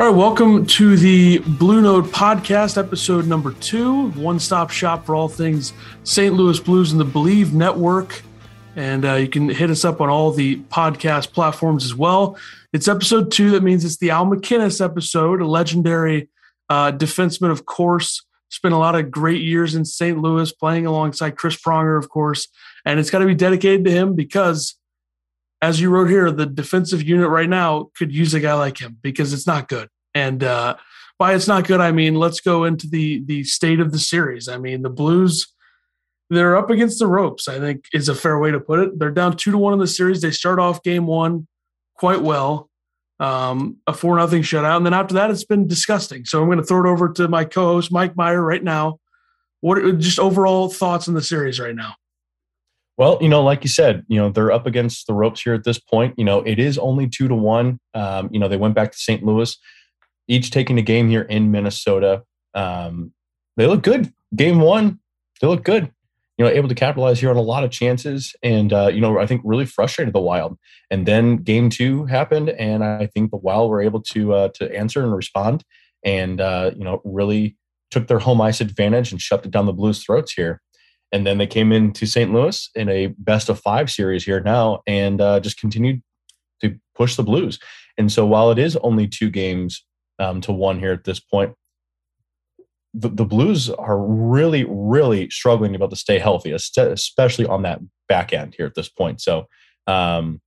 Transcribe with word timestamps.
All 0.00 0.06
right, 0.06 0.16
welcome 0.16 0.64
to 0.64 0.96
the 0.96 1.40
Blue 1.40 1.82
Note 1.82 2.06
podcast, 2.06 2.78
episode 2.78 3.26
number 3.26 3.52
two, 3.52 4.08
one 4.12 4.38
stop 4.38 4.70
shop 4.70 5.04
for 5.04 5.14
all 5.14 5.28
things 5.28 5.74
St. 6.04 6.34
Louis 6.34 6.58
Blues 6.58 6.92
and 6.92 6.98
the 6.98 7.04
Believe 7.04 7.52
Network. 7.52 8.22
And 8.76 9.04
uh, 9.04 9.16
you 9.16 9.28
can 9.28 9.50
hit 9.50 9.68
us 9.68 9.84
up 9.84 10.00
on 10.00 10.08
all 10.08 10.30
the 10.32 10.56
podcast 10.70 11.34
platforms 11.34 11.84
as 11.84 11.94
well. 11.94 12.38
It's 12.72 12.88
episode 12.88 13.30
two. 13.30 13.50
That 13.50 13.62
means 13.62 13.84
it's 13.84 13.98
the 13.98 14.08
Al 14.08 14.24
MacInnis 14.24 14.82
episode, 14.82 15.42
a 15.42 15.46
legendary 15.46 16.30
uh, 16.70 16.92
defenseman, 16.92 17.50
of 17.50 17.66
course. 17.66 18.24
Spent 18.48 18.72
a 18.72 18.78
lot 18.78 18.94
of 18.94 19.10
great 19.10 19.42
years 19.42 19.74
in 19.74 19.84
St. 19.84 20.16
Louis 20.16 20.50
playing 20.50 20.86
alongside 20.86 21.36
Chris 21.36 21.56
Pronger, 21.56 21.98
of 21.98 22.08
course. 22.08 22.48
And 22.86 22.98
it's 22.98 23.10
got 23.10 23.18
to 23.18 23.26
be 23.26 23.34
dedicated 23.34 23.84
to 23.84 23.90
him 23.90 24.14
because 24.14 24.76
as 25.62 25.80
you 25.80 25.90
wrote 25.90 26.08
here, 26.08 26.30
the 26.30 26.46
defensive 26.46 27.02
unit 27.02 27.28
right 27.28 27.48
now 27.48 27.90
could 27.96 28.12
use 28.12 28.32
a 28.34 28.40
guy 28.40 28.54
like 28.54 28.78
him 28.78 28.98
because 29.02 29.32
it's 29.32 29.46
not 29.46 29.68
good. 29.68 29.88
And 30.14 30.42
uh, 30.42 30.76
by 31.18 31.34
it's 31.34 31.48
not 31.48 31.66
good, 31.66 31.80
I 31.80 31.92
mean 31.92 32.14
let's 32.14 32.40
go 32.40 32.64
into 32.64 32.88
the 32.88 33.22
the 33.24 33.44
state 33.44 33.80
of 33.80 33.92
the 33.92 33.98
series. 33.98 34.48
I 34.48 34.56
mean 34.56 34.82
the 34.82 34.90
Blues, 34.90 35.52
they're 36.30 36.56
up 36.56 36.70
against 36.70 36.98
the 36.98 37.06
ropes. 37.06 37.46
I 37.46 37.58
think 37.58 37.84
is 37.92 38.08
a 38.08 38.14
fair 38.14 38.38
way 38.38 38.50
to 38.50 38.60
put 38.60 38.80
it. 38.80 38.98
They're 38.98 39.10
down 39.10 39.36
two 39.36 39.50
to 39.50 39.58
one 39.58 39.72
in 39.72 39.78
the 39.78 39.86
series. 39.86 40.22
They 40.22 40.30
start 40.30 40.58
off 40.58 40.82
game 40.82 41.06
one 41.06 41.46
quite 41.94 42.22
well, 42.22 42.70
um, 43.18 43.76
a 43.86 43.92
four 43.92 44.16
nothing 44.16 44.42
shutout, 44.42 44.78
and 44.78 44.86
then 44.86 44.94
after 44.94 45.14
that 45.14 45.30
it's 45.30 45.44
been 45.44 45.66
disgusting. 45.66 46.24
So 46.24 46.40
I'm 46.40 46.48
going 46.48 46.58
to 46.58 46.64
throw 46.64 46.88
it 46.88 46.90
over 46.90 47.12
to 47.12 47.28
my 47.28 47.44
co-host 47.44 47.92
Mike 47.92 48.16
Meyer 48.16 48.42
right 48.42 48.64
now. 48.64 48.98
What 49.60 49.76
are 49.76 49.92
just 49.92 50.18
overall 50.18 50.70
thoughts 50.70 51.06
on 51.06 51.12
the 51.12 51.22
series 51.22 51.60
right 51.60 51.74
now? 51.74 51.96
Well, 53.00 53.16
you 53.22 53.30
know, 53.30 53.42
like 53.42 53.64
you 53.64 53.70
said, 53.70 54.04
you 54.08 54.18
know, 54.18 54.28
they're 54.28 54.52
up 54.52 54.66
against 54.66 55.06
the 55.06 55.14
ropes 55.14 55.40
here 55.40 55.54
at 55.54 55.64
this 55.64 55.78
point. 55.78 56.12
You 56.18 56.24
know, 56.26 56.40
it 56.40 56.58
is 56.58 56.76
only 56.76 57.08
two 57.08 57.28
to 57.28 57.34
one. 57.34 57.80
Um, 57.94 58.28
you 58.30 58.38
know, 58.38 58.46
they 58.46 58.58
went 58.58 58.74
back 58.74 58.92
to 58.92 58.98
St. 58.98 59.24
Louis, 59.24 59.56
each 60.28 60.50
taking 60.50 60.78
a 60.78 60.82
game 60.82 61.08
here 61.08 61.22
in 61.22 61.50
Minnesota. 61.50 62.24
Um, 62.52 63.14
they 63.56 63.66
look 63.66 63.82
good. 63.82 64.12
Game 64.36 64.60
one, 64.60 65.00
they 65.40 65.46
look 65.46 65.64
good. 65.64 65.90
You 66.36 66.44
know, 66.44 66.50
able 66.50 66.68
to 66.68 66.74
capitalize 66.74 67.18
here 67.18 67.30
on 67.30 67.38
a 67.38 67.42
lot 67.42 67.64
of 67.64 67.70
chances, 67.70 68.34
and 68.42 68.70
uh, 68.70 68.88
you 68.88 69.00
know, 69.00 69.18
I 69.18 69.24
think 69.24 69.40
really 69.46 69.64
frustrated 69.64 70.12
the 70.12 70.20
Wild. 70.20 70.58
And 70.90 71.06
then 71.06 71.38
game 71.38 71.70
two 71.70 72.04
happened, 72.04 72.50
and 72.50 72.84
I 72.84 73.06
think 73.06 73.30
the 73.30 73.38
Wild 73.38 73.70
were 73.70 73.80
able 73.80 74.02
to 74.12 74.34
uh, 74.34 74.48
to 74.56 74.76
answer 74.76 75.02
and 75.02 75.16
respond, 75.16 75.64
and 76.04 76.38
uh, 76.38 76.72
you 76.76 76.84
know, 76.84 77.00
really 77.06 77.56
took 77.90 78.08
their 78.08 78.18
home 78.18 78.42
ice 78.42 78.60
advantage 78.60 79.10
and 79.10 79.22
shoved 79.22 79.46
it 79.46 79.52
down 79.52 79.64
the 79.64 79.72
Blues' 79.72 80.04
throats 80.04 80.34
here 80.34 80.60
and 81.12 81.26
then 81.26 81.38
they 81.38 81.46
came 81.46 81.72
into 81.72 82.06
St. 82.06 82.32
Louis 82.32 82.70
in 82.74 82.88
a 82.88 83.08
best 83.18 83.48
of 83.48 83.60
five 83.60 83.90
series 83.90 84.24
here 84.24 84.40
now, 84.40 84.82
and 84.86 85.20
uh, 85.20 85.40
just 85.40 85.58
continued 85.58 86.02
to 86.60 86.78
push 86.94 87.16
the 87.16 87.22
Blues. 87.22 87.58
And 87.98 88.10
so, 88.10 88.24
while 88.24 88.50
it 88.50 88.58
is 88.58 88.76
only 88.76 89.08
two 89.08 89.30
games 89.30 89.84
um, 90.18 90.40
to 90.42 90.52
one 90.52 90.78
here 90.78 90.92
at 90.92 91.04
this 91.04 91.20
point, 91.20 91.54
the, 92.94 93.08
the, 93.08 93.24
Blues 93.24 93.70
are 93.70 93.98
really, 93.98 94.64
really 94.68 95.30
struggling 95.30 95.72
to 95.72 95.78
be 95.78 95.82
able 95.82 95.90
to 95.90 95.96
stay 95.96 96.18
healthy, 96.18 96.52
especially 96.52 97.46
on 97.46 97.62
that 97.62 97.80
back 98.08 98.32
end 98.32 98.54
here 98.56 98.66
at 98.66 98.74
this 98.74 98.88
point. 98.88 99.20
So, 99.20 99.46
um, 99.86 100.40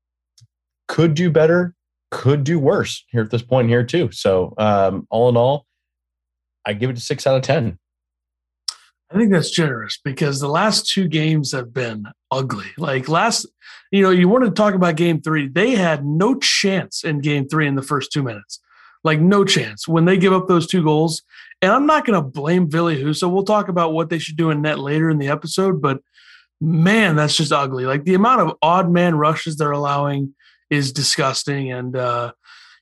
could 0.87 1.14
do 1.14 1.30
better, 1.30 1.76
could 2.11 2.43
do 2.43 2.60
worse 2.60 3.05
here 3.10 3.21
at 3.21 3.32
this 3.32 3.42
point 3.42 3.70
here 3.70 3.83
too. 3.83 4.11
So, 4.11 4.54
um, 4.58 5.08
all 5.10 5.30
in 5.30 5.37
all, 5.37 5.66
I 6.66 6.73
give 6.73 6.89
it 6.89 6.98
a 6.98 7.02
six 7.02 7.27
out 7.27 7.36
of 7.36 7.42
ten. 7.42 7.77
I 9.13 9.17
think 9.17 9.31
that's 9.31 9.51
generous 9.51 9.99
because 10.03 10.39
the 10.39 10.47
last 10.47 10.87
two 10.87 11.07
games 11.07 11.51
have 11.51 11.71
been 11.71 12.05
ugly. 12.31 12.65
Like 12.77 13.07
last, 13.07 13.45
you 13.91 14.01
know, 14.01 14.09
you 14.09 14.27
wanted 14.27 14.47
to 14.47 14.51
talk 14.53 14.73
about 14.73 14.95
game 14.95 15.21
three. 15.21 15.47
They 15.47 15.71
had 15.71 16.03
no 16.03 16.35
chance 16.35 17.03
in 17.03 17.19
game 17.19 17.47
three 17.47 17.67
in 17.67 17.75
the 17.75 17.83
first 17.83 18.11
two 18.11 18.23
minutes. 18.23 18.59
Like 19.03 19.19
no 19.19 19.45
chance 19.45 19.87
when 19.87 20.05
they 20.05 20.17
give 20.17 20.33
up 20.33 20.47
those 20.47 20.65
two 20.65 20.83
goals. 20.83 21.21
And 21.61 21.71
I'm 21.71 21.85
not 21.85 22.05
going 22.05 22.15
to 22.19 22.27
blame 22.27 22.69
Ville 22.69 22.87
Husso. 22.87 23.31
We'll 23.31 23.43
talk 23.43 23.67
about 23.67 23.93
what 23.93 24.09
they 24.09 24.17
should 24.17 24.35
do 24.35 24.49
in 24.49 24.63
net 24.63 24.79
later 24.79 25.11
in 25.11 25.19
the 25.19 25.27
episode. 25.27 25.80
But 25.80 25.99
man, 26.59 27.15
that's 27.15 27.37
just 27.37 27.51
ugly. 27.51 27.85
Like 27.85 28.05
the 28.05 28.15
amount 28.15 28.41
of 28.41 28.57
odd 28.63 28.89
man 28.89 29.15
rushes 29.15 29.57
they're 29.57 29.71
allowing 29.71 30.33
is 30.71 30.91
disgusting. 30.91 31.71
And, 31.71 31.95
uh, 31.95 32.31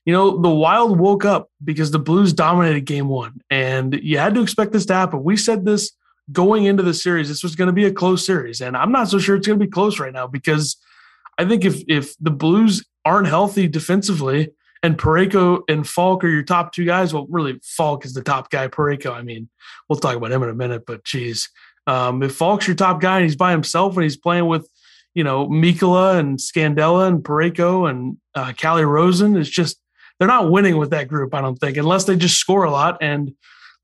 you 0.06 0.14
know, 0.14 0.40
the 0.40 0.48
Wild 0.48 0.98
woke 0.98 1.26
up 1.26 1.50
because 1.62 1.90
the 1.90 1.98
Blues 1.98 2.32
dominated 2.32 2.86
game 2.86 3.08
one. 3.08 3.42
And 3.50 3.92
you 4.02 4.16
had 4.16 4.34
to 4.34 4.42
expect 4.42 4.72
this 4.72 4.86
to 4.86 4.94
happen. 4.94 5.22
We 5.22 5.36
said 5.36 5.66
this 5.66 5.92
going 6.32 6.64
into 6.64 6.82
the 6.82 6.94
series, 6.94 7.28
this 7.28 7.42
was 7.42 7.54
going 7.54 7.66
to 7.66 7.72
be 7.72 7.84
a 7.84 7.92
close 7.92 8.24
series, 8.24 8.60
and 8.60 8.76
I'm 8.76 8.92
not 8.92 9.08
so 9.08 9.18
sure 9.18 9.36
it's 9.36 9.46
going 9.46 9.58
to 9.58 9.64
be 9.64 9.70
close 9.70 9.98
right 9.98 10.12
now 10.12 10.26
because 10.26 10.76
I 11.38 11.44
think 11.44 11.64
if 11.64 11.82
if 11.88 12.16
the 12.18 12.30
Blues 12.30 12.84
aren't 13.04 13.28
healthy 13.28 13.68
defensively 13.68 14.50
and 14.82 14.98
Parayko 14.98 15.62
and 15.68 15.88
Faulk 15.88 16.24
are 16.24 16.28
your 16.28 16.42
top 16.42 16.72
two 16.72 16.84
guys, 16.84 17.12
well, 17.12 17.26
really 17.30 17.60
Faulk 17.62 18.04
is 18.04 18.14
the 18.14 18.22
top 18.22 18.50
guy. 18.50 18.68
Parayko, 18.68 19.12
I 19.12 19.22
mean, 19.22 19.48
we'll 19.88 19.98
talk 19.98 20.16
about 20.16 20.32
him 20.32 20.42
in 20.42 20.48
a 20.48 20.54
minute, 20.54 20.84
but 20.86 21.04
geez, 21.04 21.48
um, 21.86 22.22
if 22.22 22.34
Faulk's 22.34 22.66
your 22.66 22.76
top 22.76 23.00
guy 23.00 23.18
and 23.18 23.24
he's 23.24 23.36
by 23.36 23.50
himself 23.50 23.94
and 23.94 24.02
he's 24.02 24.16
playing 24.16 24.46
with 24.46 24.68
you 25.14 25.24
know 25.24 25.48
Mikkola 25.48 26.18
and 26.18 26.38
Scandella 26.38 27.08
and 27.08 27.22
Parayko 27.22 27.88
and 27.88 28.16
uh, 28.34 28.52
Calle 28.56 28.84
Rosen, 28.84 29.36
it's 29.36 29.50
just 29.50 29.78
they're 30.18 30.28
not 30.28 30.50
winning 30.50 30.76
with 30.76 30.90
that 30.90 31.08
group. 31.08 31.34
I 31.34 31.40
don't 31.40 31.56
think 31.56 31.76
unless 31.76 32.04
they 32.04 32.16
just 32.16 32.38
score 32.38 32.64
a 32.64 32.70
lot 32.70 32.98
and. 33.00 33.34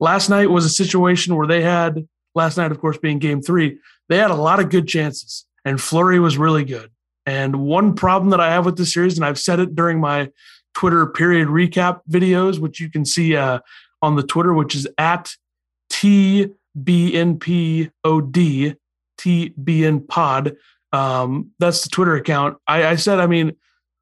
Last 0.01 0.29
night 0.29 0.49
was 0.49 0.63
a 0.63 0.69
situation 0.69 1.35
where 1.35 1.45
they 1.45 1.61
had 1.61 2.07
last 2.35 2.57
night, 2.57 2.71
of 2.71 2.79
course, 2.79 2.97
being 2.97 3.19
game 3.19 3.41
three, 3.41 3.79
they 4.07 4.17
had 4.17 4.31
a 4.31 4.35
lot 4.35 4.59
of 4.59 4.69
good 4.69 4.87
chances, 4.87 5.45
and 5.65 5.81
Fleury 5.81 6.19
was 6.19 6.37
really 6.37 6.63
good. 6.63 6.91
And 7.25 7.57
one 7.57 7.93
problem 7.93 8.31
that 8.31 8.39
I 8.39 8.51
have 8.51 8.65
with 8.65 8.77
this 8.77 8.93
series, 8.93 9.17
and 9.17 9.25
I've 9.25 9.39
said 9.39 9.59
it 9.59 9.75
during 9.75 9.99
my 9.99 10.31
Twitter 10.73 11.05
period 11.07 11.47
recap 11.47 12.01
videos, 12.09 12.59
which 12.59 12.79
you 12.79 12.89
can 12.89 13.05
see 13.05 13.35
uh, 13.35 13.59
on 14.01 14.15
the 14.15 14.23
Twitter, 14.23 14.53
which 14.53 14.75
is 14.75 14.87
at 14.97 15.35
TBNPOD, 15.91 16.55
TBN 19.19 20.07
pod. 20.07 20.55
Um, 20.91 21.51
that's 21.59 21.83
the 21.83 21.89
Twitter 21.89 22.15
account. 22.15 22.57
I, 22.67 22.87
I 22.87 22.95
said, 22.95 23.19
I 23.19 23.27
mean, 23.27 23.55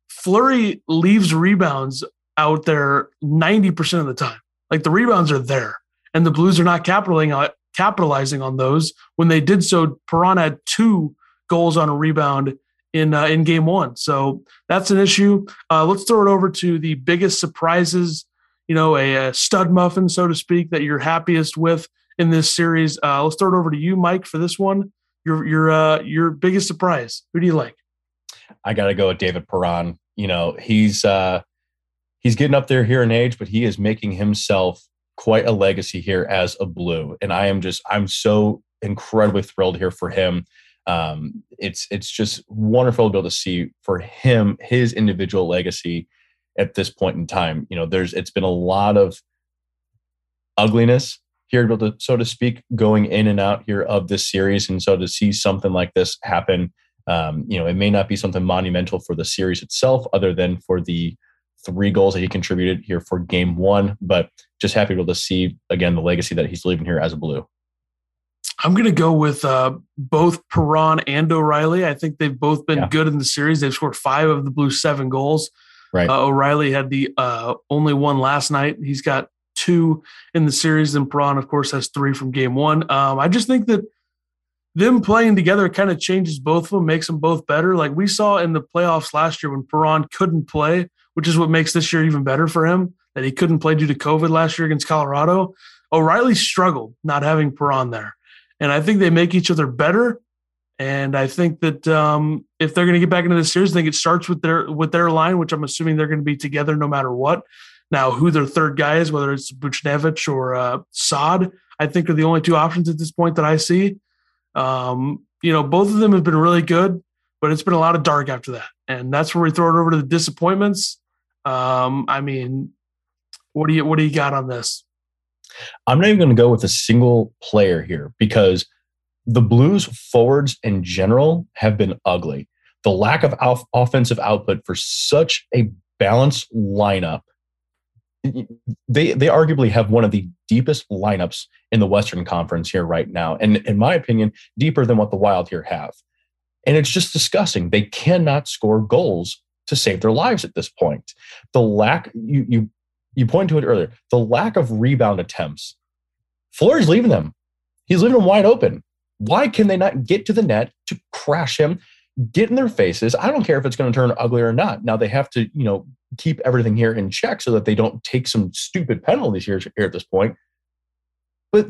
Fleury 0.09 0.81
leaves 0.87 1.33
rebounds 1.33 2.03
out 2.37 2.65
there 2.65 3.09
90% 3.23 3.99
of 3.99 4.05
the 4.05 4.13
time. 4.13 4.39
Like 4.69 4.83
the 4.83 4.91
rebounds 4.91 5.31
are 5.31 5.39
there 5.39 5.79
and 6.13 6.25
the 6.25 6.31
Blues 6.31 6.59
are 6.59 6.63
not 6.63 6.83
capitalizing 6.83 7.33
on, 7.33 7.49
capitalizing 7.77 8.41
on 8.41 8.57
those. 8.57 8.91
When 9.15 9.27
they 9.27 9.39
did 9.39 9.63
so, 9.63 9.99
Perron 10.07 10.37
had 10.37 10.57
two 10.65 11.15
goals 11.49 11.77
on 11.77 11.89
a 11.89 11.95
rebound 11.95 12.57
in 12.93 13.13
uh, 13.13 13.27
in 13.27 13.43
game 13.43 13.65
one. 13.65 13.95
So 13.95 14.43
that's 14.67 14.91
an 14.91 14.97
issue. 14.97 15.45
Uh, 15.69 15.85
let's 15.85 16.03
throw 16.03 16.27
it 16.27 16.29
over 16.29 16.49
to 16.49 16.79
the 16.79 16.95
biggest 16.95 17.39
surprises. 17.39 18.25
You 18.67 18.75
know, 18.75 18.97
a, 18.97 19.27
a, 19.27 19.33
stud 19.33 19.71
muffin, 19.71 20.09
so 20.09 20.27
to 20.27 20.35
speak, 20.35 20.71
that 20.71 20.81
you're 20.81 20.99
happiest 20.99 21.55
with 21.55 21.87
in 22.17 22.31
this 22.31 22.53
series. 22.53 22.99
Uh, 23.01 23.23
let's 23.23 23.37
throw 23.37 23.53
it 23.53 23.57
over 23.57 23.71
to 23.71 23.77
you, 23.77 23.95
Mike, 23.95 24.25
for 24.25 24.39
this 24.39 24.59
one. 24.59 24.91
Your 25.25 25.45
your 25.45 25.71
uh, 25.71 26.01
your 26.01 26.31
biggest 26.31 26.67
surprise. 26.67 27.23
Who 27.33 27.39
do 27.39 27.45
you 27.45 27.53
like? 27.53 27.75
I 28.63 28.73
got 28.73 28.87
to 28.87 28.93
go 28.93 29.09
with 29.09 29.19
David 29.19 29.47
Perron. 29.47 29.99
You 30.15 30.27
know, 30.27 30.57
he's 30.59 31.05
uh, 31.05 31.41
he's 32.19 32.35
getting 32.35 32.55
up 32.55 32.67
there 32.67 32.83
here 32.83 33.03
in 33.03 33.11
age, 33.11 33.37
but 33.37 33.47
he 33.47 33.63
is 33.63 33.77
making 33.77 34.13
himself 34.13 34.83
quite 35.17 35.45
a 35.45 35.51
legacy 35.51 35.99
here 35.99 36.25
as 36.29 36.55
a 36.59 36.65
blue 36.65 37.17
and 37.21 37.33
i 37.33 37.47
am 37.47 37.59
just 37.59 37.81
i'm 37.89 38.07
so 38.07 38.61
incredibly 38.81 39.41
thrilled 39.41 39.77
here 39.77 39.91
for 39.91 40.09
him. 40.09 40.45
Um, 40.85 41.43
it's 41.57 41.87
it's 41.91 42.09
just 42.09 42.43
wonderful 42.47 43.07
to 43.07 43.11
be 43.11 43.17
able 43.19 43.29
to 43.29 43.35
see 43.35 43.71
for 43.81 43.99
him 43.99 44.57
his 44.61 44.93
individual 44.93 45.47
legacy 45.47 46.07
at 46.57 46.75
this 46.75 46.89
point 46.89 47.17
in 47.17 47.27
time. 47.27 47.67
You 47.69 47.77
know 47.77 47.85
there's 47.85 48.13
it's 48.13 48.31
been 48.31 48.43
a 48.43 48.47
lot 48.47 48.97
of 48.97 49.21
ugliness 50.57 51.19
here 51.47 51.67
to, 51.67 51.93
so 51.99 52.17
to 52.17 52.25
speak 52.25 52.63
going 52.75 53.05
in 53.05 53.27
and 53.27 53.39
out 53.39 53.63
here 53.65 53.83
of 53.83 54.07
this 54.07 54.29
series 54.29 54.69
and 54.69 54.81
so 54.81 54.97
to 54.97 55.07
see 55.07 55.31
something 55.31 55.71
like 55.71 55.93
this 55.93 56.17
happen 56.23 56.73
um, 57.05 57.45
you 57.47 57.59
know 57.59 57.67
it 57.67 57.75
may 57.75 57.91
not 57.91 58.09
be 58.09 58.15
something 58.15 58.43
monumental 58.43 58.99
for 58.99 59.15
the 59.15 59.23
series 59.23 59.61
itself 59.61 60.07
other 60.13 60.33
than 60.33 60.57
for 60.57 60.81
the 60.81 61.15
three 61.65 61.91
goals 61.91 62.13
that 62.13 62.21
he 62.21 62.27
contributed 62.27 62.83
here 62.83 62.99
for 62.99 63.19
game 63.19 63.57
one, 63.57 63.97
but 64.01 64.29
just 64.59 64.73
happy 64.73 64.89
to 64.89 64.95
be 64.95 65.01
able 65.01 65.13
to 65.13 65.19
see 65.19 65.57
again 65.69 65.95
the 65.95 66.01
legacy 66.01 66.35
that 66.35 66.47
he's 66.47 66.65
leaving 66.65 66.85
here 66.85 66.99
as 66.99 67.13
a 67.13 67.17
blue. 67.17 67.47
I'm 68.63 68.73
going 68.73 68.85
to 68.85 68.91
go 68.91 69.13
with 69.13 69.45
uh, 69.45 69.77
both 69.97 70.47
Perron 70.49 71.01
and 71.01 71.31
O'Reilly. 71.31 71.85
I 71.85 71.93
think 71.93 72.17
they've 72.17 72.39
both 72.39 72.65
been 72.65 72.79
yeah. 72.79 72.87
good 72.89 73.07
in 73.07 73.19
the 73.19 73.25
series. 73.25 73.59
They've 73.59 73.73
scored 73.73 73.95
five 73.95 74.29
of 74.29 74.45
the 74.45 74.51
Blues 74.51 74.81
seven 74.81 75.09
goals. 75.09 75.51
Right. 75.93 76.09
Uh, 76.09 76.25
O'Reilly 76.25 76.71
had 76.71 76.89
the 76.89 77.13
uh, 77.17 77.55
only 77.69 77.93
one 77.93 78.17
last 78.17 78.49
night. 78.49 78.77
He's 78.83 79.01
got 79.01 79.29
two 79.55 80.03
in 80.33 80.45
the 80.45 80.51
series. 80.51 80.95
And 80.95 81.09
Perron, 81.09 81.37
of 81.37 81.47
course, 81.47 81.71
has 81.71 81.89
three 81.89 82.13
from 82.13 82.31
game 82.31 82.55
one. 82.55 82.89
Um, 82.89 83.19
I 83.19 83.27
just 83.27 83.47
think 83.47 83.67
that 83.67 83.85
them 84.75 85.01
playing 85.01 85.35
together 85.35 85.69
kind 85.69 85.89
of 85.89 85.99
changes 85.99 86.39
both 86.39 86.65
of 86.65 86.69
them, 86.69 86.85
makes 86.85 87.07
them 87.07 87.19
both 87.19 87.45
better. 87.45 87.75
Like 87.75 87.95
we 87.95 88.07
saw 88.07 88.37
in 88.37 88.53
the 88.53 88.61
playoffs 88.61 89.13
last 89.13 89.41
year 89.41 89.51
when 89.51 89.65
Perron 89.65 90.05
couldn't 90.13 90.47
play, 90.47 90.89
which 91.17 91.27
is 91.27 91.35
what 91.35 91.49
makes 91.49 91.73
this 91.73 91.91
year 91.91 92.05
even 92.05 92.23
better 92.23 92.47
for 92.47 92.67
him, 92.67 92.93
that 93.15 93.23
he 93.23 93.31
couldn't 93.31 93.57
play 93.57 93.73
due 93.73 93.87
to 93.87 93.95
COVID 93.95 94.29
last 94.29 94.59
year 94.59 94.67
against 94.67 94.87
Colorado. 94.87 95.55
O'Reilly 95.91 96.35
struggled 96.35 96.93
not 97.03 97.23
having 97.23 97.55
Perron 97.55 97.89
there. 97.89 98.15
And 98.59 98.71
I 98.71 98.81
think 98.81 98.99
they 98.99 99.09
make 99.09 99.33
each 99.33 99.49
other 99.49 99.65
better. 99.65 100.21
And 100.77 101.17
I 101.17 101.25
think 101.25 101.61
that 101.61 101.87
um, 101.87 102.45
if 102.59 102.75
they're 102.75 102.85
going 102.85 102.93
to 102.93 102.99
get 102.99 103.09
back 103.09 103.23
into 103.23 103.35
the 103.35 103.43
series, 103.43 103.71
I 103.71 103.79
think 103.79 103.87
it 103.87 103.95
starts 103.95 104.29
with 104.29 104.43
their 104.43 104.69
with 104.69 104.91
their 104.91 105.09
line, 105.09 105.39
which 105.39 105.51
I'm 105.53 105.63
assuming 105.63 105.97
they're 105.97 106.05
going 106.05 106.19
to 106.19 106.23
be 106.23 106.37
together 106.37 106.75
no 106.75 106.87
matter 106.87 107.11
what. 107.11 107.41
Now, 107.89 108.11
who 108.11 108.29
their 108.29 108.45
third 108.45 108.77
guy 108.77 108.97
is, 108.97 109.11
whether 109.11 109.33
it's 109.33 109.51
Buchnevich 109.51 110.31
or 110.31 110.53
uh, 110.53 110.79
Saad, 110.91 111.51
I 111.79 111.87
think 111.87 112.11
are 112.11 112.13
the 112.13 112.25
only 112.25 112.41
two 112.41 112.55
options 112.55 112.89
at 112.89 112.99
this 112.99 113.11
point 113.11 113.37
that 113.37 113.45
I 113.45 113.57
see. 113.57 113.95
Um, 114.53 115.25
you 115.41 115.51
know, 115.51 115.63
both 115.63 115.87
of 115.87 115.97
them 115.97 116.11
have 116.11 116.23
been 116.23 116.37
really 116.37 116.61
good, 116.61 117.03
but 117.41 117.51
it's 117.51 117.63
been 117.63 117.73
a 117.73 117.79
lot 117.79 117.95
of 117.95 118.03
dark 118.03 118.29
after 118.29 118.51
that, 118.51 118.69
and 118.87 119.11
that's 119.11 119.33
where 119.33 119.41
we 119.41 119.49
throw 119.49 119.75
it 119.75 119.81
over 119.81 119.89
to 119.89 119.97
the 119.97 120.03
disappointments. 120.03 120.99
Um, 121.45 122.05
I 122.07 122.21
mean, 122.21 122.73
what 123.53 123.67
do 123.67 123.73
you 123.73 123.85
what 123.85 123.97
do 123.97 124.03
you 124.03 124.13
got 124.13 124.33
on 124.33 124.47
this? 124.47 124.83
I'm 125.87 125.99
not 125.99 126.07
even 126.07 126.19
going 126.19 126.35
to 126.35 126.35
go 126.35 126.49
with 126.49 126.63
a 126.63 126.69
single 126.69 127.33
player 127.41 127.81
here 127.81 128.13
because 128.19 128.65
the 129.25 129.41
Blues 129.41 129.85
forwards 129.85 130.57
in 130.63 130.83
general 130.83 131.47
have 131.55 131.77
been 131.77 131.99
ugly. 132.05 132.47
The 132.83 132.91
lack 132.91 133.23
of 133.23 133.65
offensive 133.73 134.19
output 134.19 134.61
for 134.65 134.75
such 134.75 135.45
a 135.55 135.69
balanced 135.99 136.53
lineup, 136.55 137.21
they 138.23 139.13
they 139.13 139.27
arguably 139.27 139.69
have 139.69 139.91
one 139.91 140.03
of 140.03 140.11
the 140.11 140.29
deepest 140.47 140.87
lineups 140.89 141.45
in 141.71 141.79
the 141.79 141.87
Western 141.87 142.23
Conference 142.23 142.69
here 142.69 142.85
right 142.85 143.09
now, 143.09 143.35
and 143.37 143.57
in 143.57 143.77
my 143.77 143.93
opinion, 143.93 144.31
deeper 144.57 144.85
than 144.85 144.97
what 144.97 145.11
the 145.11 145.17
Wild 145.17 145.49
here 145.49 145.63
have. 145.63 145.93
And 146.65 146.77
it's 146.77 146.89
just 146.89 147.13
disgusting. 147.13 147.69
They 147.69 147.83
cannot 147.83 148.47
score 148.47 148.81
goals 148.81 149.41
to 149.67 149.75
save 149.75 150.01
their 150.01 150.11
lives 150.11 150.43
at 150.43 150.55
this 150.55 150.69
point. 150.69 151.13
The 151.53 151.61
lack 151.61 152.11
you 152.13 152.45
you 152.47 152.69
you 153.15 153.25
pointed 153.25 153.49
to 153.49 153.57
it 153.57 153.69
earlier. 153.69 153.91
The 154.11 154.19
lack 154.19 154.55
of 154.57 154.71
rebound 154.71 155.19
attempts. 155.19 155.75
Fleury's 156.51 156.89
leaving 156.89 157.09
them. 157.09 157.33
He's 157.85 158.01
leaving 158.01 158.17
them 158.17 158.27
wide 158.27 158.45
open. 158.45 158.83
Why 159.19 159.47
can 159.47 159.67
they 159.67 159.77
not 159.77 160.05
get 160.05 160.25
to 160.27 160.33
the 160.33 160.43
net 160.43 160.71
to 160.87 160.99
crash 161.11 161.59
him, 161.59 161.79
get 162.31 162.49
in 162.49 162.55
their 162.55 162.69
faces? 162.69 163.15
I 163.15 163.31
don't 163.31 163.43
care 163.43 163.57
if 163.57 163.65
it's 163.65 163.75
going 163.75 163.91
to 163.91 163.95
turn 163.95 164.13
ugly 164.17 164.41
or 164.41 164.53
not. 164.53 164.83
Now 164.83 164.97
they 164.97 165.07
have 165.07 165.29
to, 165.31 165.49
you 165.53 165.63
know, 165.63 165.87
keep 166.17 166.39
everything 166.41 166.77
here 166.77 166.93
in 166.93 167.09
check 167.09 167.41
so 167.41 167.51
that 167.51 167.65
they 167.65 167.75
don't 167.75 168.03
take 168.03 168.27
some 168.27 168.53
stupid 168.53 169.01
penalties 169.03 169.45
here, 169.45 169.59
here 169.75 169.85
at 169.85 169.93
this 169.93 170.03
point. 170.03 170.35
But 171.51 171.67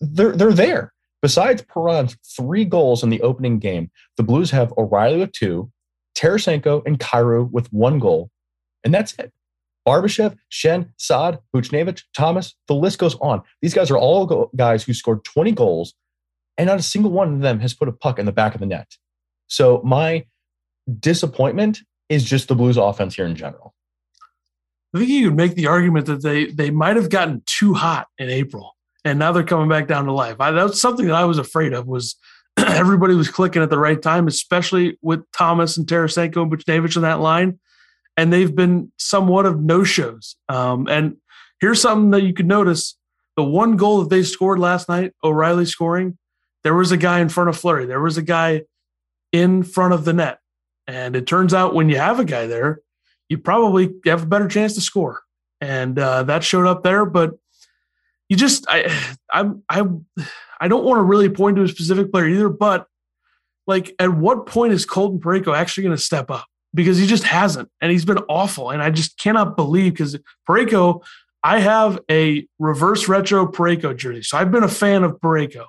they're 0.00 0.32
they're 0.32 0.52
there. 0.52 0.92
Besides 1.20 1.62
Perron's 1.62 2.16
three 2.36 2.64
goals 2.64 3.04
in 3.04 3.10
the 3.10 3.20
opening 3.20 3.60
game, 3.60 3.90
the 4.16 4.24
Blues 4.24 4.50
have 4.50 4.72
O'Reilly 4.76 5.18
with 5.18 5.30
two, 5.30 5.70
Tarasenko 6.14 6.82
and 6.86 6.98
Kyrou 6.98 7.50
with 7.50 7.72
one 7.72 7.98
goal, 7.98 8.30
and 8.84 8.92
that's 8.92 9.14
it. 9.18 9.32
Barbashev, 9.86 10.36
Schenn, 10.50 10.90
Saad, 10.96 11.40
Buchnevich, 11.54 12.02
Thomas, 12.16 12.54
the 12.68 12.74
list 12.74 12.98
goes 12.98 13.16
on. 13.16 13.42
These 13.60 13.74
guys 13.74 13.90
are 13.90 13.98
all 13.98 14.26
go- 14.26 14.50
guys 14.54 14.84
who 14.84 14.94
scored 14.94 15.24
20 15.24 15.52
goals 15.52 15.94
and 16.56 16.68
not 16.68 16.78
a 16.78 16.82
single 16.82 17.10
one 17.10 17.34
of 17.34 17.40
them 17.40 17.60
has 17.60 17.74
put 17.74 17.88
a 17.88 17.92
puck 17.92 18.18
in 18.18 18.26
the 18.26 18.32
back 18.32 18.54
of 18.54 18.60
the 18.60 18.66
net. 18.66 18.96
So 19.48 19.82
my 19.84 20.26
disappointment 21.00 21.80
is 22.08 22.24
just 22.24 22.48
the 22.48 22.54
Blues 22.54 22.76
offense 22.76 23.14
here 23.14 23.26
in 23.26 23.36
general. 23.36 23.74
I 24.94 24.98
think 24.98 25.10
you 25.10 25.28
could 25.28 25.36
make 25.36 25.54
the 25.54 25.66
argument 25.66 26.06
that 26.06 26.22
they 26.22 26.46
they 26.46 26.70
might 26.70 26.96
have 26.96 27.08
gotten 27.08 27.42
too 27.46 27.72
hot 27.72 28.08
in 28.18 28.28
April, 28.28 28.76
and 29.04 29.18
now 29.18 29.32
they're 29.32 29.42
coming 29.42 29.68
back 29.68 29.88
down 29.88 30.04
to 30.04 30.12
life. 30.12 30.36
I, 30.38 30.50
that's 30.50 30.80
something 30.80 31.06
that 31.06 31.14
I 31.14 31.24
was 31.24 31.38
afraid 31.38 31.72
of. 31.72 31.86
Was 31.86 32.16
everybody 32.56 33.14
was 33.14 33.30
clicking 33.30 33.62
at 33.62 33.70
the 33.70 33.78
right 33.78 34.00
time, 34.00 34.26
especially 34.26 34.98
with 35.02 35.20
Thomas 35.32 35.76
and 35.76 35.86
Tarasenko 35.86 36.42
and 36.42 36.52
Buchnevich 36.52 36.96
on 36.96 37.02
that 37.02 37.20
line, 37.20 37.58
and 38.16 38.32
they've 38.32 38.54
been 38.54 38.92
somewhat 38.98 39.46
of 39.46 39.60
no 39.60 39.84
shows. 39.84 40.36
Um, 40.48 40.88
and 40.88 41.16
here's 41.60 41.80
something 41.80 42.10
that 42.10 42.22
you 42.22 42.34
could 42.34 42.46
notice: 42.46 42.96
the 43.36 43.44
one 43.44 43.76
goal 43.76 44.00
that 44.00 44.10
they 44.10 44.22
scored 44.22 44.58
last 44.58 44.88
night, 44.88 45.12
O'Reilly 45.24 45.66
scoring, 45.66 46.18
there 46.64 46.74
was 46.74 46.92
a 46.92 46.96
guy 46.96 47.20
in 47.20 47.28
front 47.28 47.50
of 47.50 47.56
Fleury. 47.56 47.86
There 47.86 48.00
was 48.00 48.18
a 48.18 48.22
guy 48.22 48.62
in 49.32 49.62
front 49.62 49.94
of 49.94 50.04
the 50.04 50.12
net. 50.12 50.38
And 50.86 51.16
it 51.16 51.26
turns 51.26 51.54
out 51.54 51.74
when 51.74 51.88
you 51.88 51.96
have 51.96 52.20
a 52.20 52.24
guy 52.24 52.46
there, 52.46 52.80
you 53.28 53.38
probably 53.38 53.94
have 54.04 54.24
a 54.24 54.26
better 54.26 54.48
chance 54.48 54.74
to 54.74 54.80
score. 54.80 55.22
And 55.60 55.98
uh, 55.98 56.24
that 56.24 56.44
showed 56.44 56.66
up 56.66 56.82
there. 56.82 57.06
But 57.06 57.32
you 58.28 58.36
just, 58.36 58.66
I, 58.68 58.92
I, 59.32 59.50
I, 59.68 59.84
I 60.62 60.68
don't 60.68 60.84
want 60.84 60.98
to 60.98 61.02
really 61.02 61.28
point 61.28 61.56
to 61.56 61.62
a 61.62 61.68
specific 61.68 62.12
player 62.12 62.28
either. 62.28 62.48
But 62.48 62.86
like, 63.66 63.94
at 63.98 64.14
what 64.14 64.46
point 64.46 64.72
is 64.72 64.86
Colton 64.86 65.20
Parayko 65.20 65.56
actually 65.56 65.84
going 65.84 65.96
to 65.96 66.02
step 66.02 66.30
up? 66.30 66.46
Because 66.74 66.96
he 66.96 67.06
just 67.06 67.24
hasn't, 67.24 67.68
and 67.80 67.92
he's 67.92 68.06
been 68.06 68.20
awful. 68.30 68.70
And 68.70 68.82
I 68.82 68.90
just 68.90 69.18
cannot 69.18 69.56
believe 69.56 69.92
because 69.92 70.16
Parayko, 70.48 71.02
I 71.42 71.58
have 71.58 72.00
a 72.10 72.46
reverse 72.58 73.08
retro 73.08 73.46
Parayko 73.46 73.94
jersey, 73.94 74.22
so 74.22 74.38
I've 74.38 74.50
been 74.50 74.62
a 74.62 74.68
fan 74.68 75.04
of 75.04 75.20
Parayko 75.20 75.66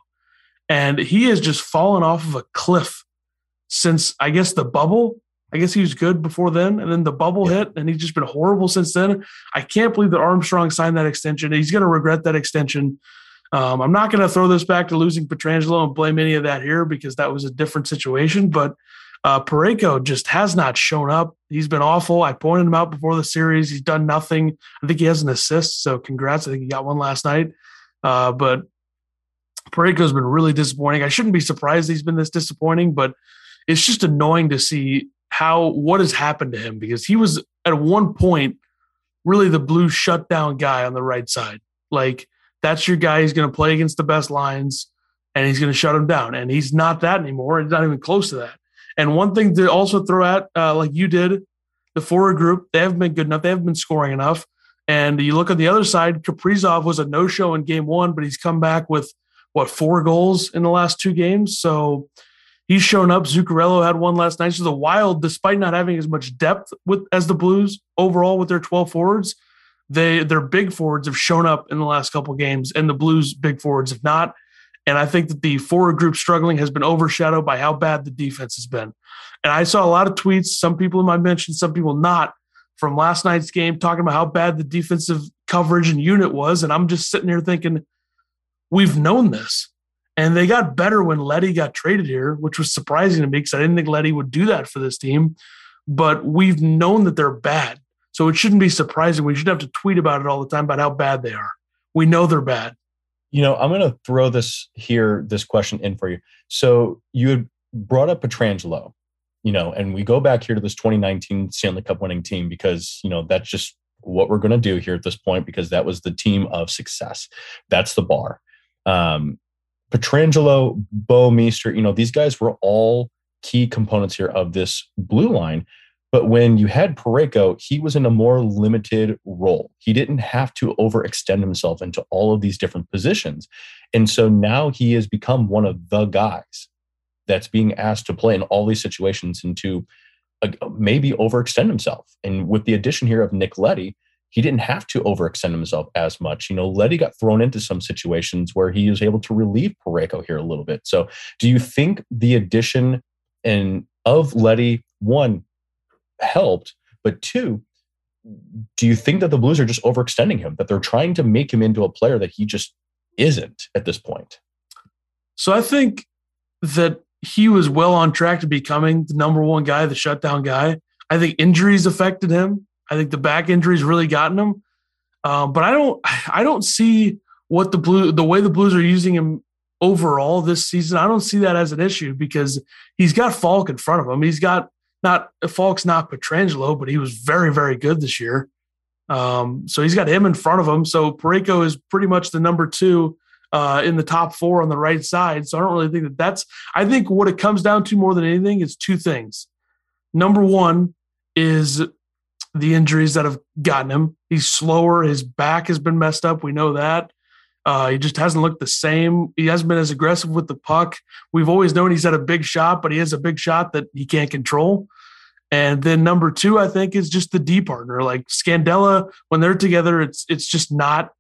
and 0.70 0.98
he 0.98 1.26
has 1.26 1.40
just 1.40 1.62
fallen 1.62 2.04
off 2.04 2.26
of 2.26 2.36
a 2.36 2.44
cliff 2.54 3.04
since 3.68 4.16
I 4.20 4.30
guess 4.30 4.54
the 4.54 4.66
bubble. 4.66 5.20
I 5.54 5.58
guess 5.58 5.74
he 5.74 5.82
was 5.82 5.94
good 5.94 6.24
before 6.24 6.50
then, 6.50 6.80
and 6.80 6.92
then 6.92 7.04
the 7.04 7.12
bubble 7.12 7.50
yeah. 7.50 7.60
hit, 7.60 7.74
and 7.76 7.88
he's 7.88 8.00
just 8.00 8.16
been 8.16 8.24
horrible 8.24 8.68
since 8.68 8.92
then. 8.94 9.24
I 9.54 9.62
can't 9.62 9.94
believe 9.94 10.10
that 10.10 10.20
Armstrong 10.20 10.72
signed 10.72 10.98
that 10.98 11.06
extension. 11.06 11.52
He's 11.52 11.70
going 11.70 11.84
to 11.84 11.88
regret 11.88 12.24
that 12.24 12.36
extension. 12.36 13.00
Um, 13.54 13.82
I'm 13.82 13.92
not 13.92 14.12
going 14.12 14.22
to 14.22 14.28
throw 14.28 14.48
this 14.48 14.64
back 14.64 14.88
to 14.88 14.98
losing 14.98 15.28
Pietrangelo 15.28 15.86
and 15.86 15.94
blame 15.94 16.18
any 16.18 16.34
of 16.34 16.44
that 16.44 16.64
here 16.64 16.86
because 16.86 17.16
that 17.18 17.32
was 17.32 17.46
a 17.46 17.52
different 17.52 17.88
situation. 17.88 18.50
But 18.50 18.76
uh, 19.24 19.44
Parayko 19.44 20.04
just 20.04 20.28
has 20.28 20.56
not 20.56 20.76
shown 20.76 21.12
up. 21.12 21.38
He's 21.50 21.68
been 21.68 21.84
awful. 21.84 22.24
I 22.24 22.34
pointed 22.34 22.66
him 22.66 22.74
out 22.74 22.90
before 22.90 23.16
the 23.16 23.24
series. 23.24 23.70
He's 23.70 23.82
done 23.82 24.08
nothing. 24.08 24.58
I 24.82 24.88
think 24.88 25.00
he 25.00 25.06
has 25.06 25.22
an 25.22 25.30
assist, 25.30 25.84
so 25.84 26.00
congrats. 26.00 26.48
I 26.48 26.52
think 26.52 26.64
he 26.64 26.68
got 26.68 26.84
one 26.84 26.98
last 26.98 27.26
night. 27.26 27.52
Uh, 28.04 28.32
but 28.32 28.64
Parayko's 29.72 30.14
been 30.14 30.26
really 30.26 30.52
disappointing. 30.52 31.04
I 31.04 31.10
shouldn't 31.10 31.34
be 31.34 31.40
surprised 31.40 31.90
he's 31.90 32.04
been 32.04 32.16
this 32.16 32.32
disappointing, 32.32 32.94
but 32.94 33.14
it's 33.68 33.86
just 33.86 34.04
annoying 34.04 34.50
to 34.50 34.60
see 34.60 35.10
how 35.30 35.68
what 35.68 36.00
has 36.00 36.12
happened 36.12 36.54
to 36.54 36.60
him 36.60 36.80
because 36.80 37.06
he 37.06 37.16
was 37.16 37.44
at 37.66 37.80
one 37.80 38.14
point 38.14 38.58
really 39.26 39.48
the 39.48 39.60
blue 39.60 39.90
shutdown 39.90 40.58
guy 40.58 40.86
on 40.86 40.94
the 40.94 41.04
right 41.04 41.30
side. 41.30 41.62
Like 41.92 42.28
that's 42.64 42.88
your 42.88 42.98
guy. 42.98 43.22
He's 43.22 43.34
going 43.34 43.48
to 43.48 43.56
play 43.56 43.76
against 43.76 43.98
the 43.98 44.04
best 44.04 44.32
lines 44.32 44.88
and 45.36 45.46
he's 45.46 45.60
going 45.60 45.72
to 45.72 45.78
shut 45.78 45.96
him 45.96 46.08
down. 46.08 46.34
And 46.34 46.50
he's 46.50 46.74
not 46.74 47.02
that 47.02 47.20
anymore. 47.20 47.62
He's 47.62 47.70
not 47.70 47.84
even 47.84 48.00
close 48.00 48.30
to 48.30 48.38
that. 48.38 48.56
And 48.98 49.16
one 49.16 49.36
thing 49.36 49.56
to 49.56 49.72
also 49.72 50.04
throw 50.04 50.26
at, 50.26 50.48
uh, 50.56 50.74
like 50.74 50.92
you 50.94 51.08
did, 51.08 51.44
the 51.94 52.02
forward 52.02 52.38
group, 52.38 52.70
they 52.74 52.80
haven't 52.80 53.00
been 53.00 53.14
good 53.14 53.28
enough. 53.28 53.42
They 53.42 53.50
haven't 53.50 53.66
been 53.66 53.76
scoring 53.76 54.14
enough. 54.14 54.48
And 54.88 55.20
you 55.22 55.36
look 55.36 55.50
on 55.50 55.58
the 55.58 55.68
other 55.68 55.84
side, 55.84 56.24
Kaprizov 56.24 56.84
was 56.84 57.00
a 57.00 57.06
no 57.06 57.28
show 57.28 57.54
in 57.54 57.64
game 57.64 57.86
one, 57.86 58.14
but 58.14 58.24
he's 58.24 58.38
come 58.38 58.60
back 58.60 58.90
with 58.90 59.14
what 59.54 59.70
four 59.70 60.04
goals 60.04 60.54
in 60.54 60.64
the 60.64 60.70
last 60.70 61.00
two 61.00 61.14
games. 61.14 61.60
So 61.60 62.10
he's 62.68 62.84
shown 62.84 63.12
up. 63.12 63.24
Zuccarello 63.24 63.86
had 63.86 63.96
one 63.96 64.16
last 64.16 64.40
night. 64.40 64.54
So 64.54 64.64
the 64.64 64.72
Wild, 64.72 65.22
despite 65.22 65.60
not 65.60 65.74
having 65.74 65.98
as 65.98 66.08
much 66.08 66.38
depth 66.38 66.74
with 66.86 67.06
as 67.12 67.28
the 67.28 67.36
Blues 67.36 67.82
overall 67.98 68.38
with 68.38 68.50
their 68.50 68.60
12 68.60 68.92
forwards, 68.92 69.36
they 69.94 70.24
their 70.24 70.42
big 70.42 70.74
forwards 70.74 71.08
have 71.08 71.18
shown 71.18 71.46
up 71.46 71.68
in 71.72 71.80
the 71.80 71.86
last 71.86 72.12
couple 72.12 72.34
games, 72.36 72.72
and 72.72 72.90
the 72.90 72.94
Blues 72.94 73.34
big 73.34 73.62
forwards 73.62 73.92
have 73.92 74.04
not. 74.04 74.34
And 74.86 74.98
I 74.98 75.06
think 75.06 75.30
that 75.30 75.42
the 75.42 75.58
forward 75.60 75.98
group 75.98 76.16
struggling 76.16 76.58
has 76.58 76.70
been 76.70 76.84
overshadowed 76.84 77.46
by 77.46 77.58
how 77.58 77.74
bad 77.74 78.04
the 78.04 78.12
defense 78.12 78.56
has 78.56 78.68
been. 78.68 78.94
And 79.44 79.54
I 79.54 79.64
saw 79.64 79.86
a 79.86 79.88
lot 79.88 80.08
of 80.08 80.16
tweets, 80.16 80.48
some 80.48 80.76
people 80.76 81.00
in 81.00 81.06
my 81.06 81.18
mention, 81.18 81.54
some 81.54 81.74
people 81.74 81.96
not, 81.96 82.34
from 82.78 82.98
last 82.98 83.24
night's 83.24 83.52
game 83.52 83.80
talking 83.80 84.02
about 84.02 84.14
how 84.14 84.26
bad 84.26 84.58
the 84.58 84.64
defensive 84.64 85.22
coverage 85.48 85.90
and 85.90 86.02
unit 86.02 86.34
was. 86.34 86.64
And 86.64 86.74
I'm 86.74 86.88
just 86.88 87.10
sitting 87.10 87.30
here 87.30 87.40
thinking, 87.40 87.86
we've 88.72 88.98
known 88.98 89.32
this. 89.32 89.70
And 90.16 90.36
they 90.36 90.48
got 90.48 90.76
better 90.76 91.04
when 91.04 91.20
Leddy 91.20 91.54
got 91.54 91.74
traded 91.74 92.06
here, 92.06 92.36
which 92.36 92.60
was 92.60 92.74
surprising 92.74 93.22
to 93.22 93.28
me 93.28 93.40
because 93.40 93.54
I 93.54 93.60
didn't 93.60 93.76
think 93.76 93.88
Leddy 93.88 94.12
would 94.12 94.32
do 94.32 94.46
that 94.48 94.68
for 94.68 94.80
this 94.80 94.98
team. 94.98 95.36
But 95.88 96.26
we've 96.26 96.62
known 96.62 97.06
that 97.06 97.16
they're 97.16 97.32
bad. 97.32 97.80
So 98.14 98.30
it 98.30 98.36
shouldn't 98.36 98.62
be 98.62 98.70
surprising. 98.70 99.26
We 99.26 99.36
should 99.36 99.48
have 99.48 99.58
to 99.60 99.68
tweet 99.68 99.98
about 99.98 100.22
it 100.22 100.28
all 100.28 100.40
the 100.40 100.50
time 100.50 100.64
about 100.66 100.80
how 100.80 100.92
bad 100.92 101.24
they 101.24 101.34
are. 101.34 101.52
We 101.94 102.06
know 102.06 102.26
they're 102.26 102.42
bad. 102.42 102.76
You 103.32 103.42
know, 103.42 103.56
I'm 103.56 103.70
going 103.70 103.82
to 103.82 103.98
throw 104.06 104.30
this 104.30 104.70
here, 104.76 105.26
this 105.28 105.44
question 105.44 105.80
in 105.80 105.98
for 105.98 106.08
you. 106.08 106.20
So 106.48 107.02
you 107.12 107.30
had 107.30 107.50
brought 107.74 108.10
up 108.10 108.22
Pietrangelo, 108.22 108.94
you 109.44 109.52
know, 109.52 109.74
and 109.74 109.94
we 109.94 110.04
go 110.04 110.20
back 110.20 110.44
here 110.44 110.56
to 110.56 110.62
this 110.62 110.76
2019 110.76 111.52
Stanley 111.52 111.82
Cup 111.82 112.02
winning 112.02 112.22
team 112.22 112.48
because, 112.48 113.00
you 113.04 113.10
know, 113.10 113.24
that's 113.24 113.50
just 113.50 113.76
what 114.02 114.30
we're 114.30 114.38
going 114.38 114.52
to 114.52 114.58
do 114.58 114.78
here 114.78 114.94
at 114.94 115.04
this 115.04 115.18
point 115.18 115.46
because 115.46 115.70
that 115.70 115.86
was 115.86 116.02
the 116.02 116.12
team 116.12 116.46
of 116.48 116.70
success. 116.70 117.28
That's 117.70 117.96
the 117.96 118.04
bar. 118.04 118.40
Um, 118.86 119.40
Pietrangelo, 119.92 120.86
Bo 120.92 121.32
Bouwmeester, 121.32 121.76
you 121.76 121.82
know, 121.82 121.92
these 121.94 122.12
guys 122.12 122.40
were 122.40 122.56
all 122.62 123.10
key 123.42 123.68
components 123.68 124.16
here 124.16 124.28
of 124.28 124.54
this 124.54 124.90
blue 124.98 125.30
line. 125.30 125.66
But 126.14 126.30
when 126.30 126.60
you 126.60 126.68
had 126.68 126.96
Parayko, 126.96 127.60
he 127.60 127.80
was 127.80 127.96
in 127.96 128.06
a 128.06 128.12
more 128.12 128.40
limited 128.44 129.20
role. 129.26 129.72
He 129.80 129.94
didn't 129.94 130.20
have 130.20 130.54
to 130.54 130.76
overextend 130.76 131.40
himself 131.40 131.82
into 131.82 132.06
all 132.12 132.36
of 132.36 132.40
these 132.40 132.60
different 132.60 132.92
positions. 132.92 133.48
And 133.96 134.08
so 134.08 134.30
now 134.30 134.70
he 134.70 134.94
has 134.94 135.08
become 135.08 135.50
one 135.50 135.66
of 135.66 135.90
the 135.90 136.06
guys 136.06 136.70
that's 137.26 137.48
being 137.48 137.74
asked 137.74 138.06
to 138.06 138.14
play 138.14 138.36
in 138.36 138.44
all 138.44 138.68
these 138.68 138.82
situations 138.82 139.44
and 139.44 139.58
to 139.58 139.88
uh, 140.44 140.52
maybe 140.78 141.14
overextend 141.14 141.68
himself. 141.68 142.06
And 142.24 142.48
with 142.48 142.66
the 142.66 142.76
addition 142.76 143.08
here 143.08 143.24
of 143.24 143.34
Nick 143.34 143.58
Leddy, 143.58 143.98
he 144.30 144.42
didn't 144.42 144.60
have 144.60 144.86
to 144.88 145.02
overextend 145.02 145.52
himself 145.52 145.88
as 145.96 146.22
much. 146.22 146.48
You 146.48 146.56
know, 146.56 146.70
Leddy 146.70 146.98
got 146.98 147.18
thrown 147.20 147.42
into 147.42 147.60
some 147.60 147.82
situations 147.82 148.52
where 148.54 148.72
he 148.72 148.88
was 148.88 149.02
able 149.02 149.20
to 149.22 149.34
relieve 149.34 149.74
Parayko 149.84 150.24
here 150.28 150.38
a 150.38 150.44
little 150.44 150.66
bit. 150.66 150.82
So, 150.84 151.08
do 151.40 151.50
you 151.50 151.58
think 151.58 152.04
the 152.12 152.36
addition 152.36 153.02
and 153.44 153.88
of 154.06 154.36
Leddy, 154.36 154.84
one 155.00 155.44
helped, 156.24 156.76
but 157.04 157.22
two, 157.22 157.62
do 158.78 158.88
you 158.88 158.96
think 158.96 159.20
that 159.20 159.30
the 159.30 159.38
Blues 159.38 159.60
are 159.60 159.66
just 159.66 159.84
overextending 159.84 160.40
him? 160.40 160.56
That 160.56 160.68
they're 160.68 160.80
trying 160.80 161.14
to 161.16 161.24
make 161.24 161.54
him 161.54 161.62
into 161.62 161.84
a 161.84 161.90
player 161.90 162.18
that 162.20 162.32
he 162.32 162.46
just 162.46 162.74
isn't 163.18 163.64
at 163.76 163.86
this 163.86 163.98
point? 163.98 164.40
So 165.36 165.52
I 165.52 165.62
think 165.62 166.06
that 166.62 167.02
he 167.22 167.50
was 167.50 167.70
well 167.70 167.94
on 167.94 168.12
track 168.12 168.40
to 168.42 168.48
becoming 168.48 169.06
the 169.06 169.14
number 169.14 169.42
one 169.42 169.64
guy, 169.64 169.86
the 169.86 169.96
shutdown 169.96 170.44
guy. 170.44 170.80
I 171.10 171.20
think 171.20 171.36
injuries 171.38 171.86
affected 171.86 172.30
him. 172.30 172.68
I 172.90 172.96
think 172.96 173.12
the 173.12 173.18
back 173.18 173.50
injuries 173.50 173.84
really 173.84 174.08
gotten 174.08 174.40
him. 174.40 174.64
Um, 175.24 175.54
but 175.54 175.64
I 175.64 175.72
don't 175.72 176.02
I 176.28 176.44
don't 176.44 176.64
see 176.64 177.20
what 177.48 177.72
the 177.72 177.78
blue 177.78 178.12
the 178.12 178.24
way 178.24 178.42
the 178.42 178.50
Blues 178.50 178.76
are 178.76 178.82
using 178.82 179.14
him 179.14 179.44
overall 179.80 180.42
this 180.42 180.68
season. 180.68 180.98
I 180.98 181.08
don't 181.08 181.22
see 181.22 181.40
that 181.40 181.56
as 181.56 181.72
an 181.72 181.80
issue 181.80 182.14
because 182.14 182.62
he's 182.98 183.14
got 183.14 183.34
Faulk 183.34 183.70
in 183.70 183.78
front 183.78 184.02
of 184.02 184.08
him. 184.08 184.22
He's 184.22 184.40
got 184.40 184.70
not 185.04 185.30
Faulk's 185.48 185.86
not 185.86 186.12
Pietrangelo, 186.12 186.78
but 186.78 186.88
he 186.88 186.98
was 186.98 187.14
very 187.14 187.54
very 187.54 187.76
good 187.76 188.02
this 188.02 188.20
year. 188.20 188.50
Um, 189.10 189.68
so 189.68 189.82
he's 189.82 189.96
got 189.96 190.08
him 190.08 190.26
in 190.26 190.34
front 190.34 190.62
of 190.62 190.68
him. 190.68 190.86
So 190.86 191.12
Parayko 191.12 191.66
is 191.66 191.76
pretty 191.76 192.08
much 192.08 192.32
the 192.32 192.40
number 192.40 192.68
two 192.68 193.18
uh, 193.52 193.84
in 193.86 193.98
the 193.98 194.04
top 194.04 194.34
four 194.34 194.62
on 194.64 194.70
the 194.70 194.78
right 194.78 195.04
side. 195.04 195.48
So 195.48 195.58
I 195.58 195.62
don't 195.62 195.74
really 195.74 195.90
think 195.90 196.04
that 196.04 196.18
that's. 196.18 196.46
I 196.74 196.86
think 196.86 197.10
what 197.10 197.28
it 197.28 197.38
comes 197.38 197.62
down 197.62 197.84
to 197.86 197.98
more 197.98 198.14
than 198.14 198.24
anything 198.24 198.62
is 198.62 198.76
two 198.76 198.98
things. 198.98 199.48
Number 200.14 200.42
one 200.42 200.96
is 201.36 201.82
the 202.56 202.74
injuries 202.74 203.16
that 203.16 203.26
have 203.26 203.40
gotten 203.62 203.92
him. 203.92 204.18
He's 204.30 204.48
slower. 204.48 205.04
His 205.04 205.24
back 205.24 205.68
has 205.68 205.80
been 205.80 206.00
messed 206.00 206.26
up. 206.26 206.44
We 206.44 206.52
know 206.52 206.74
that. 206.74 207.12
Uh, 207.66 207.92
he 207.92 207.98
just 207.98 208.18
hasn't 208.18 208.42
looked 208.42 208.60
the 208.60 208.68
same. 208.68 209.34
He 209.38 209.48
hasn't 209.48 209.70
been 209.70 209.78
as 209.78 209.92
aggressive 209.92 210.30
with 210.30 210.48
the 210.48 210.56
puck. 210.56 210.98
We've 211.32 211.50
always 211.50 211.74
known 211.74 211.92
he's 211.92 212.04
had 212.04 212.14
a 212.14 212.20
big 212.20 212.44
shot, 212.44 212.82
but 212.82 212.92
he 212.92 212.98
has 212.98 213.14
a 213.14 213.18
big 213.18 213.40
shot 213.40 213.74
that 213.74 213.86
he 213.94 214.06
can't 214.06 214.30
control. 214.30 214.88
And 215.50 215.84
then 215.84 216.04
number 216.04 216.32
two, 216.32 216.58
I 216.58 216.68
think, 216.68 216.96
is 216.96 217.10
just 217.10 217.32
the 217.32 217.40
D 217.40 217.62
partner. 217.62 218.02
Like 218.02 218.28
Scandella, 218.28 219.12
when 219.30 219.40
they're 219.40 219.54
together, 219.54 220.02
it's 220.02 220.26
it's 220.28 220.48
just 220.48 220.72
not 220.72 221.12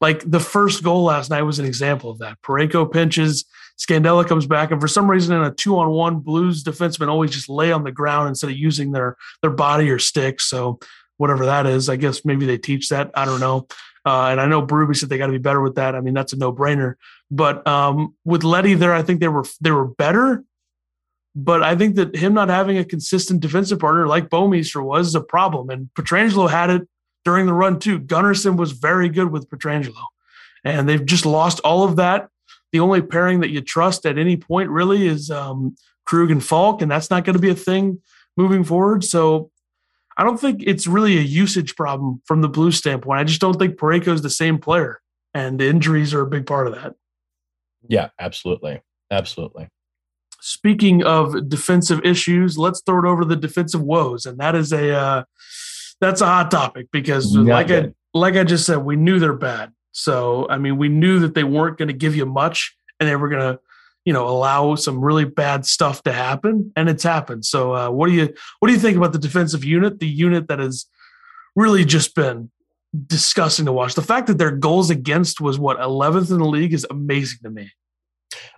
like 0.00 0.28
the 0.28 0.40
first 0.40 0.82
goal 0.82 1.04
last 1.04 1.30
night 1.30 1.42
was 1.42 1.58
an 1.58 1.66
example 1.66 2.10
of 2.10 2.18
that. 2.18 2.40
Parayko 2.42 2.90
pinches, 2.90 3.44
Scandella 3.78 4.26
comes 4.26 4.46
back, 4.46 4.70
and 4.70 4.80
for 4.80 4.88
some 4.88 5.10
reason, 5.10 5.36
in 5.36 5.42
a 5.42 5.52
two-on-one, 5.52 6.20
Blues 6.20 6.64
defensemen 6.64 7.08
always 7.08 7.30
just 7.30 7.48
lay 7.48 7.70
on 7.70 7.84
the 7.84 7.92
ground 7.92 8.28
instead 8.28 8.50
of 8.50 8.56
using 8.56 8.92
their 8.92 9.16
their 9.42 9.50
body 9.50 9.90
or 9.90 9.98
stick. 9.98 10.40
So 10.40 10.78
whatever 11.18 11.46
that 11.46 11.66
is, 11.66 11.88
I 11.88 11.96
guess 11.96 12.24
maybe 12.24 12.46
they 12.46 12.58
teach 12.58 12.88
that. 12.88 13.10
I 13.14 13.24
don't 13.24 13.40
know. 13.40 13.68
Uh, 14.06 14.28
and 14.28 14.40
I 14.40 14.46
know 14.46 14.64
Berube 14.64 14.96
said 14.96 15.08
they 15.08 15.18
got 15.18 15.26
to 15.26 15.32
be 15.32 15.38
better 15.38 15.60
with 15.60 15.74
that. 15.74 15.96
I 15.96 16.00
mean, 16.00 16.14
that's 16.14 16.32
a 16.32 16.36
no-brainer. 16.36 16.94
But 17.28 17.66
um, 17.66 18.14
with 18.24 18.44
Leddy 18.44 18.74
there, 18.74 18.94
I 18.94 19.02
think 19.02 19.18
they 19.18 19.26
were 19.26 19.44
they 19.60 19.72
were 19.72 19.86
better. 19.86 20.44
But 21.34 21.62
I 21.64 21.74
think 21.74 21.96
that 21.96 22.14
him 22.14 22.32
not 22.32 22.48
having 22.48 22.78
a 22.78 22.84
consistent 22.84 23.40
defensive 23.40 23.80
partner 23.80 24.06
like 24.06 24.28
Bouwmeester 24.28 24.82
was 24.82 25.14
a 25.14 25.20
problem. 25.20 25.68
And 25.70 25.90
Pietrangelo 25.94 26.48
had 26.48 26.70
it 26.70 26.88
during 27.24 27.46
the 27.46 27.52
run 27.52 27.80
too. 27.80 27.98
Gunnarsson 27.98 28.56
was 28.56 28.72
very 28.72 29.08
good 29.08 29.32
with 29.32 29.50
Pietrangelo, 29.50 30.04
and 30.64 30.88
they've 30.88 31.04
just 31.04 31.26
lost 31.26 31.60
all 31.64 31.82
of 31.82 31.96
that. 31.96 32.28
The 32.72 32.80
only 32.80 33.02
pairing 33.02 33.40
that 33.40 33.50
you 33.50 33.60
trust 33.60 34.06
at 34.06 34.18
any 34.18 34.36
point 34.36 34.70
really 34.70 35.06
is 35.08 35.30
um, 35.30 35.76
Krug 36.04 36.30
and 36.30 36.42
Faulk, 36.42 36.80
and 36.80 36.90
that's 36.90 37.10
not 37.10 37.24
going 37.24 37.34
to 37.34 37.42
be 37.42 37.50
a 37.50 37.56
thing 37.56 38.00
moving 38.36 38.62
forward. 38.62 39.02
So 39.02 39.50
I 40.16 40.24
don't 40.24 40.40
think 40.40 40.62
it's 40.66 40.86
really 40.86 41.18
a 41.18 41.22
usage 41.22 41.76
problem 41.76 42.22
from 42.24 42.40
the 42.40 42.48
Blues 42.48 42.76
standpoint. 42.76 43.20
I 43.20 43.24
just 43.24 43.40
don't 43.40 43.58
think 43.58 43.76
Parayko 43.76 44.08
is 44.08 44.22
the 44.22 44.30
same 44.30 44.58
player, 44.58 45.00
and 45.34 45.60
injuries 45.60 46.14
are 46.14 46.22
a 46.22 46.26
big 46.26 46.46
part 46.46 46.66
of 46.66 46.74
that. 46.74 46.94
Yeah, 47.88 48.08
absolutely, 48.18 48.80
absolutely. 49.10 49.68
Speaking 50.40 51.02
of 51.02 51.48
defensive 51.48 52.00
issues, 52.04 52.56
let's 52.56 52.80
throw 52.80 52.98
it 52.98 53.08
over 53.08 53.24
the 53.24 53.36
defensive 53.36 53.82
woes, 53.82 54.26
and 54.26 54.38
that 54.38 54.54
is 54.54 54.72
a 54.72 54.94
uh, 54.94 55.24
that's 56.00 56.20
a 56.20 56.26
hot 56.26 56.50
topic 56.50 56.88
because 56.92 57.34
Not 57.34 57.46
like 57.46 57.66
good. 57.68 57.94
I 58.14 58.18
like 58.18 58.36
I 58.36 58.44
just 58.44 58.64
said, 58.66 58.78
we 58.78 58.96
knew 58.96 59.18
they're 59.18 59.34
bad. 59.34 59.72
So 59.92 60.46
I 60.48 60.58
mean, 60.58 60.78
we 60.78 60.88
knew 60.88 61.18
that 61.20 61.34
they 61.34 61.44
weren't 61.44 61.78
going 61.78 61.88
to 61.88 61.94
give 61.94 62.16
you 62.16 62.26
much, 62.26 62.76
and 63.00 63.08
they 63.08 63.16
were 63.16 63.28
going 63.28 63.42
to, 63.42 63.60
you 64.06 64.12
know, 64.14 64.26
allow 64.26 64.74
some 64.76 65.04
really 65.04 65.26
bad 65.26 65.66
stuff 65.66 66.02
to 66.04 66.12
happen, 66.12 66.72
and 66.76 66.88
it's 66.88 67.02
happened. 67.02 67.44
So 67.44 67.74
uh, 67.74 67.90
what 67.90 68.06
do 68.06 68.14
you 68.14 68.32
what 68.60 68.68
do 68.68 68.74
you 68.74 68.80
think 68.80 68.96
about 68.96 69.12
the 69.12 69.18
defensive 69.18 69.64
unit, 69.64 70.00
the 70.00 70.08
unit 70.08 70.48
that 70.48 70.58
has 70.58 70.86
really 71.54 71.84
just 71.84 72.14
been 72.14 72.50
disgusting 73.06 73.66
to 73.66 73.72
watch? 73.72 73.94
The 73.94 74.02
fact 74.02 74.28
that 74.28 74.38
their 74.38 74.52
goals 74.52 74.88
against 74.88 75.40
was 75.42 75.58
what 75.58 75.78
11th 75.78 76.30
in 76.30 76.38
the 76.38 76.46
league 76.46 76.72
is 76.72 76.86
amazing 76.88 77.40
to 77.42 77.50
me. 77.50 77.70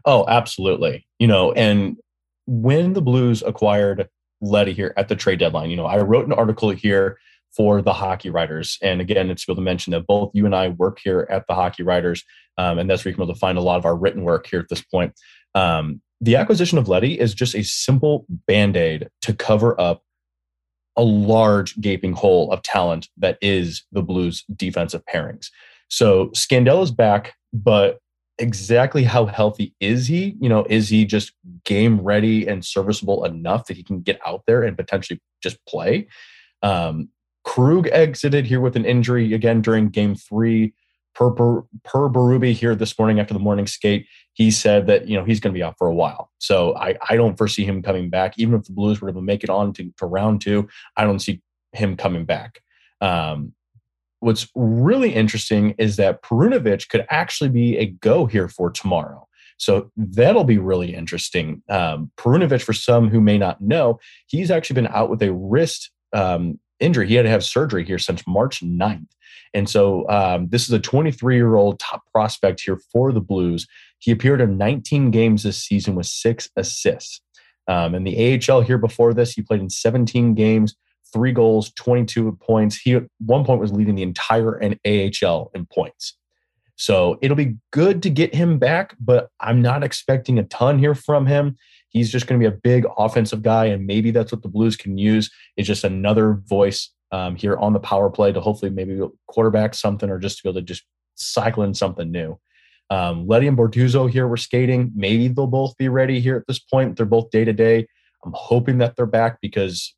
Oh, 0.04 0.24
absolutely. 0.28 1.08
You 1.18 1.26
know, 1.26 1.52
and 1.52 1.96
when 2.46 2.92
the 2.92 3.02
Blues 3.02 3.42
acquired 3.42 4.08
Leddy 4.40 4.72
here 4.72 4.94
at 4.96 5.08
the 5.08 5.16
trade 5.16 5.38
deadline. 5.38 5.70
You 5.70 5.76
know, 5.76 5.86
I 5.86 5.98
wrote 5.98 6.26
an 6.26 6.32
article 6.32 6.70
here 6.70 7.18
for 7.56 7.82
the 7.82 7.92
Hockey 7.92 8.30
Writers, 8.30 8.78
and 8.82 9.00
again, 9.00 9.30
it's 9.30 9.48
able 9.48 9.56
to 9.56 9.62
mention 9.62 9.92
that 9.92 10.06
both 10.06 10.30
you 10.34 10.46
and 10.46 10.54
I 10.54 10.68
work 10.68 10.98
here 11.02 11.26
at 11.30 11.46
the 11.48 11.54
Hockey 11.54 11.82
Writers, 11.82 12.24
um, 12.56 12.78
and 12.78 12.88
that's 12.88 13.04
where 13.04 13.10
you 13.10 13.14
can 13.14 13.24
able 13.24 13.34
to 13.34 13.40
find 13.40 13.58
a 13.58 13.62
lot 13.62 13.78
of 13.78 13.84
our 13.84 13.96
written 13.96 14.22
work 14.22 14.46
here 14.46 14.60
at 14.60 14.68
this 14.68 14.82
point. 14.82 15.12
Um, 15.54 16.00
the 16.20 16.36
acquisition 16.36 16.78
of 16.78 16.88
Leddy 16.88 17.18
is 17.18 17.34
just 17.34 17.54
a 17.54 17.62
simple 17.62 18.26
band 18.46 18.76
aid 18.76 19.08
to 19.22 19.32
cover 19.32 19.80
up 19.80 20.02
a 20.96 21.02
large 21.02 21.80
gaping 21.80 22.12
hole 22.12 22.50
of 22.52 22.62
talent 22.62 23.08
that 23.16 23.38
is 23.40 23.84
the 23.92 24.02
Blues 24.02 24.44
defensive 24.54 25.02
pairings. 25.12 25.48
So 25.88 26.26
Scandella's 26.34 26.90
back, 26.90 27.34
but 27.52 28.00
exactly 28.38 29.04
how 29.04 29.26
healthy 29.26 29.74
is 29.80 30.08
he? 30.08 30.36
You 30.40 30.48
know, 30.48 30.66
is 30.68 30.88
he 30.88 31.04
just 31.04 31.32
game 31.64 32.00
ready 32.00 32.46
and 32.46 32.64
serviceable 32.64 33.24
enough 33.24 33.66
that 33.66 33.76
he 33.76 33.84
can 33.84 34.00
get 34.00 34.20
out 34.26 34.42
there 34.46 34.64
and 34.64 34.76
potentially 34.76 35.20
just 35.42 35.64
play? 35.66 36.08
Um, 36.62 37.08
Krug 37.48 37.88
exited 37.92 38.44
here 38.44 38.60
with 38.60 38.76
an 38.76 38.84
injury 38.84 39.32
again 39.32 39.62
during 39.62 39.88
game 39.88 40.14
three. 40.14 40.74
Per, 41.14 41.30
per, 41.30 41.62
Berube 42.08 42.52
here 42.52 42.74
this 42.74 42.96
morning 42.98 43.18
after 43.18 43.32
the 43.32 43.40
morning 43.40 43.66
skate, 43.66 44.06
he 44.34 44.50
said 44.50 44.86
that 44.86 45.08
you 45.08 45.16
know 45.16 45.24
he's 45.24 45.40
going 45.40 45.54
to 45.54 45.58
be 45.58 45.62
out 45.62 45.76
for 45.78 45.86
a 45.86 45.94
while. 45.94 46.30
So 46.36 46.76
I, 46.76 46.96
I 47.08 47.16
don't 47.16 47.38
foresee 47.38 47.64
him 47.64 47.82
coming 47.82 48.10
back. 48.10 48.38
Even 48.38 48.54
if 48.54 48.64
the 48.64 48.72
Blues 48.72 49.00
were 49.00 49.10
to 49.10 49.22
make 49.22 49.42
it 49.42 49.48
on 49.48 49.72
to, 49.72 49.90
to 49.96 50.06
round 50.06 50.42
two, 50.42 50.68
I 50.98 51.04
don't 51.04 51.20
see 51.20 51.40
him 51.72 51.96
coming 51.96 52.26
back. 52.26 52.60
Um, 53.00 53.54
what's 54.20 54.46
really 54.54 55.14
interesting 55.14 55.74
is 55.78 55.96
that 55.96 56.22
Perunovich 56.22 56.90
could 56.90 57.06
actually 57.08 57.50
be 57.50 57.78
a 57.78 57.86
go 57.86 58.26
here 58.26 58.48
for 58.48 58.70
tomorrow. 58.70 59.26
So 59.56 59.90
that'll 59.96 60.44
be 60.44 60.58
really 60.58 60.94
interesting. 60.94 61.62
Um, 61.70 62.10
Perunovich, 62.18 62.62
for 62.62 62.74
some 62.74 63.08
who 63.08 63.22
may 63.22 63.38
not 63.38 63.62
know, 63.62 64.00
he's 64.26 64.50
actually 64.50 64.74
been 64.74 64.88
out 64.88 65.08
with 65.08 65.22
a 65.22 65.32
wrist 65.32 65.90
um, 66.12 66.60
injury. 66.80 67.08
He 67.08 67.14
had 67.14 67.22
to 67.22 67.30
have 67.30 67.44
surgery 67.44 67.84
here 67.84 67.98
since 67.98 68.26
March 68.26 68.60
9th. 68.60 69.08
And 69.54 69.68
so 69.68 70.08
um, 70.08 70.48
this 70.48 70.64
is 70.64 70.72
a 70.72 70.78
23 70.78 71.36
year 71.36 71.54
old 71.54 71.78
top 71.78 72.02
prospect 72.12 72.60
here 72.60 72.78
for 72.92 73.12
the 73.12 73.20
Blues. 73.20 73.66
He 73.98 74.10
appeared 74.10 74.40
in 74.40 74.58
19 74.58 75.10
games 75.10 75.42
this 75.42 75.62
season 75.62 75.94
with 75.94 76.06
six 76.06 76.48
assists. 76.56 77.20
Um, 77.66 77.94
in 77.94 78.04
the 78.04 78.40
AHL 78.48 78.62
here 78.62 78.78
before 78.78 79.12
this, 79.12 79.32
he 79.32 79.42
played 79.42 79.60
in 79.60 79.68
17 79.70 80.34
games 80.34 80.74
three 81.12 81.32
goals, 81.32 81.72
22 81.72 82.32
points. 82.40 82.76
He 82.76 82.94
at 82.94 83.04
one 83.18 83.44
point 83.44 83.60
was 83.60 83.72
leading 83.72 83.94
the 83.94 84.02
entire 84.02 84.60
AHL 84.62 85.50
in 85.54 85.66
points. 85.66 86.14
So 86.76 87.18
it'll 87.20 87.36
be 87.36 87.56
good 87.72 88.02
to 88.04 88.10
get 88.10 88.34
him 88.34 88.58
back, 88.58 88.94
but 89.00 89.30
I'm 89.40 89.60
not 89.60 89.82
expecting 89.82 90.38
a 90.38 90.44
ton 90.44 90.78
here 90.78 90.94
from 90.94 91.26
him. 91.26 91.56
He's 91.88 92.10
just 92.10 92.26
going 92.26 92.40
to 92.40 92.50
be 92.50 92.54
a 92.54 92.58
big 92.58 92.86
offensive 92.96 93.42
guy, 93.42 93.66
and 93.66 93.86
maybe 93.86 94.10
that's 94.10 94.32
what 94.32 94.42
the 94.42 94.48
Blues 94.48 94.76
can 94.76 94.98
use 94.98 95.30
is 95.56 95.66
just 95.66 95.84
another 95.84 96.34
voice 96.34 96.90
um, 97.12 97.36
here 97.36 97.56
on 97.56 97.72
the 97.72 97.80
power 97.80 98.10
play 98.10 98.32
to 98.32 98.40
hopefully 98.40 98.70
maybe 98.70 99.00
quarterback 99.26 99.74
something 99.74 100.10
or 100.10 100.18
just 100.18 100.38
to 100.38 100.42
be 100.42 100.50
able 100.50 100.60
to 100.60 100.66
just 100.66 100.84
cycle 101.14 101.62
in 101.62 101.74
something 101.74 102.10
new. 102.10 102.38
Um, 102.90 103.26
Leddy 103.26 103.46
and 103.46 103.56
Bortuzzo 103.56 104.08
here 104.08 104.26
were 104.26 104.36
skating. 104.36 104.92
Maybe 104.94 105.28
they'll 105.28 105.46
both 105.46 105.76
be 105.76 105.88
ready 105.88 106.20
here 106.20 106.36
at 106.36 106.46
this 106.46 106.58
point. 106.58 106.96
They're 106.96 107.06
both 107.06 107.30
day 107.30 107.44
to 107.44 107.52
day. 107.52 107.86
I'm 108.24 108.32
hoping 108.34 108.78
that 108.78 108.96
they're 108.96 109.06
back 109.06 109.40
because 109.40 109.94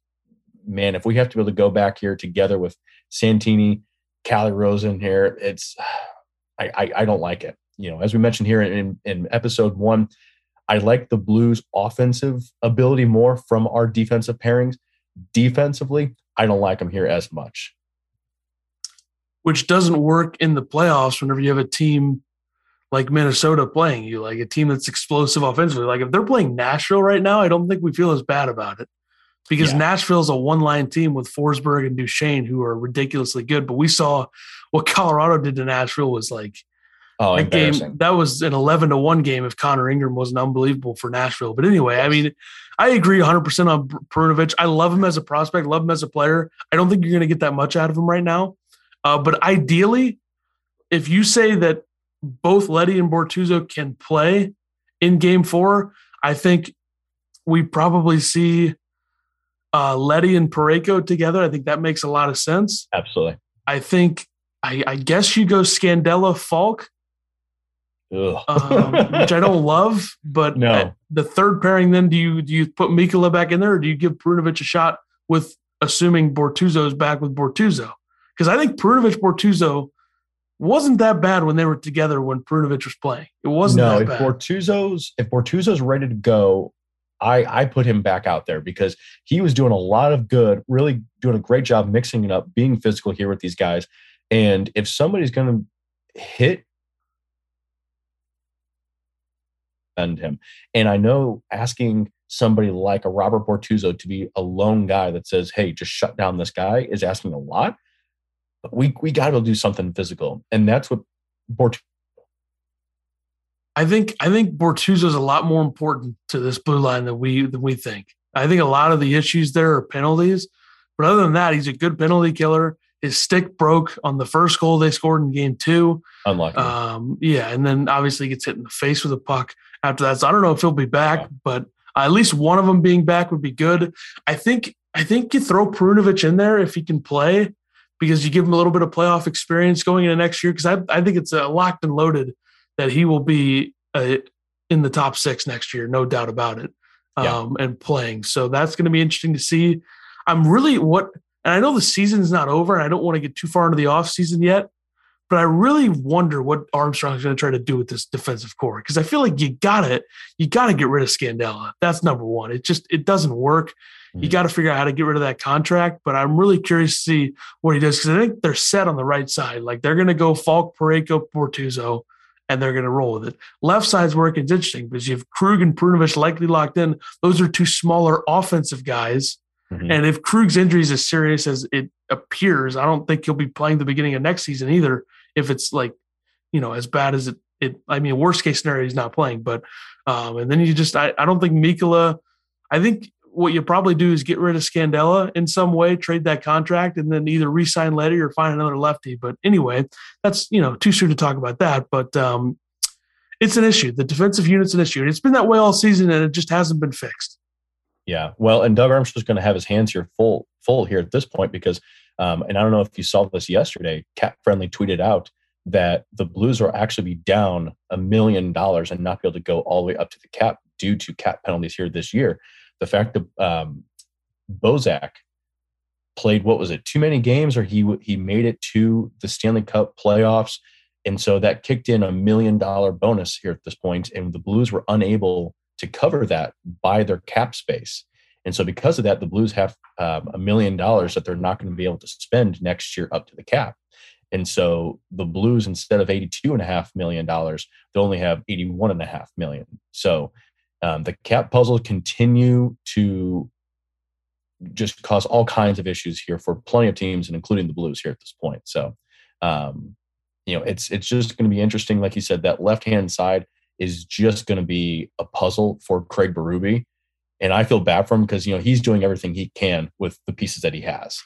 man, 0.66 0.94
if 0.94 1.04
we 1.04 1.14
have 1.16 1.28
to 1.28 1.37
be 1.37 1.40
able 1.40 1.50
to 1.50 1.56
go 1.56 1.70
back 1.70 1.99
here 1.99 2.16
together 2.16 2.59
with 2.59 2.76
Santini, 3.09 3.82
Calle 4.25 4.52
Rosen 4.52 5.00
here, 5.00 5.38
it's 5.40 5.76
I, 6.59 6.70
I, 6.75 6.92
I 6.97 7.04
don't 7.06 7.20
like 7.20 7.42
it. 7.42 7.56
You 7.78 7.90
know, 7.90 8.00
as 8.00 8.12
we 8.12 8.20
mentioned 8.20 8.47
here 8.47 8.61
in, 8.61 9.00
in 9.06 9.26
episode 9.30 9.76
one, 9.76 10.09
I 10.70 10.78
like 10.78 11.08
the 11.08 11.16
Blues 11.16 11.62
offensive 11.74 12.42
ability 12.62 13.04
more 13.04 13.36
from 13.36 13.66
our 13.66 13.88
defensive 13.88 14.38
pairings. 14.38 14.76
Defensively, 15.34 16.14
I 16.36 16.46
don't 16.46 16.60
like 16.60 16.78
them 16.78 16.90
here 16.90 17.06
as 17.06 17.32
much. 17.32 17.74
Which 19.42 19.66
doesn't 19.66 20.00
work 20.00 20.36
in 20.38 20.54
the 20.54 20.62
playoffs 20.62 21.20
whenever 21.20 21.40
you 21.40 21.48
have 21.48 21.58
a 21.58 21.64
team 21.64 22.22
like 22.92 23.10
Minnesota 23.10 23.66
playing 23.66 24.04
you, 24.04 24.20
like 24.20 24.38
a 24.38 24.46
team 24.46 24.68
that's 24.68 24.86
explosive 24.86 25.42
offensively. 25.42 25.86
Like 25.86 26.02
if 26.02 26.12
they're 26.12 26.22
playing 26.22 26.54
Nashville 26.54 27.02
right 27.02 27.22
now, 27.22 27.40
I 27.40 27.48
don't 27.48 27.68
think 27.68 27.82
we 27.82 27.92
feel 27.92 28.12
as 28.12 28.22
bad 28.22 28.48
about 28.48 28.78
it 28.78 28.88
because 29.48 29.72
yeah. 29.72 29.78
Nashville's 29.78 30.28
a 30.28 30.36
one 30.36 30.60
line 30.60 30.88
team 30.88 31.14
with 31.14 31.32
Forsberg 31.32 31.84
and 31.84 31.96
Duchene 31.96 32.44
who 32.44 32.62
are 32.62 32.78
ridiculously 32.78 33.42
good. 33.42 33.66
But 33.66 33.74
we 33.74 33.88
saw 33.88 34.26
what 34.70 34.86
Colorado 34.86 35.38
did 35.38 35.56
to 35.56 35.64
Nashville 35.64 36.12
was 36.12 36.30
like 36.30 36.54
oh, 37.20 37.36
that 37.36 37.50
game. 37.50 37.96
That 37.98 38.10
was 38.10 38.42
an 38.42 38.52
eleven 38.52 38.88
to 38.88 38.96
one 38.96 39.22
game. 39.22 39.44
If 39.44 39.56
Connor 39.56 39.88
Ingram 39.88 40.16
wasn't 40.16 40.38
unbelievable 40.38 40.96
for 40.96 41.08
Nashville, 41.10 41.54
but 41.54 41.64
anyway. 41.64 42.00
I 42.00 42.08
mean, 42.08 42.32
I 42.78 42.88
agree 42.88 43.18
100 43.18 43.42
percent 43.42 43.68
on 43.68 43.88
Perunovich. 43.88 44.54
I 44.58 44.64
love 44.64 44.92
him 44.92 45.04
as 45.04 45.16
a 45.16 45.20
prospect, 45.20 45.66
love 45.66 45.82
him 45.82 45.90
as 45.90 46.02
a 46.02 46.08
player. 46.08 46.50
I 46.72 46.76
don't 46.76 46.88
think 46.88 47.04
you're 47.04 47.12
going 47.12 47.20
to 47.20 47.26
get 47.28 47.40
that 47.40 47.54
much 47.54 47.76
out 47.76 47.90
of 47.90 47.96
him 47.96 48.08
right 48.08 48.24
now. 48.24 48.56
Uh, 49.04 49.18
but 49.18 49.42
ideally, 49.42 50.18
if 50.90 51.08
you 51.08 51.22
say 51.22 51.54
that 51.54 51.84
both 52.22 52.68
Leddy 52.68 52.98
and 52.98 53.10
Bortuzzo 53.10 53.68
can 53.68 53.94
play 53.94 54.52
in 55.00 55.18
game 55.18 55.42
four, 55.42 55.92
I 56.22 56.34
think 56.34 56.74
we 57.46 57.62
probably 57.62 58.20
see 58.20 58.74
uh, 59.72 59.96
Leddy 59.96 60.36
and 60.36 60.50
Parayko 60.50 61.04
together. 61.06 61.42
I 61.42 61.48
think 61.48 61.66
that 61.66 61.80
makes 61.80 62.02
a 62.02 62.08
lot 62.08 62.28
of 62.28 62.38
sense. 62.38 62.88
Absolutely. 62.92 63.38
I 63.66 63.78
think, 63.78 64.26
I, 64.62 64.82
I 64.86 64.96
guess 64.96 65.36
you 65.36 65.46
go 65.46 65.60
Scandella 65.60 66.36
Faulk, 66.36 66.90
um, 68.12 69.12
which 69.12 69.33
I 69.33 69.40
don't 69.40 69.62
love, 69.64 70.17
but 70.25 70.57
no. 70.57 70.95
the 71.11 71.25
third 71.25 71.62
pairing, 71.62 71.90
then 71.93 72.09
do 72.09 72.17
you 72.17 72.43
do 72.43 72.52
you 72.52 72.67
put 72.67 72.90
Mikkola 72.90 73.33
back 73.33 73.52
in 73.52 73.61
there, 73.61 73.73
or 73.73 73.79
do 73.79 73.88
you 73.88 73.97
give 73.97 74.12
Perunovich 74.14 74.61
a 74.61 74.64
shot 74.64 74.99
with 75.29 75.57
assuming 75.81 76.35
Bortuzzo's 76.35 76.95
back 76.95 77.21
with 77.21 77.35
Bortuzzo? 77.35 77.93
Because 78.37 78.49
I 78.49 78.57
think 78.59 78.81
Perunovich 78.81 79.17
Bortuzzo 79.17 79.90
wasn't 80.59 80.99
that 80.99 81.21
bad 81.21 81.45
when 81.45 81.57
they 81.57 81.64
were 81.64 81.76
together 81.76 82.21
when 82.21 82.40
Perunovich 82.40 82.85
was 82.85 82.97
playing. 83.00 83.29
It 83.45 83.49
wasn't 83.49 83.87
no, 83.87 83.99
if 84.00 84.09
bad. 84.09 84.21
Bortuzzo's 84.21 85.12
if 85.17 85.31
Bortuzzo's 85.31 85.81
ready 85.81 86.09
to 86.09 86.14
go, 86.14 86.73
I 87.21 87.45
I 87.62 87.64
put 87.67 87.87
him 87.87 88.02
back 88.02 88.26
out 88.26 88.47
there 88.47 88.61
because 88.61 88.97
he 89.25 89.40
was 89.40 89.55
doing 89.55 89.73
a 89.73 89.79
lot 89.79 90.12
of 90.12 90.26
good, 90.26 90.62
really 90.67 91.02
doing 91.21 91.37
a 91.37 91.40
great 91.40 91.64
job 91.64 91.88
mixing 91.88 92.25
it 92.25 92.33
up, 92.33 92.52
being 92.55 92.81
physical 92.81 93.12
here 93.12 93.29
with 93.29 93.40
these 93.40 93.55
guys. 93.55 93.87
And 94.33 94.71
if 94.75 94.88
somebody's 94.88 95.31
going 95.31 95.47
to 96.14 96.21
hit 96.21 96.64
and 99.97 100.18
him, 100.18 100.38
and 100.75 100.88
I 100.88 100.97
know 100.97 101.42
asking 101.52 102.12
somebody 102.28 102.70
like 102.70 103.04
a 103.04 103.11
Robert 103.11 103.47
Bortuzzo 103.47 103.99
to 103.99 104.09
be 104.09 104.28
a 104.37 104.42
lone 104.42 104.87
guy 104.87 105.11
that 105.11 105.26
says, 105.26 105.50
"Hey, 105.54 105.73
just 105.73 105.90
shut 105.90 106.16
down 106.16 106.38
this 106.38 106.50
guy," 106.50 106.88
is 106.90 107.02
asking 107.02 107.32
a 107.35 107.38
lot 107.38 107.76
But 108.62 108.76
we 108.76 108.94
we 109.02 109.12
got 109.12 109.30
to 109.30 109.40
do 109.40 109.54
something 109.54 109.92
physical, 109.94 110.44
and 110.52 110.68
that's 110.68 110.90
what 110.90 111.00
Bortuzzo. 111.52 111.80
I 113.76 113.85
think 113.87 114.14
I 114.20 114.28
think 114.28 114.56
Bortuzzo 114.56 115.04
is 115.04 115.14
a 115.14 115.20
lot 115.20 115.44
more 115.47 115.62
important 115.62 116.16
to 116.28 116.40
this 116.40 116.59
blue 116.59 116.78
line 116.78 117.04
than 117.06 117.18
we 117.18 117.47
than 117.47 117.62
we 117.62 117.75
think. 117.75 118.14
I 118.35 118.47
think 118.47 118.61
a 118.61 118.66
lot 118.66 118.92
of 118.92 119.00
the 119.00 119.14
issues 119.14 119.52
there 119.52 119.73
are 119.75 119.82
penalties, 119.82 120.49
but 120.99 121.06
other 121.06 121.23
than 121.23 121.32
that, 121.35 121.54
he's 121.54 121.68
a 121.68 121.73
good 121.73 121.99
penalty 121.99 122.32
killer. 122.32 122.76
His 123.02 123.16
stick 123.16 123.57
broke 123.57 123.99
on 124.04 124.19
the 124.19 124.26
first 124.26 124.61
goal 124.61 124.78
they 124.78 124.90
scored 124.90 125.23
in 125.23 125.33
game 125.33 125.57
two. 125.57 126.02
Unlucky. 126.26 126.59
Um, 126.59 127.16
yeah, 127.21 127.49
and 127.49 127.64
then 127.64 127.88
obviously 127.88 128.28
gets 128.28 128.45
hit 128.45 128.57
in 128.57 128.64
the 128.64 128.69
face 128.69 129.02
with 129.02 129.12
a 129.12 129.19
puck 129.19 129.54
after 129.83 130.04
that. 130.04 130.19
So 130.19 130.28
I 130.28 130.33
don't 130.33 130.42
know 130.42 130.52
if 130.52 130.61
he'll 130.61 130.73
be 130.73 130.85
back, 130.85 131.21
yeah. 131.21 131.28
but 131.45 131.66
at 131.97 132.12
least 132.12 132.35
one 132.35 132.59
of 132.59 132.66
them 132.66 132.83
being 132.83 133.04
back 133.04 133.30
would 133.30 133.42
be 133.42 133.52
good. 133.52 133.95
I 134.26 134.35
think 134.35 134.76
I 134.95 135.04
think 135.04 135.33
you 135.35 135.40
throw 135.40 135.71
Perunovich 135.71 136.28
in 136.28 136.37
there 136.37 136.59
if 136.59 136.75
he 136.75 136.83
can 136.83 137.00
play 137.00 137.54
because 137.99 138.25
you 138.25 138.30
give 138.30 138.45
him 138.45 138.52
a 138.52 138.57
little 138.57 138.73
bit 138.73 138.83
of 138.83 138.90
playoff 138.90 139.26
experience 139.26 139.83
going 139.83 140.04
into 140.04 140.16
next 140.16 140.42
year. 140.42 140.52
Because 140.52 140.66
I, 140.66 140.83
I 140.88 141.00
think 141.00 141.16
it's 141.16 141.33
a 141.33 141.47
locked 141.49 141.85
and 141.85 141.95
loaded 141.95 142.35
that 142.78 142.90
he 142.90 143.04
will 143.04 143.21
be 143.21 143.75
uh, 143.95 144.16
in 144.69 144.83
the 144.83 144.90
top 144.90 145.16
six 145.16 145.47
next 145.47 145.75
year, 145.75 145.87
no 145.87 146.04
doubt 146.04 146.28
about 146.28 146.59
it, 146.59 146.73
um, 147.16 147.57
yeah. 147.59 147.64
and 147.64 147.79
playing. 147.79 148.24
So 148.24 148.48
that's 148.48 148.77
going 148.77 148.87
to 148.87 148.90
be 148.90 149.01
interesting 149.01 149.35
to 149.35 149.38
see. 149.38 149.83
I'm 150.27 150.46
really 150.46 150.79
what, 150.79 151.11
and 151.44 151.55
I 151.55 151.61
know 151.61 151.74
the 151.74 151.81
season's 151.81 152.31
not 152.31 152.48
over, 152.48 152.74
and 152.74 152.83
I 152.83 152.88
don't 152.88 153.03
want 153.03 153.16
to 153.16 153.20
get 153.20 153.37
too 153.37 153.46
far 153.46 153.66
into 153.66 153.76
the 153.76 153.87
off 153.87 154.09
season 154.09 154.42
yet, 154.42 154.68
but 155.31 155.38
I 155.38 155.42
really 155.42 155.88
wonder 155.88 156.42
what 156.42 156.64
Armstrong's 156.72 157.22
going 157.22 157.37
to 157.37 157.40
try 157.40 157.53
to 157.53 157.59
do 157.59 157.76
with 157.76 157.88
this 157.88 158.05
defensive 158.05 158.57
core 158.57 158.79
because 158.79 158.98
I 158.98 159.05
feel 159.05 159.20
like 159.20 159.40
you 159.40 159.50
got 159.50 159.90
it, 159.90 160.05
you 160.38 160.48
got 160.48 160.66
to 160.66 160.74
get 160.74 160.88
rid 160.88 161.03
of 161.03 161.09
Scandella. 161.09 161.72
That's 161.81 162.03
number 162.03 162.24
one. 162.24 162.50
It 162.50 162.64
just 162.64 162.87
it 162.90 163.05
doesn't 163.05 163.35
work. 163.35 163.72
You 164.12 164.22
mm-hmm. 164.22 164.31
got 164.31 164.42
to 164.42 164.48
figure 164.48 164.72
out 164.72 164.79
how 164.79 164.85
to 164.85 164.92
get 164.92 165.05
rid 165.05 165.16
of 165.16 165.22
that 165.22 165.38
contract. 165.40 166.00
But 166.05 166.16
I'm 166.16 166.37
really 166.37 166.59
curious 166.59 166.96
to 166.96 167.11
see 167.11 167.33
what 167.61 167.74
he 167.74 167.81
does 167.81 167.98
because 167.98 168.11
I 168.11 168.18
think 168.18 168.42
they're 168.42 168.55
set 168.55 168.88
on 168.88 168.96
the 168.96 169.05
right 169.05 169.31
side. 169.31 169.62
Like 169.62 169.83
they're 169.83 169.94
going 169.94 170.09
to 170.09 170.14
go 170.14 170.35
Faulk, 170.35 170.76
Parayko, 170.76 171.26
Bortuzzo, 171.33 172.03
and 172.48 172.61
they're 172.61 172.72
going 172.72 172.85
to 172.85 172.90
roll 172.90 173.12
with 173.12 173.29
it. 173.29 173.37
Left 173.62 173.87
side's 173.87 174.16
working 174.16 174.44
is 174.44 174.50
interesting 174.50 174.88
because 174.88 175.07
you 175.07 175.14
have 175.14 175.31
Krug 175.31 175.62
and 175.62 175.76
Perunovich 175.76 176.16
likely 176.16 176.48
locked 176.48 176.76
in. 176.76 176.98
Those 177.22 177.40
are 177.40 177.46
two 177.46 177.66
smaller 177.66 178.24
offensive 178.26 178.85
guys. 178.85 179.38
Mm-hmm. 179.72 179.90
And 179.90 180.06
if 180.06 180.22
Krug's 180.22 180.56
injury 180.56 180.80
is 180.80 180.90
as 180.90 181.06
serious 181.06 181.46
as 181.46 181.66
it 181.72 181.90
appears, 182.11 182.76
I 182.76 182.85
don't 182.85 183.06
think 183.06 183.24
he'll 183.24 183.35
be 183.35 183.46
playing 183.46 183.78
the 183.78 183.85
beginning 183.85 184.14
of 184.14 184.22
next 184.22 184.42
season 184.42 184.70
either. 184.70 185.04
If 185.37 185.50
it's 185.50 185.72
like, 185.72 185.92
you 186.52 186.61
know, 186.61 186.72
as 186.72 186.87
bad 186.87 187.14
as 187.14 187.28
it, 187.28 187.37
it 187.61 187.76
I 187.88 188.00
mean, 188.00 188.18
worst 188.18 188.42
case 188.42 188.61
scenario, 188.61 188.85
he's 188.85 188.94
not 188.94 189.12
playing. 189.12 189.42
But, 189.42 189.62
um, 190.06 190.38
and 190.38 190.50
then 190.50 190.61
you 190.61 190.74
just, 190.74 190.96
I, 190.96 191.12
I 191.16 191.24
don't 191.24 191.38
think 191.38 191.52
Mikkola, 191.52 192.18
I 192.70 192.80
think 192.80 193.11
what 193.33 193.52
you 193.52 193.62
probably 193.62 193.94
do 193.94 194.12
is 194.12 194.22
get 194.22 194.38
rid 194.38 194.56
of 194.56 194.62
Scandella 194.62 195.30
in 195.35 195.46
some 195.46 195.72
way, 195.72 195.96
trade 195.96 196.24
that 196.24 196.42
contract, 196.42 196.96
and 196.96 197.12
then 197.12 197.28
either 197.28 197.48
re-sign 197.48 197.94
Leddy 197.94 198.18
or 198.18 198.30
find 198.30 198.54
another 198.54 198.76
lefty. 198.76 199.14
But 199.14 199.37
anyway, 199.44 199.87
that's 200.22 200.50
you 200.50 200.61
know 200.61 200.74
too 200.76 200.92
soon 200.92 201.09
to 201.11 201.14
talk 201.14 201.37
about 201.37 201.59
that. 201.61 201.87
But 201.90 202.16
um, 202.16 202.59
it's 203.40 203.56
an 203.56 203.64
issue. 203.64 203.92
The 203.92 204.04
defensive 204.04 204.46
unit's 204.46 204.74
an 204.74 204.80
issue, 204.80 205.00
and 205.00 205.09
it's 205.09 205.20
been 205.20 205.33
that 205.33 205.48
way 205.48 205.59
all 205.59 205.72
season, 205.72 206.11
and 206.11 206.24
it 206.24 206.33
just 206.33 206.50
hasn't 206.50 206.80
been 206.80 206.92
fixed. 206.92 207.38
Yeah, 208.06 208.32
well, 208.38 208.62
and 208.62 208.74
Doug 208.74 208.90
Armstrong's 208.90 209.24
going 209.24 209.36
to 209.36 209.42
have 209.42 209.54
his 209.54 209.66
hands 209.66 209.92
here 209.92 210.08
full 210.16 210.46
full 210.62 210.84
here 210.84 210.98
at 210.98 211.10
this 211.12 211.24
point 211.24 211.52
because, 211.52 211.80
um, 212.18 212.42
and 212.42 212.58
I 212.58 212.62
don't 212.62 212.72
know 212.72 212.80
if 212.80 212.96
you 212.96 213.04
saw 213.04 213.24
this 213.26 213.48
yesterday. 213.48 214.04
Cap 214.16 214.36
Friendly 214.42 214.68
tweeted 214.68 215.00
out 215.00 215.30
that 215.66 216.04
the 216.12 216.24
Blues 216.24 216.60
will 216.60 216.74
actually 216.74 217.04
be 217.04 217.14
down 217.14 217.72
a 217.90 217.96
million 217.96 218.52
dollars 218.52 218.90
and 218.90 219.00
not 219.00 219.22
be 219.22 219.28
able 219.28 219.34
to 219.34 219.40
go 219.40 219.60
all 219.60 219.82
the 219.82 219.86
way 219.86 219.96
up 219.96 220.10
to 220.10 220.18
the 220.20 220.28
cap 220.28 220.58
due 220.78 220.96
to 220.96 221.14
cap 221.14 221.42
penalties 221.44 221.74
here 221.74 221.88
this 221.88 222.14
year 222.14 222.40
the 222.80 222.86
fact 222.86 223.14
that 223.14 223.44
um, 223.44 223.84
Bozak 224.50 225.10
played 226.16 226.42
what 226.42 226.58
was 226.58 226.70
it 226.70 226.84
too 226.84 226.98
many 226.98 227.20
games 227.20 227.56
or 227.56 227.62
he 227.62 227.86
he 228.00 228.16
made 228.16 228.44
it 228.44 228.60
to 228.60 229.12
the 229.20 229.28
Stanley 229.28 229.62
Cup 229.62 229.96
playoffs 229.96 230.58
and 231.04 231.20
so 231.20 231.38
that 231.38 231.62
kicked 231.62 231.88
in 231.88 232.02
a 232.02 232.12
million 232.12 232.58
dollar 232.58 232.92
bonus 232.92 233.38
here 233.38 233.52
at 233.52 233.62
this 233.64 233.76
point 233.76 234.10
and 234.12 234.32
the 234.32 234.38
Blues 234.38 234.72
were 234.72 234.84
unable 234.88 235.54
to 235.81 235.87
cover 235.87 236.25
that 236.27 236.55
by 236.83 237.03
their 237.03 237.21
cap 237.27 237.55
space 237.55 238.05
and 238.45 238.55
so 238.55 238.64
because 238.64 238.99
of 238.99 239.05
that 239.05 239.21
the 239.21 239.27
Blues 239.27 239.53
have 239.53 239.77
um, 239.99 240.31
a 240.33 240.38
million 240.38 240.77
dollars 240.77 241.14
that 241.14 241.25
they're 241.25 241.37
not 241.37 241.59
going 241.59 241.71
to 241.71 241.77
be 241.77 241.85
able 241.85 241.99
to 241.99 242.07
spend 242.07 242.62
next 242.62 242.97
year 242.97 243.09
up 243.12 243.27
to 243.27 243.37
the 243.37 243.45
cap 243.45 243.77
and 244.33 244.47
so 244.47 245.01
the 245.11 245.25
Blues 245.25 245.66
instead 245.66 246.01
of 246.01 246.11
82 246.11 246.53
and 246.53 246.62
a 246.62 246.66
half 246.66 246.90
million 246.95 247.27
dollars 247.27 247.66
they 247.95 248.01
only 248.01 248.19
have 248.19 248.43
81 248.49 248.90
and 248.90 249.03
a 249.03 249.07
half 249.07 249.31
million 249.37 249.66
so 249.93 250.33
um, 250.83 251.05
the 251.05 251.16
cap 251.25 251.51
puzzles 251.51 251.83
continue 251.83 252.77
to 252.95 253.51
just 254.73 255.03
cause 255.03 255.27
all 255.27 255.45
kinds 255.45 255.79
of 255.79 255.87
issues 255.87 256.21
here 256.21 256.38
for 256.38 256.57
plenty 256.57 256.88
of 256.88 256.95
teams, 256.95 257.29
and 257.29 257.37
including 257.37 257.66
the 257.66 257.73
Blues 257.73 258.01
here 258.01 258.12
at 258.12 258.21
this 258.21 258.35
point. 258.40 258.62
So, 258.64 258.97
um, 259.43 259.97
you 260.47 260.59
know, 260.59 260.64
it's 260.64 260.90
it's 260.90 261.07
just 261.07 261.37
going 261.37 261.49
to 261.51 261.55
be 261.55 261.61
interesting. 261.61 262.01
Like 262.01 262.14
you 262.14 262.23
said, 262.23 262.43
that 262.43 262.62
left 262.62 262.85
hand 262.85 263.11
side 263.11 263.47
is 263.81 264.05
just 264.05 264.47
going 264.47 264.61
to 264.61 264.64
be 264.64 265.11
a 265.19 265.25
puzzle 265.25 265.81
for 265.85 266.05
Craig 266.05 266.33
Berube, 266.33 266.85
and 267.40 267.53
I 267.53 267.64
feel 267.64 267.81
bad 267.81 268.07
for 268.07 268.14
him 268.14 268.23
because 268.23 268.47
you 268.47 268.55
know 268.55 268.62
he's 268.62 268.81
doing 268.81 269.03
everything 269.03 269.35
he 269.35 269.51
can 269.57 269.90
with 269.99 270.19
the 270.29 270.33
pieces 270.33 270.62
that 270.62 270.75
he 270.75 270.83
has, 270.83 271.21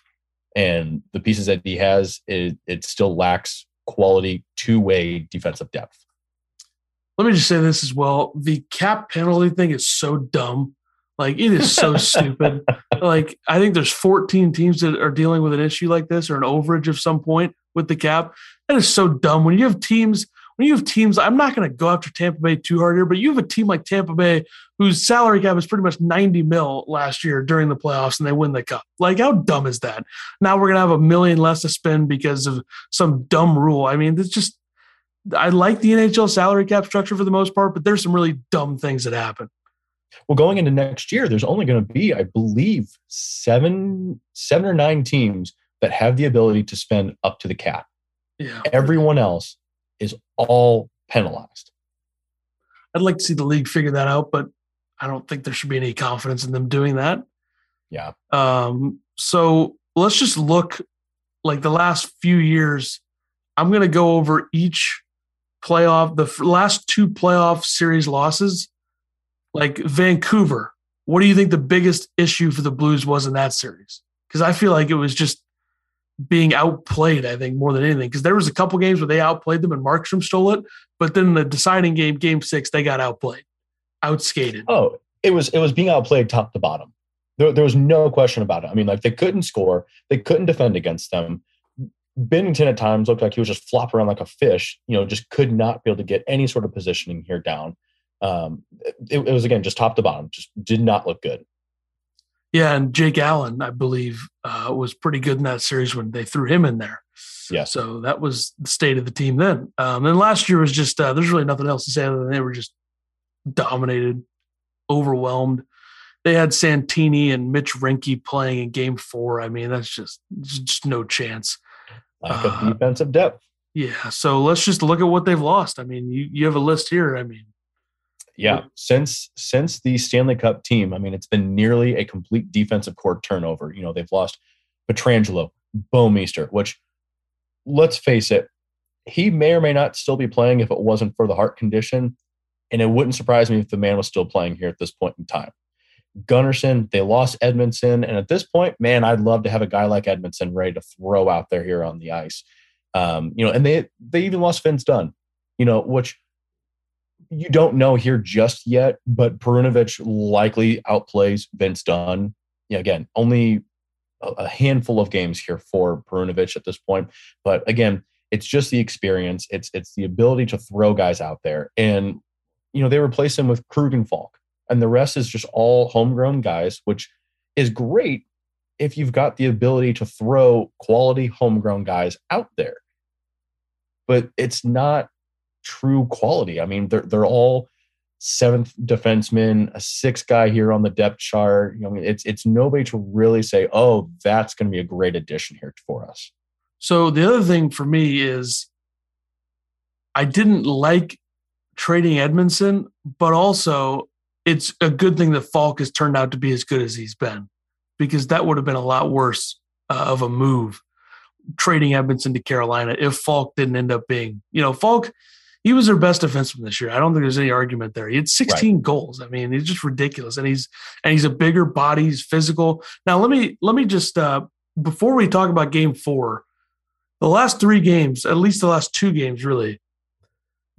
and 0.57 1.03
the 1.13 1.21
pieces 1.21 1.45
that 1.47 1.61
he 1.65 1.77
has, 1.77 2.23
it, 2.27 2.57
it 2.67 2.85
still 2.85 3.15
lacks 3.15 3.67
quality 3.87 4.45
two 4.57 4.81
way 4.81 5.29
defensive 5.31 5.71
depth 5.71 6.05
let 7.19 7.27
me 7.27 7.33
just 7.33 7.49
say 7.49 7.61
this 7.61 7.83
as 7.83 7.95
well. 7.95 8.33
The 8.35 8.65
cap 8.71 9.11
penalty 9.11 9.51
thing 9.51 9.71
is 9.71 9.89
so 9.89 10.17
dumb. 10.17 10.75
Like 11.17 11.39
it 11.39 11.53
is 11.53 11.73
so 11.73 11.97
stupid. 11.97 12.63
Like 13.01 13.39
I 13.47 13.59
think 13.59 13.75
there's 13.75 13.93
14 13.93 14.53
teams 14.53 14.81
that 14.81 15.01
are 15.01 15.11
dealing 15.11 15.43
with 15.43 15.53
an 15.53 15.61
issue 15.61 15.89
like 15.89 16.09
this 16.09 16.29
or 16.29 16.37
an 16.37 16.43
overage 16.43 16.89
of 16.89 16.99
some 16.99 17.21
point 17.21 17.55
with 17.75 17.89
the 17.89 17.97
cap. 17.97 18.35
That 18.69 18.77
is 18.77 18.93
so 18.93 19.09
dumb. 19.09 19.45
When 19.45 19.59
you 19.59 19.65
have 19.65 19.81
teams, 19.81 20.27
when 20.57 20.69
you 20.69 20.75
have 20.75 20.85
teams, 20.85 21.19
I'm 21.19 21.37
not 21.37 21.55
going 21.55 21.69
to 21.69 21.75
go 21.75 21.91
after 21.91 22.13
Tampa 22.13 22.41
Bay 22.41 22.57
too 22.57 22.79
hard 22.79 22.97
here, 22.97 23.07
but 23.07 23.19
you 23.19 23.29
have 23.31 23.43
a 23.43 23.47
team 23.47 23.67
like 23.67 23.85
Tampa 23.85 24.15
Bay 24.15 24.45
whose 24.79 25.07
salary 25.07 25.41
cap 25.41 25.57
is 25.57 25.67
pretty 25.67 25.83
much 25.83 26.01
90 26.01 26.43
mil 26.43 26.85
last 26.87 27.25
year 27.25 27.43
during 27.43 27.69
the 27.69 27.77
playoffs 27.77 28.19
and 28.19 28.27
they 28.27 28.33
win 28.33 28.53
the 28.53 28.63
cup. 28.63 28.85
Like 28.99 29.19
how 29.19 29.33
dumb 29.33 29.67
is 29.67 29.81
that? 29.81 30.05
Now 30.41 30.57
we're 30.57 30.69
going 30.69 30.75
to 30.75 30.81
have 30.81 30.91
a 30.91 30.99
million 30.99 31.39
less 31.39 31.63
to 31.63 31.69
spend 31.69 32.09
because 32.09 32.47
of 32.47 32.65
some 32.91 33.25
dumb 33.25 33.59
rule. 33.59 33.87
I 33.87 33.97
mean, 33.97 34.19
it's 34.19 34.29
just 34.29 34.59
I 35.35 35.49
like 35.49 35.81
the 35.81 35.93
NHL 35.93 36.29
salary 36.29 36.67
cap 36.67 36.85
structure 36.85 37.17
for 37.17 37.25
the 37.25 37.31
most 37.31 37.55
part, 37.55 37.75
but 37.75 37.85
there's 37.85 38.03
some 38.03 38.15
really 38.15 38.39
dumb 38.51 38.79
things 38.79 39.05
that 39.05 39.15
happen. 39.15 39.49
Well, 40.29 40.37
going 40.37 40.59
into 40.59 40.71
next 40.71 41.11
year, 41.11 41.29
there's 41.29 41.45
only 41.45 41.65
going 41.65 41.85
to 41.85 41.93
be, 41.93 42.15
I 42.15 42.25
believe, 42.25 42.89
seven, 43.09 44.21
seven 44.33 44.67
or 44.67 44.75
nine 44.75 45.03
teams 45.03 45.55
that 45.81 45.91
have 45.93 46.17
the 46.17 46.25
ability 46.25 46.63
to 46.65 46.77
spend 46.77 47.17
up 47.25 47.41
to 47.41 47.49
the 47.49 47.55
cap. 47.55 47.87
Yeah. 48.39 48.63
Everyone 48.73 49.19
else 49.19 49.57
is 50.05 50.15
all 50.37 50.91
penalized. 51.11 51.71
I'd 52.95 53.03
like 53.03 53.19
to 53.19 53.25
see 53.25 53.35
the 53.35 53.45
league 53.45 53.69
figure 53.69 53.91
that 53.93 54.09
out, 54.09 54.31
but 54.31 54.49
I 55.01 55.07
don't 55.07 55.27
think 55.27 55.45
there 55.45 55.55
should 55.55 55.71
be 55.71 55.77
any 55.77 55.93
confidence 55.93 56.45
in 56.45 56.53
them 56.53 56.69
doing 56.69 56.97
that. 56.97 57.23
Yeah. 57.91 58.13
Um, 58.31 59.01
so 59.17 59.77
let's 59.97 60.17
just 60.17 60.37
look 60.37 60.81
like 61.43 61.63
the 61.63 61.71
last 61.71 62.13
few 62.21 62.37
years. 62.37 63.01
I'm 63.57 63.69
going 63.69 63.83
to 63.83 63.89
go 63.89 64.17
over 64.17 64.49
each 64.53 65.03
playoff, 65.65 66.17
the 66.17 66.45
last 66.45 66.89
two 66.89 67.09
playoff 67.09 67.65
series 67.65 68.09
losses. 68.09 68.69
Like 69.53 69.79
Vancouver, 69.79 70.73
what 71.05 71.21
do 71.21 71.27
you 71.27 71.35
think 71.35 71.51
the 71.51 71.59
biggest 71.59 72.09
issue 72.17 72.51
for 72.51 72.63
the 72.63 72.73
Blues 72.73 73.07
was 73.07 73.27
in 73.27 73.35
that 73.35 73.53
series? 73.53 74.03
Because 74.29 74.43
I 74.43 74.53
feel 74.53 74.73
like 74.73 74.91
it 74.91 74.95
was 74.95 75.15
just 75.15 75.44
being 76.29 76.55
outplayed, 76.55 77.27
I 77.27 77.37
think, 77.37 77.57
more 77.57 77.73
than 77.73 77.85
anything. 77.85 78.09
Because 78.09 78.23
there 78.23 78.35
was 78.35 78.49
a 78.49 78.55
couple 78.55 78.79
games 78.79 79.01
where 79.01 79.09
they 79.09 79.21
outplayed 79.21 79.63
them 79.63 79.73
and 79.73 79.85
Markstrom 79.85 80.23
stole 80.23 80.53
it, 80.53 80.65
but 80.99 81.15
then 81.15 81.35
the 81.35 81.45
deciding 81.45 81.95
game, 81.95 82.17
game 82.17 82.41
six, 82.43 82.71
they 82.71 82.83
got 82.83 83.01
outplayed, 83.01 83.45
outskated. 84.05 84.65
Oh, 84.69 84.99
it 85.23 85.33
was 85.33 85.49
it 85.49 85.59
was 85.59 85.73
being 85.73 85.89
outplayed 85.89 86.29
top 86.29 86.53
to 86.53 86.59
bottom. 86.59 86.93
There, 87.39 87.53
there 87.53 87.65
was 87.65 87.75
no 87.75 88.11
question 88.11 88.43
about 88.43 88.65
it. 88.65 88.71
I 88.71 88.75
mean, 88.75 88.87
like 88.87 89.03
they 89.03 89.11
couldn't 89.11 89.43
score, 89.43 89.87
they 90.09 90.19
couldn't 90.19 90.47
defend 90.47 90.77
against 90.77 91.11
them. 91.11 91.43
Binnington 92.17 92.67
at 92.67 92.77
times 92.77 93.09
looked 93.09 93.23
like 93.23 93.35
he 93.35 93.41
was 93.41 93.49
just 93.49 93.69
flopping 93.69 93.99
around 93.99 94.07
like 94.07 94.21
a 94.21 94.27
fish. 94.27 94.79
You 94.87 94.97
know, 94.97 95.05
just 95.05 95.29
could 95.31 95.53
not 95.53 95.83
be 95.83 95.91
able 95.91 95.99
to 95.99 96.05
get 96.05 96.23
any 96.29 96.47
sort 96.47 96.65
of 96.65 96.73
positioning 96.73 97.25
here 97.27 97.41
down. 97.41 97.77
Um, 98.23 98.63
it, 99.11 99.27
it 99.27 99.33
was 99.33 99.45
again 99.45 99.65
just 99.65 99.77
top 99.77 99.97
to 99.97 100.03
bottom, 100.03 100.29
just 100.31 100.51
did 100.63 100.81
not 100.81 101.07
look 101.07 101.23
good. 101.23 101.45
Yeah, 102.55 102.77
and 102.77 102.95
Jake 102.95 103.19
Allen, 103.19 103.61
I 103.61 103.71
believe, 103.71 104.29
uh, 104.45 104.73
was 104.73 104.95
pretty 104.95 105.19
good 105.19 105.39
in 105.39 105.43
that 105.43 105.61
series 105.61 105.97
when 105.97 106.13
they 106.13 106.25
threw 106.25 106.47
him 106.47 106.65
in 106.65 106.79
there. 106.79 107.03
Yeah. 107.51 107.65
So 107.65 108.01
that 108.03 108.21
was 108.21 108.55
the 108.61 108.71
state 108.71 108.97
of 108.97 109.05
the 109.05 109.11
team 109.11 109.39
then. 109.39 109.73
Um, 109.77 110.07
and 110.07 110.17
last 110.17 110.49
year 110.49 110.61
was 110.61 110.71
just 110.71 111.01
uh, 111.01 111.13
there's 111.13 111.31
really 111.31 111.45
nothing 111.45 111.67
else 111.67 111.85
to 111.87 111.91
say 111.91 112.05
other 112.05 112.21
than 112.21 112.31
they 112.31 112.41
were 112.41 112.53
just 112.53 112.73
dominated, 113.53 114.23
overwhelmed. 114.89 115.65
They 116.23 116.35
had 116.35 116.55
Santini 116.55 117.33
and 117.33 117.51
Mitch 117.51 117.75
Reinke 117.75 118.23
playing 118.25 118.61
in 118.61 118.71
Game 118.71 118.97
Four. 118.99 119.41
I 119.41 119.49
mean, 119.49 119.69
that's 119.69 119.93
just 119.93 120.21
just 120.41 120.87
no 120.87 121.03
chance. 121.03 121.59
Lack 122.23 122.45
Uh, 122.45 122.49
of 122.49 122.73
defensive 122.73 123.11
depth. 123.11 123.43
Yeah. 123.75 124.11
So 124.11 124.41
let's 124.41 124.65
just 124.65 124.81
look 124.81 125.01
at 125.01 125.09
what 125.09 125.25
they've 125.25 125.41
lost. 125.41 125.81
I 125.81 125.83
mean, 125.83 126.09
you 126.09 126.29
you 126.31 126.47
have 126.47 126.55
a 126.55 126.61
list 126.61 126.89
here. 126.89 127.17
I 127.17 127.25
mean, 127.25 127.47
Yeah, 128.37 128.65
since 128.75 129.31
since 129.37 129.81
the 129.81 129.97
Stanley 129.97 130.35
Cup 130.35 130.65
team, 130.65 130.93
I 130.93 130.99
mean, 130.99 131.15
it's 131.15 131.27
been 131.27 131.55
nearly 131.55 131.95
a 131.97 132.05
complete 132.05 132.51
defensive 132.51 132.97
core 132.97 133.21
turnover. 133.21 133.73
You 133.73 133.83
know, 133.83 133.93
they've 133.93 134.11
lost 134.11 134.39
Pietrangelo, 134.91 135.51
Bouwmeester, 135.93 136.49
which 136.51 136.81
let's 137.65 137.97
face 137.97 138.31
it, 138.31 138.49
he 139.07 139.31
may 139.31 139.53
or 139.53 139.61
may 139.61 139.73
not 139.73 139.97
still 139.97 140.17
be 140.17 140.29
playing 140.29 140.61
if 140.61 140.71
it 140.71 140.81
wasn't 140.81 141.15
for 141.17 141.27
the 141.27 141.35
heart 141.35 141.57
condition. 141.57 142.17
And 142.71 142.83
it 142.83 142.91
wouldn't 142.91 143.15
surprise 143.15 143.51
me 143.51 143.61
if 143.61 143.69
the 143.69 143.77
man 143.77 143.97
was 143.97 144.07
still 144.07 144.25
playing 144.25 144.57
here 144.57 144.69
at 144.69 144.79
this 144.79 144.91
point 144.91 145.15
in 145.19 145.27
time. 145.27 145.51
Gunnarsson, 146.27 146.91
they 146.91 147.01
lost 147.03 147.39
Edmundson. 147.41 148.07
And 148.07 148.17
at 148.17 148.29
this 148.29 148.43
point, 148.45 148.75
man, 148.81 149.05
I'd 149.05 149.21
love 149.21 149.43
to 149.45 149.51
have 149.51 149.63
a 149.63 149.67
guy 149.67 149.85
like 149.85 150.05
Edmundson 150.05 150.51
ready 150.55 150.73
to 150.73 150.81
throw 150.81 151.29
out 151.29 151.51
there 151.51 151.65
here 151.65 151.85
on 151.85 151.99
the 151.99 152.13
ice. 152.13 152.43
Um, 152.95 153.33
you 153.35 153.45
know, 153.45 153.53
and 153.53 153.67
they 153.67 153.89
they 154.01 154.23
even 154.23 154.41
lost 154.41 154.63
Vince 154.63 154.85
Dunn, 154.85 155.13
you 155.59 155.67
know, 155.67 155.81
which 155.81 156.19
you 157.35 157.49
don't 157.49 157.75
know 157.75 157.97
here 157.97 158.19
just 158.19 158.67
yet, 158.67 158.99
but 159.07 159.39
Perunovich 159.39 160.01
likely 160.05 160.81
outplays 160.83 161.47
Vince 161.55 161.83
Dunn. 161.83 162.35
Yeah, 162.69 162.79
again, 162.79 163.09
only 163.17 163.63
a, 164.23 164.49
handful 164.49 165.01
of 165.01 165.11
games 165.11 165.41
here 165.41 165.59
for 165.59 166.03
Perunovich 166.03 166.57
at 166.57 166.65
this 166.65 166.79
point. 166.79 167.11
But 167.45 167.69
again, 167.69 168.05
it's 168.31 168.47
just 168.47 168.71
the 168.71 168.79
experience. 168.79 169.47
It's 169.51 169.71
it's 169.75 169.95
the 169.95 170.05
ability 170.05 170.47
to 170.47 170.59
throw 170.59 170.95
guys 170.95 171.21
out 171.21 171.41
there. 171.45 171.71
And 171.77 172.21
you 172.73 172.83
know, 172.83 172.89
they 172.89 172.99
replace 172.99 173.39
him 173.39 173.49
with 173.49 173.67
Krug 173.69 173.95
and 173.95 174.09
Faulk. 174.09 174.39
And 174.71 174.81
the 174.81 174.89
rest 174.89 175.17
is 175.17 175.29
just 175.29 175.45
all 175.53 175.89
homegrown 175.89 176.41
guys, 176.41 176.81
which 176.85 177.11
is 177.55 177.71
great 177.71 178.25
if 178.79 178.97
you've 178.97 179.13
got 179.13 179.37
the 179.37 179.47
ability 179.47 179.93
to 179.95 180.07
throw 180.07 180.73
quality 180.79 181.27
homegrown 181.27 181.85
guys 181.85 182.17
out 182.31 182.49
there. 182.57 182.77
But 184.09 184.31
it's 184.37 184.65
not 184.65 185.09
true 185.65 186.07
quality. 186.07 186.61
I 186.61 186.67
mean, 186.67 186.89
they're 186.89 187.03
they're 187.03 187.27
all 187.27 187.69
seventh 188.19 188.73
defenseman, 188.85 189.71
a 189.75 189.81
sixth 189.81 190.27
guy 190.27 190.49
here 190.49 190.73
on 190.73 190.83
the 190.83 190.91
depth 190.91 191.19
chart. 191.19 191.75
You 191.75 191.83
know, 191.83 191.91
I 191.91 191.93
mean, 191.93 192.05
it's 192.05 192.25
it's 192.25 192.47
nobody 192.47 192.85
to 192.85 192.99
really 192.99 193.43
say, 193.43 193.69
oh, 193.73 194.11
that's 194.23 194.55
going 194.55 194.71
to 194.71 194.75
be 194.75 194.81
a 194.81 194.85
great 194.85 195.17
addition 195.17 195.59
here 195.61 195.75
for 195.87 196.09
us. 196.09 196.33
So 196.79 197.11
the 197.11 197.27
other 197.27 197.43
thing 197.43 197.71
for 197.71 197.85
me 197.85 198.21
is 198.21 198.69
I 200.15 200.25
didn't 200.25 200.65
like 200.65 201.19
trading 201.77 202.19
Edmundson, 202.19 202.87
but 203.19 203.33
also 203.33 204.09
it's 204.45 204.75
a 204.81 204.91
good 204.91 205.17
thing 205.17 205.33
that 205.33 205.43
Faulk 205.43 205.79
has 205.79 205.91
turned 205.91 206.17
out 206.17 206.31
to 206.33 206.37
be 206.37 206.53
as 206.53 206.65
good 206.65 206.83
as 206.83 206.95
he's 206.95 207.15
been 207.15 207.49
because 207.99 208.27
that 208.29 208.47
would 208.47 208.57
have 208.57 208.67
been 208.67 208.77
a 208.77 208.81
lot 208.81 209.11
worse 209.11 209.59
uh, 209.91 210.05
of 210.09 210.23
a 210.23 210.29
move 210.29 210.81
trading 211.57 211.93
Edmundson 211.93 212.35
to 212.35 212.43
Carolina 212.43 212.97
if 212.99 213.17
Faulk 213.17 213.55
didn't 213.57 213.77
end 213.77 213.93
up 213.93 214.07
being, 214.09 214.43
you 214.53 214.63
know, 214.63 214.73
Faulk, 214.73 215.13
he 215.65 215.73
was 215.73 215.87
their 215.87 215.97
best 215.97 216.21
defenseman 216.21 216.65
this 216.65 216.81
year. 216.81 216.91
I 216.91 216.99
don't 216.99 217.15
think 217.15 217.25
there's 217.25 217.39
any 217.39 217.51
argument 217.51 217.95
there. 217.95 218.09
He 218.09 218.17
had 218.17 218.29
16 218.29 218.75
right. 218.75 218.83
goals. 218.83 219.21
I 219.21 219.29
mean, 219.29 219.51
he's 219.51 219.65
just 219.65 219.83
ridiculous. 219.83 220.37
And 220.37 220.47
he's 220.47 220.69
and 221.03 221.13
he's 221.13 221.25
a 221.25 221.31
bigger 221.31 221.65
body, 221.65 222.05
he's 222.05 222.23
physical. 222.23 222.85
Now 223.07 223.19
let 223.19 223.31
me 223.31 223.59
let 223.63 223.75
me 223.75 223.87
just 223.87 224.17
uh 224.19 224.43
before 224.81 225.15
we 225.15 225.27
talk 225.27 225.51
about 225.51 225.73
game 225.73 225.95
four, 225.95 226.45
the 227.21 227.29
last 227.29 227.61
three 227.61 227.81
games, 227.81 228.27
at 228.27 228.37
least 228.37 228.61
the 228.61 228.67
last 228.67 228.93
two 228.93 229.13
games, 229.13 229.45
really, 229.45 229.81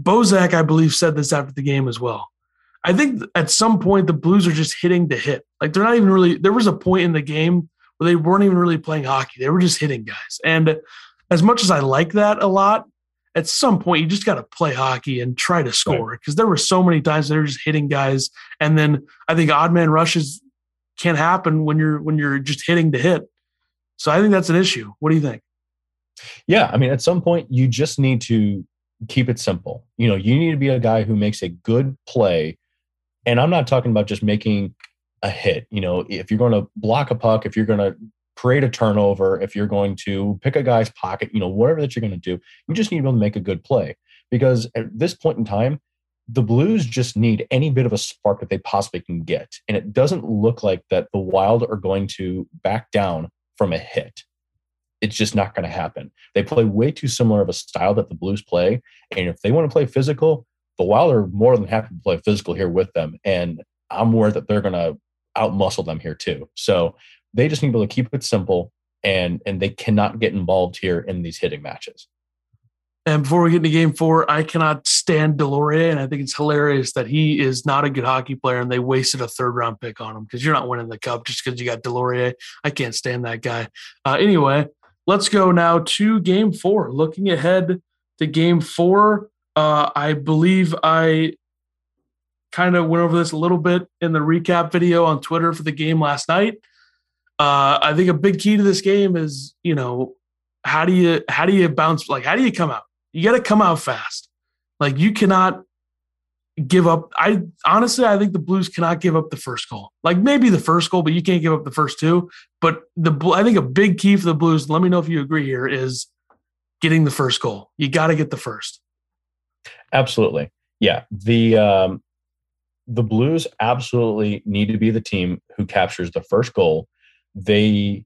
Bozak, 0.02 0.54
I 0.54 0.62
believe, 0.62 0.94
said 0.94 1.16
this 1.16 1.34
after 1.34 1.54
the 1.54 1.62
game 1.62 1.88
as 1.88 2.00
well. 2.00 2.30
I 2.84 2.94
think 2.94 3.24
at 3.34 3.50
some 3.50 3.80
point 3.80 4.06
the 4.06 4.14
Blues 4.14 4.46
are 4.46 4.52
just 4.52 4.76
hitting 4.80 5.10
to 5.10 5.18
hit. 5.18 5.44
Like 5.60 5.74
they're 5.74 5.84
not 5.84 5.96
even 5.96 6.10
really. 6.10 6.38
There 6.38 6.54
was 6.54 6.68
a 6.68 6.74
point 6.74 7.04
in 7.04 7.14
the 7.14 7.22
game 7.22 7.70
where 7.98 8.08
they 8.08 8.16
weren't 8.16 8.44
even 8.44 8.58
really 8.58 8.78
playing 8.78 9.06
hockey; 9.06 9.40
they 9.40 9.50
were 9.50 9.60
just 9.60 9.80
hitting 9.80 10.04
guys. 10.04 10.40
And 10.44 10.78
as 11.32 11.42
much 11.42 11.64
as 11.64 11.72
I 11.72 11.80
like 11.80 12.12
that 12.14 12.44
a 12.44 12.48
lot, 12.48 12.86
at 13.36 13.48
some 13.48 13.80
point 13.80 14.02
you 14.02 14.08
just 14.08 14.26
got 14.26 14.36
to 14.36 14.44
play 14.44 14.74
hockey 14.74 15.20
and 15.20 15.38
try 15.38 15.62
to 15.62 15.74
score 15.74 16.12
because 16.12 16.34
right. 16.34 16.38
there 16.38 16.48
were 16.48 16.58
so 16.58 16.82
many 16.82 17.02
times 17.02 17.28
they're 17.28 17.44
just 17.44 17.60
hitting 17.64 17.88
guys. 17.88 18.30
And 18.60 18.78
then 18.78 19.06
I 19.28 19.36
think 19.36 19.52
odd 19.52 19.74
man 19.74 19.90
rushes 19.90 20.42
can't 20.98 21.18
happen 21.18 21.66
when 21.66 21.78
you're 21.78 22.02
when 22.02 22.18
you're 22.18 22.40
just 22.40 22.66
hitting 22.66 22.92
to 22.94 22.98
hit. 22.98 23.30
So 23.98 24.12
I 24.12 24.20
think 24.20 24.32
that's 24.32 24.50
an 24.50 24.56
issue. 24.56 24.94
What 25.00 25.10
do 25.10 25.16
you 25.16 25.22
think? 25.22 25.42
Yeah, 26.48 26.70
I 26.72 26.78
mean, 26.78 26.92
at 26.92 27.02
some 27.02 27.22
point 27.22 27.48
you 27.50 27.68
just 27.68 28.00
need 28.00 28.22
to 28.22 28.66
keep 29.10 29.30
it 29.30 29.40
simple. 29.40 29.86
You 29.98 30.08
know, 30.08 30.16
you 30.16 30.38
need 30.38 30.52
to 30.52 30.58
be 30.58 30.70
a 30.70 30.80
guy 30.80 31.04
who 31.04 31.16
makes 31.16 31.42
a 31.42 31.50
good 31.50 31.98
play. 32.08 32.58
And 33.26 33.40
I'm 33.40 33.50
not 33.50 33.68
talking 33.68 33.92
about 33.92 34.08
just 34.08 34.24
making 34.24 34.76
a 35.22 35.30
hit. 35.30 35.68
You 35.72 35.82
know, 35.82 36.06
if 36.10 36.32
you're 36.32 36.38
going 36.38 36.54
to 36.54 36.70
block 36.76 37.12
a 37.12 37.16
puck, 37.16 37.46
if 37.46 37.58
you're 37.58 37.66
going 37.66 37.80
to 37.80 37.98
create 38.36 38.64
a 38.64 38.70
turnover, 38.70 39.40
if 39.40 39.56
you're 39.56 39.68
going 39.68 39.96
to 40.06 40.40
pick 40.42 40.56
a 40.56 40.64
guy's 40.64 40.90
pocket, 40.92 41.30
you 41.34 41.40
know, 41.40 41.48
whatever 41.48 41.82
that 41.82 41.96
you're 41.96 42.02
going 42.02 42.12
to 42.12 42.18
do, 42.18 42.40
you 42.68 42.74
just 42.74 42.92
need 42.92 42.98
to 42.98 43.04
be 43.04 43.08
able 43.08 43.18
to 43.18 43.20
make 43.20 43.36
a 43.36 43.42
good 43.42 43.64
play. 43.64 43.96
Because 44.32 44.70
at 44.76 44.88
this 44.98 45.14
point 45.14 45.38
in 45.38 45.46
time, 45.46 45.80
the 46.28 46.42
Blues 46.42 46.86
just 46.86 47.16
need 47.16 47.46
any 47.52 47.70
bit 47.70 47.86
of 47.86 47.94
a 47.94 47.98
spark 47.98 48.40
that 48.40 48.50
they 48.50 48.58
possibly 48.58 49.00
can 49.00 49.22
get. 49.22 49.54
And 49.68 49.78
it 49.78 49.94
doesn't 49.94 50.28
look 50.28 50.64
like 50.64 50.84
that 50.90 51.08
the 51.14 51.20
Wild 51.20 51.64
are 51.64 51.76
going 51.76 52.08
to 52.16 52.48
back 52.64 52.90
down 52.92 53.30
from 53.58 53.72
a 53.72 53.78
hit 53.78 54.24
it's 55.02 55.16
just 55.16 55.36
not 55.36 55.54
going 55.54 55.70
to 55.70 55.70
happen. 55.70 56.12
They 56.34 56.44
play 56.44 56.64
way 56.64 56.92
too 56.92 57.08
similar 57.08 57.42
of 57.42 57.50
a 57.50 57.54
style 57.54 57.94
that 57.96 58.10
the 58.10 58.16
Blues 58.16 58.42
play. 58.42 58.82
And 59.16 59.28
if 59.28 59.40
they 59.42 59.52
want 59.52 59.70
to 59.70 59.74
play 59.74 59.86
physical, 59.86 60.48
the 60.78 60.84
Wild 60.84 61.14
are 61.14 61.28
more 61.28 61.56
than 61.56 61.68
happy 61.68 61.90
to 61.90 62.02
play 62.02 62.18
physical 62.18 62.54
here 62.54 62.70
with 62.70 62.92
them. 62.94 63.18
And 63.24 63.62
I'm 63.92 64.14
worried 64.14 64.34
that 64.34 64.48
they're 64.48 64.62
going 64.62 64.74
to 64.74 64.98
outmuscle 65.38 65.86
them 65.86 66.00
here 66.00 66.16
too. 66.16 66.50
So 66.56 66.96
they 67.36 67.48
just 67.48 67.62
need 67.62 67.70
to 67.70 67.74
be 67.74 67.80
able 67.80 67.88
to 67.88 67.94
keep 67.94 68.14
it 68.14 68.24
simple 68.24 68.72
and 69.04 69.42
and 69.46 69.62
they 69.62 69.70
cannot 69.70 70.20
get 70.20 70.34
involved 70.34 70.78
here 70.78 71.00
in 71.00 71.22
these 71.22 71.38
hitting 71.38 71.62
matches. 71.62 72.08
And 73.08 73.22
before 73.22 73.44
we 73.44 73.52
get 73.52 73.58
into 73.58 73.70
game 73.70 73.94
four, 73.94 74.30
I 74.30 74.42
cannot 74.42 74.88
stand 74.88 75.38
Deslauriers, 75.38 75.92
and 75.92 76.00
I 76.00 76.08
think 76.08 76.24
it's 76.24 76.36
hilarious 76.36 76.94
that 76.94 77.06
he 77.06 77.40
is 77.40 77.64
not 77.64 77.86
a 77.86 77.90
good 77.92 78.04
hockey 78.04 78.34
player, 78.34 78.60
and 78.60 78.72
they 78.72 78.80
wasted 78.80 79.22
a 79.22 79.28
third 79.28 79.52
round 79.52 79.80
pick 79.80 80.02
on 80.02 80.18
him 80.18 80.24
because 80.24 80.44
you're 80.44 80.56
not 80.56 80.68
winning 80.68 80.90
the 80.90 80.98
cup 80.98 81.24
just 81.24 81.46
because 81.46 81.60
you 81.60 81.68
got 81.68 81.84
Deslauriers. 81.84 82.34
I 82.64 82.72
can't 82.72 82.96
stand 82.96 83.26
that 83.26 83.44
guy. 83.44 83.68
Uh, 84.04 84.18
anyway, 84.20 84.68
let's 85.06 85.30
go 85.30 85.52
now 85.52 85.80
to 85.86 86.20
game 86.20 86.52
four. 86.52 86.92
Looking 86.92 87.30
ahead 87.30 87.80
to 88.18 88.26
game 88.26 88.60
four, 88.60 89.30
uh, 89.56 89.92
I 89.96 90.14
believe 90.14 90.74
I 90.82 91.34
kind 92.52 92.76
of 92.76 92.88
went 92.88 93.04
over 93.04 93.18
this 93.18 93.34
a 93.34 93.38
little 93.38 93.60
bit 93.60 93.88
in 94.02 94.14
the 94.14 94.20
recap 94.20 94.72
video 94.72 95.06
on 95.06 95.22
Twitter 95.22 95.54
for 95.54 95.62
the 95.62 95.72
game 95.72 96.02
last 96.02 96.28
night. 96.28 96.56
Uh, 97.38 97.80
I 97.82 97.94
think 97.96 98.10
a 98.10 98.14
big 98.14 98.40
key 98.40 98.58
to 98.58 98.64
this 98.64 98.82
game 98.82 99.16
is, 99.16 99.56
you 99.64 99.76
know, 99.76 100.14
how 100.64 100.86
do 100.86 100.94
you 100.94 101.22
how 101.30 101.46
do 101.46 101.54
you 101.54 101.70
bounce 101.70 102.10
like 102.10 102.24
how 102.24 102.36
do 102.36 102.44
you 102.44 102.52
come 102.52 102.72
out? 102.72 102.84
You 103.14 103.24
got 103.24 103.38
to 103.38 103.42
come 103.42 103.62
out 103.62 103.80
fast. 103.80 104.30
Like 104.80 104.98
you 104.98 105.12
cannot 105.12 105.64
give 106.68 106.88
up. 106.88 107.12
I 107.18 107.42
honestly, 107.66 108.06
I 108.06 108.18
think 108.18 108.34
the 108.34 108.40
Blues 108.40 108.70
cannot 108.70 109.02
give 109.02 109.16
up 109.16 109.30
the 109.30 109.38
first 109.38 109.70
goal. 109.70 109.92
Like 110.04 110.18
maybe 110.18 110.50
the 110.50 110.60
first 110.60 110.90
goal, 110.90 111.04
but 111.04 111.14
you 111.14 111.22
can't 111.22 111.42
give 111.42 111.54
up 111.54 111.64
the 111.64 111.72
first 111.72 112.00
two. 112.00 112.30
But 112.62 112.82
the 112.96 113.12
I 113.34 113.44
think 113.44 113.58
a 113.58 113.62
big 113.62 113.98
key 113.98 114.16
for 114.16 114.26
the 114.26 114.36
Blues. 114.36 114.70
Let 114.70 114.82
me 114.82 114.90
know 114.90 115.00
if 115.00 115.10
you 115.10 115.22
agree 115.22 115.46
here. 115.46 115.68
Is 115.68 116.08
getting 116.82 117.04
the 117.04 117.12
first 117.12 117.42
goal. 117.42 117.72
You 117.78 117.90
got 117.90 118.08
to 118.08 118.16
get 118.16 118.32
the 118.32 118.38
first. 118.38 118.82
Absolutely, 119.94 120.52
yeah. 120.80 121.04
The 121.12 121.58
um, 121.58 122.04
the 122.88 123.04
Blues 123.04 123.48
absolutely 123.60 124.42
need 124.46 124.70
to 124.70 124.78
be 124.78 124.90
the 124.90 125.02
team 125.02 125.42
who 125.58 125.66
captures 125.66 126.12
the 126.12 126.22
first 126.22 126.54
goal. 126.54 126.88
They 127.36 128.06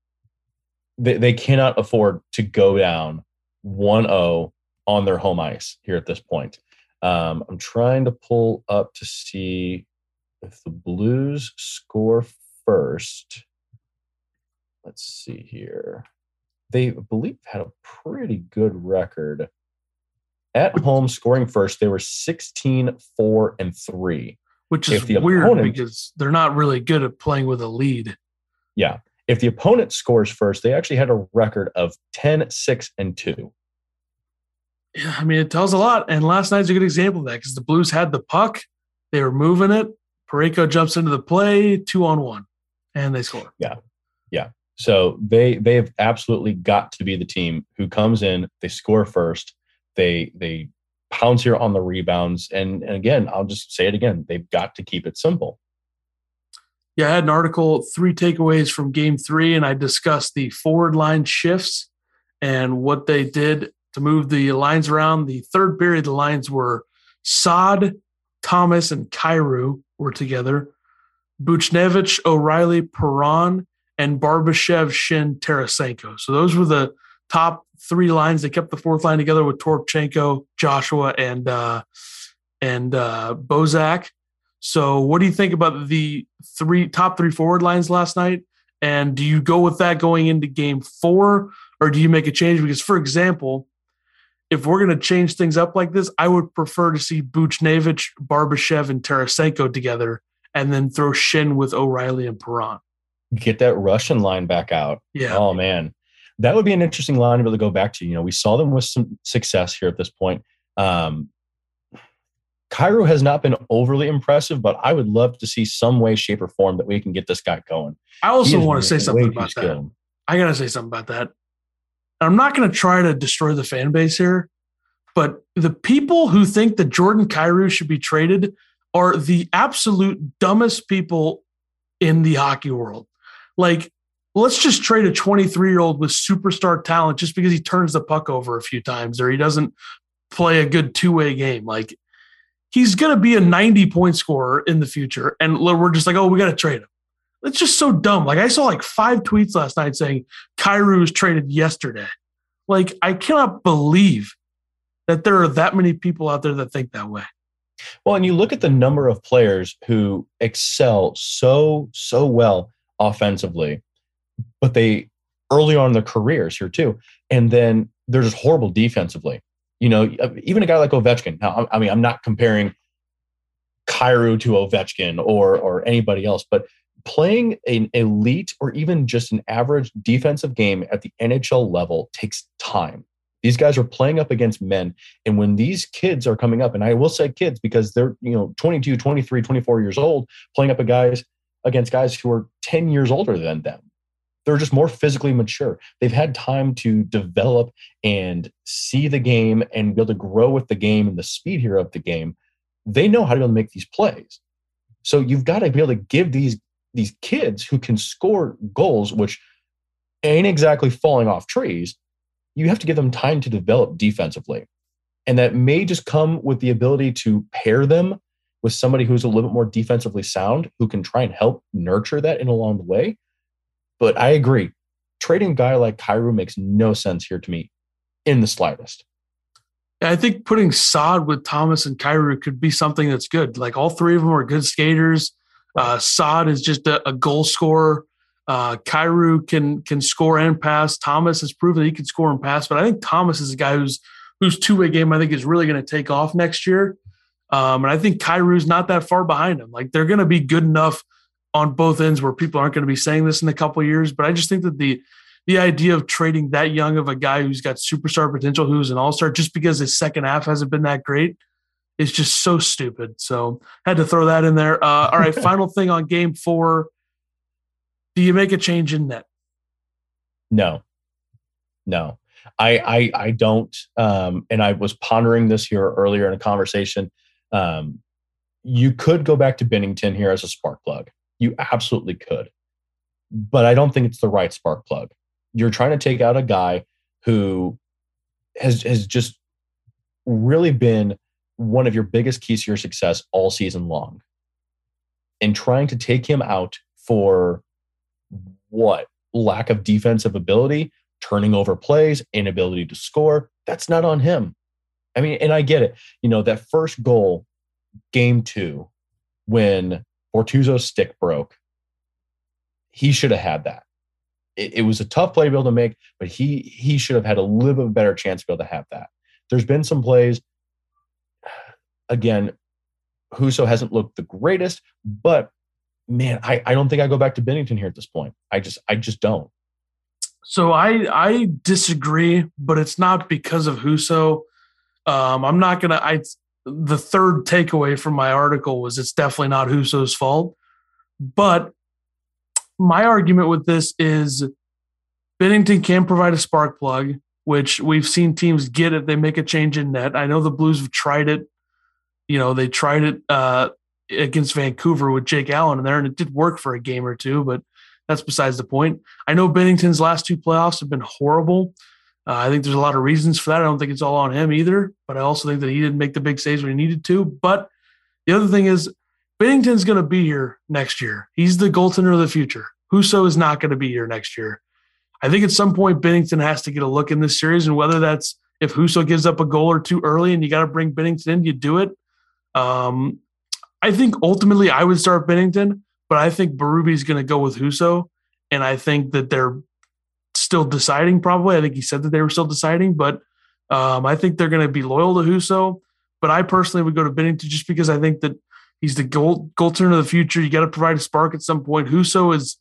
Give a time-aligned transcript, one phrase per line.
[0.98, 3.24] they, they cannot afford to go down
[3.66, 4.52] 1-0
[4.86, 6.60] on their home ice here at this point.
[7.02, 9.86] Um, I'm trying to pull up to see
[10.42, 12.26] if the Blues score
[12.66, 13.46] first.
[14.84, 16.04] Let's see here.
[16.72, 19.48] They believe had a pretty good record
[20.54, 21.80] at home scoring first.
[21.80, 24.38] They were 16 4 and 3.
[24.70, 28.16] Which is weird opponent, because they're not really good at playing with a lead.
[28.76, 29.00] Yeah.
[29.30, 33.54] If the opponent scores first, they actually had a record of 10 6 and 2
[34.96, 36.10] yeah, I mean, it tells a lot.
[36.10, 38.62] And last night's a good example of that because the Blues had the puck,
[39.12, 39.88] they were moving it.
[40.32, 42.46] Parayko jumps into the play, two on one,
[42.96, 43.52] and they score.
[43.60, 43.76] Yeah,
[44.32, 44.50] yeah.
[44.76, 49.06] So they they have absolutely got to be the team who comes in, they score
[49.06, 49.56] first,
[49.96, 50.70] they they
[51.12, 54.76] pounce here on the rebounds, and, and again, I'll just say it again, they've got
[54.76, 55.60] to keep it simple.
[57.00, 60.98] Yeah, I had an article, three takeaways from game three, and I discussed the forward
[60.98, 61.90] line shifts
[62.42, 65.26] and what they did to move the lines around.
[65.26, 66.84] The third period, the lines were
[67.24, 67.94] Saad,
[68.44, 70.72] Thomas, and Kyrou were together.
[71.42, 73.66] Buchnevich, O'Reilly, Perron,
[73.98, 76.20] and Barbashev, Schenn, Tarasenko.
[76.20, 76.94] So those were the
[77.30, 78.42] top three lines.
[78.42, 81.84] They kept the fourth line together with Toropchenko, Joshua, and uh,
[82.60, 84.10] and uh, Bozak.
[84.60, 86.26] So what do you think about the
[86.58, 88.44] three top three forward lines last night?
[88.82, 92.32] And do you go with that going into game four, or do you make a
[92.32, 92.62] change?
[92.62, 93.68] Because, for example,
[94.50, 98.10] if we're going to change things up like this, I would prefer to see Buchnevich,
[98.22, 100.22] Barbashev, and Tarasenko together,
[100.54, 102.80] and then throw Schenn with O'Reilly and Perron.
[103.36, 105.02] Get that Russian line back out.
[105.14, 105.38] Yeah.
[105.38, 105.94] Oh man,
[106.40, 108.06] that would be an interesting line to be able to go back to.
[108.06, 110.44] You know, we saw them with some success here at this point.
[110.78, 111.30] Um,
[112.72, 116.42] Kyrou has not been overly impressive, but I would love to see some way, shape,
[116.42, 117.96] or form that we can get this guy going.
[118.22, 119.90] I also want to say something about that.
[120.28, 121.32] I got to say something about that.
[122.22, 124.50] I'm not going to try to destroy the fan base here,
[125.16, 128.56] but the people who think that Jordan Kyrou should be traded
[128.94, 131.44] are the absolute dumbest people
[132.00, 133.08] in the hockey world.
[133.58, 133.92] Like,
[134.36, 138.02] let's just trade a 23 year old with superstar talent just because he turns the
[138.02, 139.74] puck over a few times or he doesn't
[140.30, 141.66] play a good two way game.
[141.66, 141.98] Like,
[142.72, 145.36] he's going to be a 90 point scorer in the future.
[145.40, 146.88] And we're just like, oh, we got to trade him.
[147.44, 148.26] It's just so dumb.
[148.26, 150.26] Like I saw like five tweets last night saying
[150.58, 152.08] Kyrou was traded yesterday.
[152.68, 154.34] Like I cannot believe
[155.08, 157.24] that there are that many people out there that think that way.
[158.06, 163.82] Well, and you look at the number of players who excel so so well offensively,
[164.60, 165.10] but they
[165.52, 169.42] early on in their careers here too, and then they're just horrible defensively.
[169.80, 170.12] You know,
[170.44, 171.40] even a guy like Ovechkin.
[171.40, 172.76] Now, I mean, I'm not comparing
[173.90, 176.68] Kyrou to Ovechkin or or anybody else, but
[177.06, 182.46] playing an elite or even just an average defensive game at the NHL level takes
[182.60, 183.06] time.
[183.42, 184.94] These guys are playing up against men.
[185.26, 188.34] And when these kids are coming up, and I will say kids because they're, you
[188.34, 191.24] know, 22, 23, 24 years old, playing up a guys
[191.64, 193.80] against guys who are 10 years older than them.
[194.50, 195.78] They're just more physically mature.
[196.02, 197.70] They've had time to develop
[198.04, 201.60] and see the game and be able to grow with the game and the speed
[201.60, 202.36] here of the game.
[202.84, 204.40] They know how to be able to make these plays.
[205.04, 206.60] So you've got to be able to give these
[206.96, 209.40] these kids who can score goals, which
[210.24, 211.96] ain't exactly falling off trees,
[212.56, 214.66] you have to give them time to develop defensively.
[215.28, 218.20] And that may just come with the ability to pair them
[218.64, 222.20] with somebody who's a little bit more defensively sound who can try and help nurture
[222.20, 223.16] that in along the way.
[224.00, 224.72] But I agree.
[225.20, 227.72] Trading a guy like Kyrou makes no sense here to me
[228.26, 229.04] in the slightest.
[230.02, 233.58] I think putting Saad with Thomas and Kyrou could be something that's good.
[233.58, 235.34] Like all three of them are good skaters.
[235.76, 238.06] Uh, Saad is just a, a goal scorer.
[238.48, 240.98] Uh, Kyrou can can score and pass.
[240.98, 243.56] Thomas has proven that he can score and pass, but I think Thomas is a
[243.56, 244.00] guy who's
[244.40, 246.98] whose two way game I think is really going to take off next year.
[247.52, 249.72] Um, and I think Kyrou's not that far behind him.
[249.72, 251.04] Like they're going to be good enough
[251.54, 254.12] on both ends where people aren't going to be saying this in a couple years.
[254.12, 255.02] But I just think that the
[255.48, 258.98] the idea of trading that young of a guy who's got superstar potential, who's an
[258.98, 261.38] all star, just because his second half hasn't been that great,
[261.98, 263.20] is just so stupid.
[263.20, 264.84] So had to throw that in there.
[264.84, 266.88] Uh, all right, final thing on game four.
[268.16, 269.26] Do you make a change in net?
[270.52, 270.84] No,
[271.86, 272.20] no,
[272.58, 273.76] I I, I don't.
[273.98, 277.12] Um, and I was pondering this here earlier in a conversation.
[277.52, 278.00] Um,
[278.64, 281.10] you could go back to Binnington here as a spark plug.
[281.40, 282.50] You absolutely could.
[283.32, 285.12] But I don't think it's the right spark plug.
[285.54, 286.86] You're trying to take out a guy
[287.24, 287.78] who
[288.60, 289.40] has has just
[290.26, 291.18] really been
[291.58, 294.22] one of your biggest keys to your success all season long.
[295.42, 297.64] And trying to take him out for
[298.70, 299.08] what?
[299.34, 303.50] Lack of defensive ability, turning over plays, inability to score.
[303.66, 304.56] That's not on him.
[305.16, 305.96] I mean, and I get it.
[306.22, 307.46] You know, that first goal,
[308.12, 308.90] game two,
[309.46, 310.04] when
[310.36, 311.56] Bortuzzo's stick broke,
[312.92, 313.84] he should have had that.
[314.56, 317.16] It, it, was a tough play to be able to make, but he he should
[317.16, 319.10] have had a little bit better chance to be able to have that.
[319.50, 320.42] There's been some plays.
[322.10, 322.52] Again,
[323.34, 325.50] Husso hasn't looked the greatest, but
[326.08, 328.34] man, I, I don't think I go back to Binnington here at this point.
[328.52, 329.50] I just I just don't.
[330.44, 334.42] So I I disagree, but it's not because of Husso.
[335.06, 336.00] Um, I'm not gonna.
[336.02, 336.22] I
[336.74, 340.56] the third takeaway from my article was it's definitely not Husso's fault,
[341.20, 341.72] but
[342.78, 344.48] my argument with this is
[345.42, 349.06] Binnington can provide a spark plug, which we've seen teams get it.
[349.06, 350.16] They make a change in net.
[350.16, 351.48] I know the Blues have tried it.
[352.28, 353.70] You know, they tried it uh,
[354.10, 357.16] against Vancouver with Jake Allen in there, and it did work for a game or
[357.16, 357.62] two, but
[358.08, 359.02] that's besides the point.
[359.28, 361.74] I know Binnington's last two playoffs have been horrible.
[362.30, 363.62] Uh, I think there's a lot of reasons for that.
[363.62, 365.98] I don't think it's all on him either, but I also think that he didn't
[365.98, 367.26] make the big saves when he needed to.
[367.26, 367.70] But
[368.28, 368.94] the other thing is,
[369.42, 371.28] Binnington's going to be here next year.
[371.34, 372.68] He's the goaltender of the future.
[372.94, 374.62] Husso is not going to be here next year.
[375.24, 377.76] I think at some point Binnington has to get a look in this series, and
[377.76, 380.68] whether that's if Husso gives up a goal or two early and you got to
[380.68, 381.90] bring Binnington in, you do it.
[382.54, 383.22] Um,
[383.82, 387.40] I think ultimately I would start Binnington, but I think Berube is going to go
[387.40, 388.10] with Husso,
[388.52, 389.58] and I think that they're
[390.50, 391.22] still deciding.
[391.22, 393.22] Probably, I think he said that they were still deciding, but
[393.70, 395.82] um, I think they're going to be loyal to Husso.
[396.22, 398.36] But I personally would go to Binnington just because I think that
[398.82, 400.42] he's the goal goaltender of the future.
[400.42, 401.88] You got to provide a spark at some point.
[401.88, 402.58] Husso is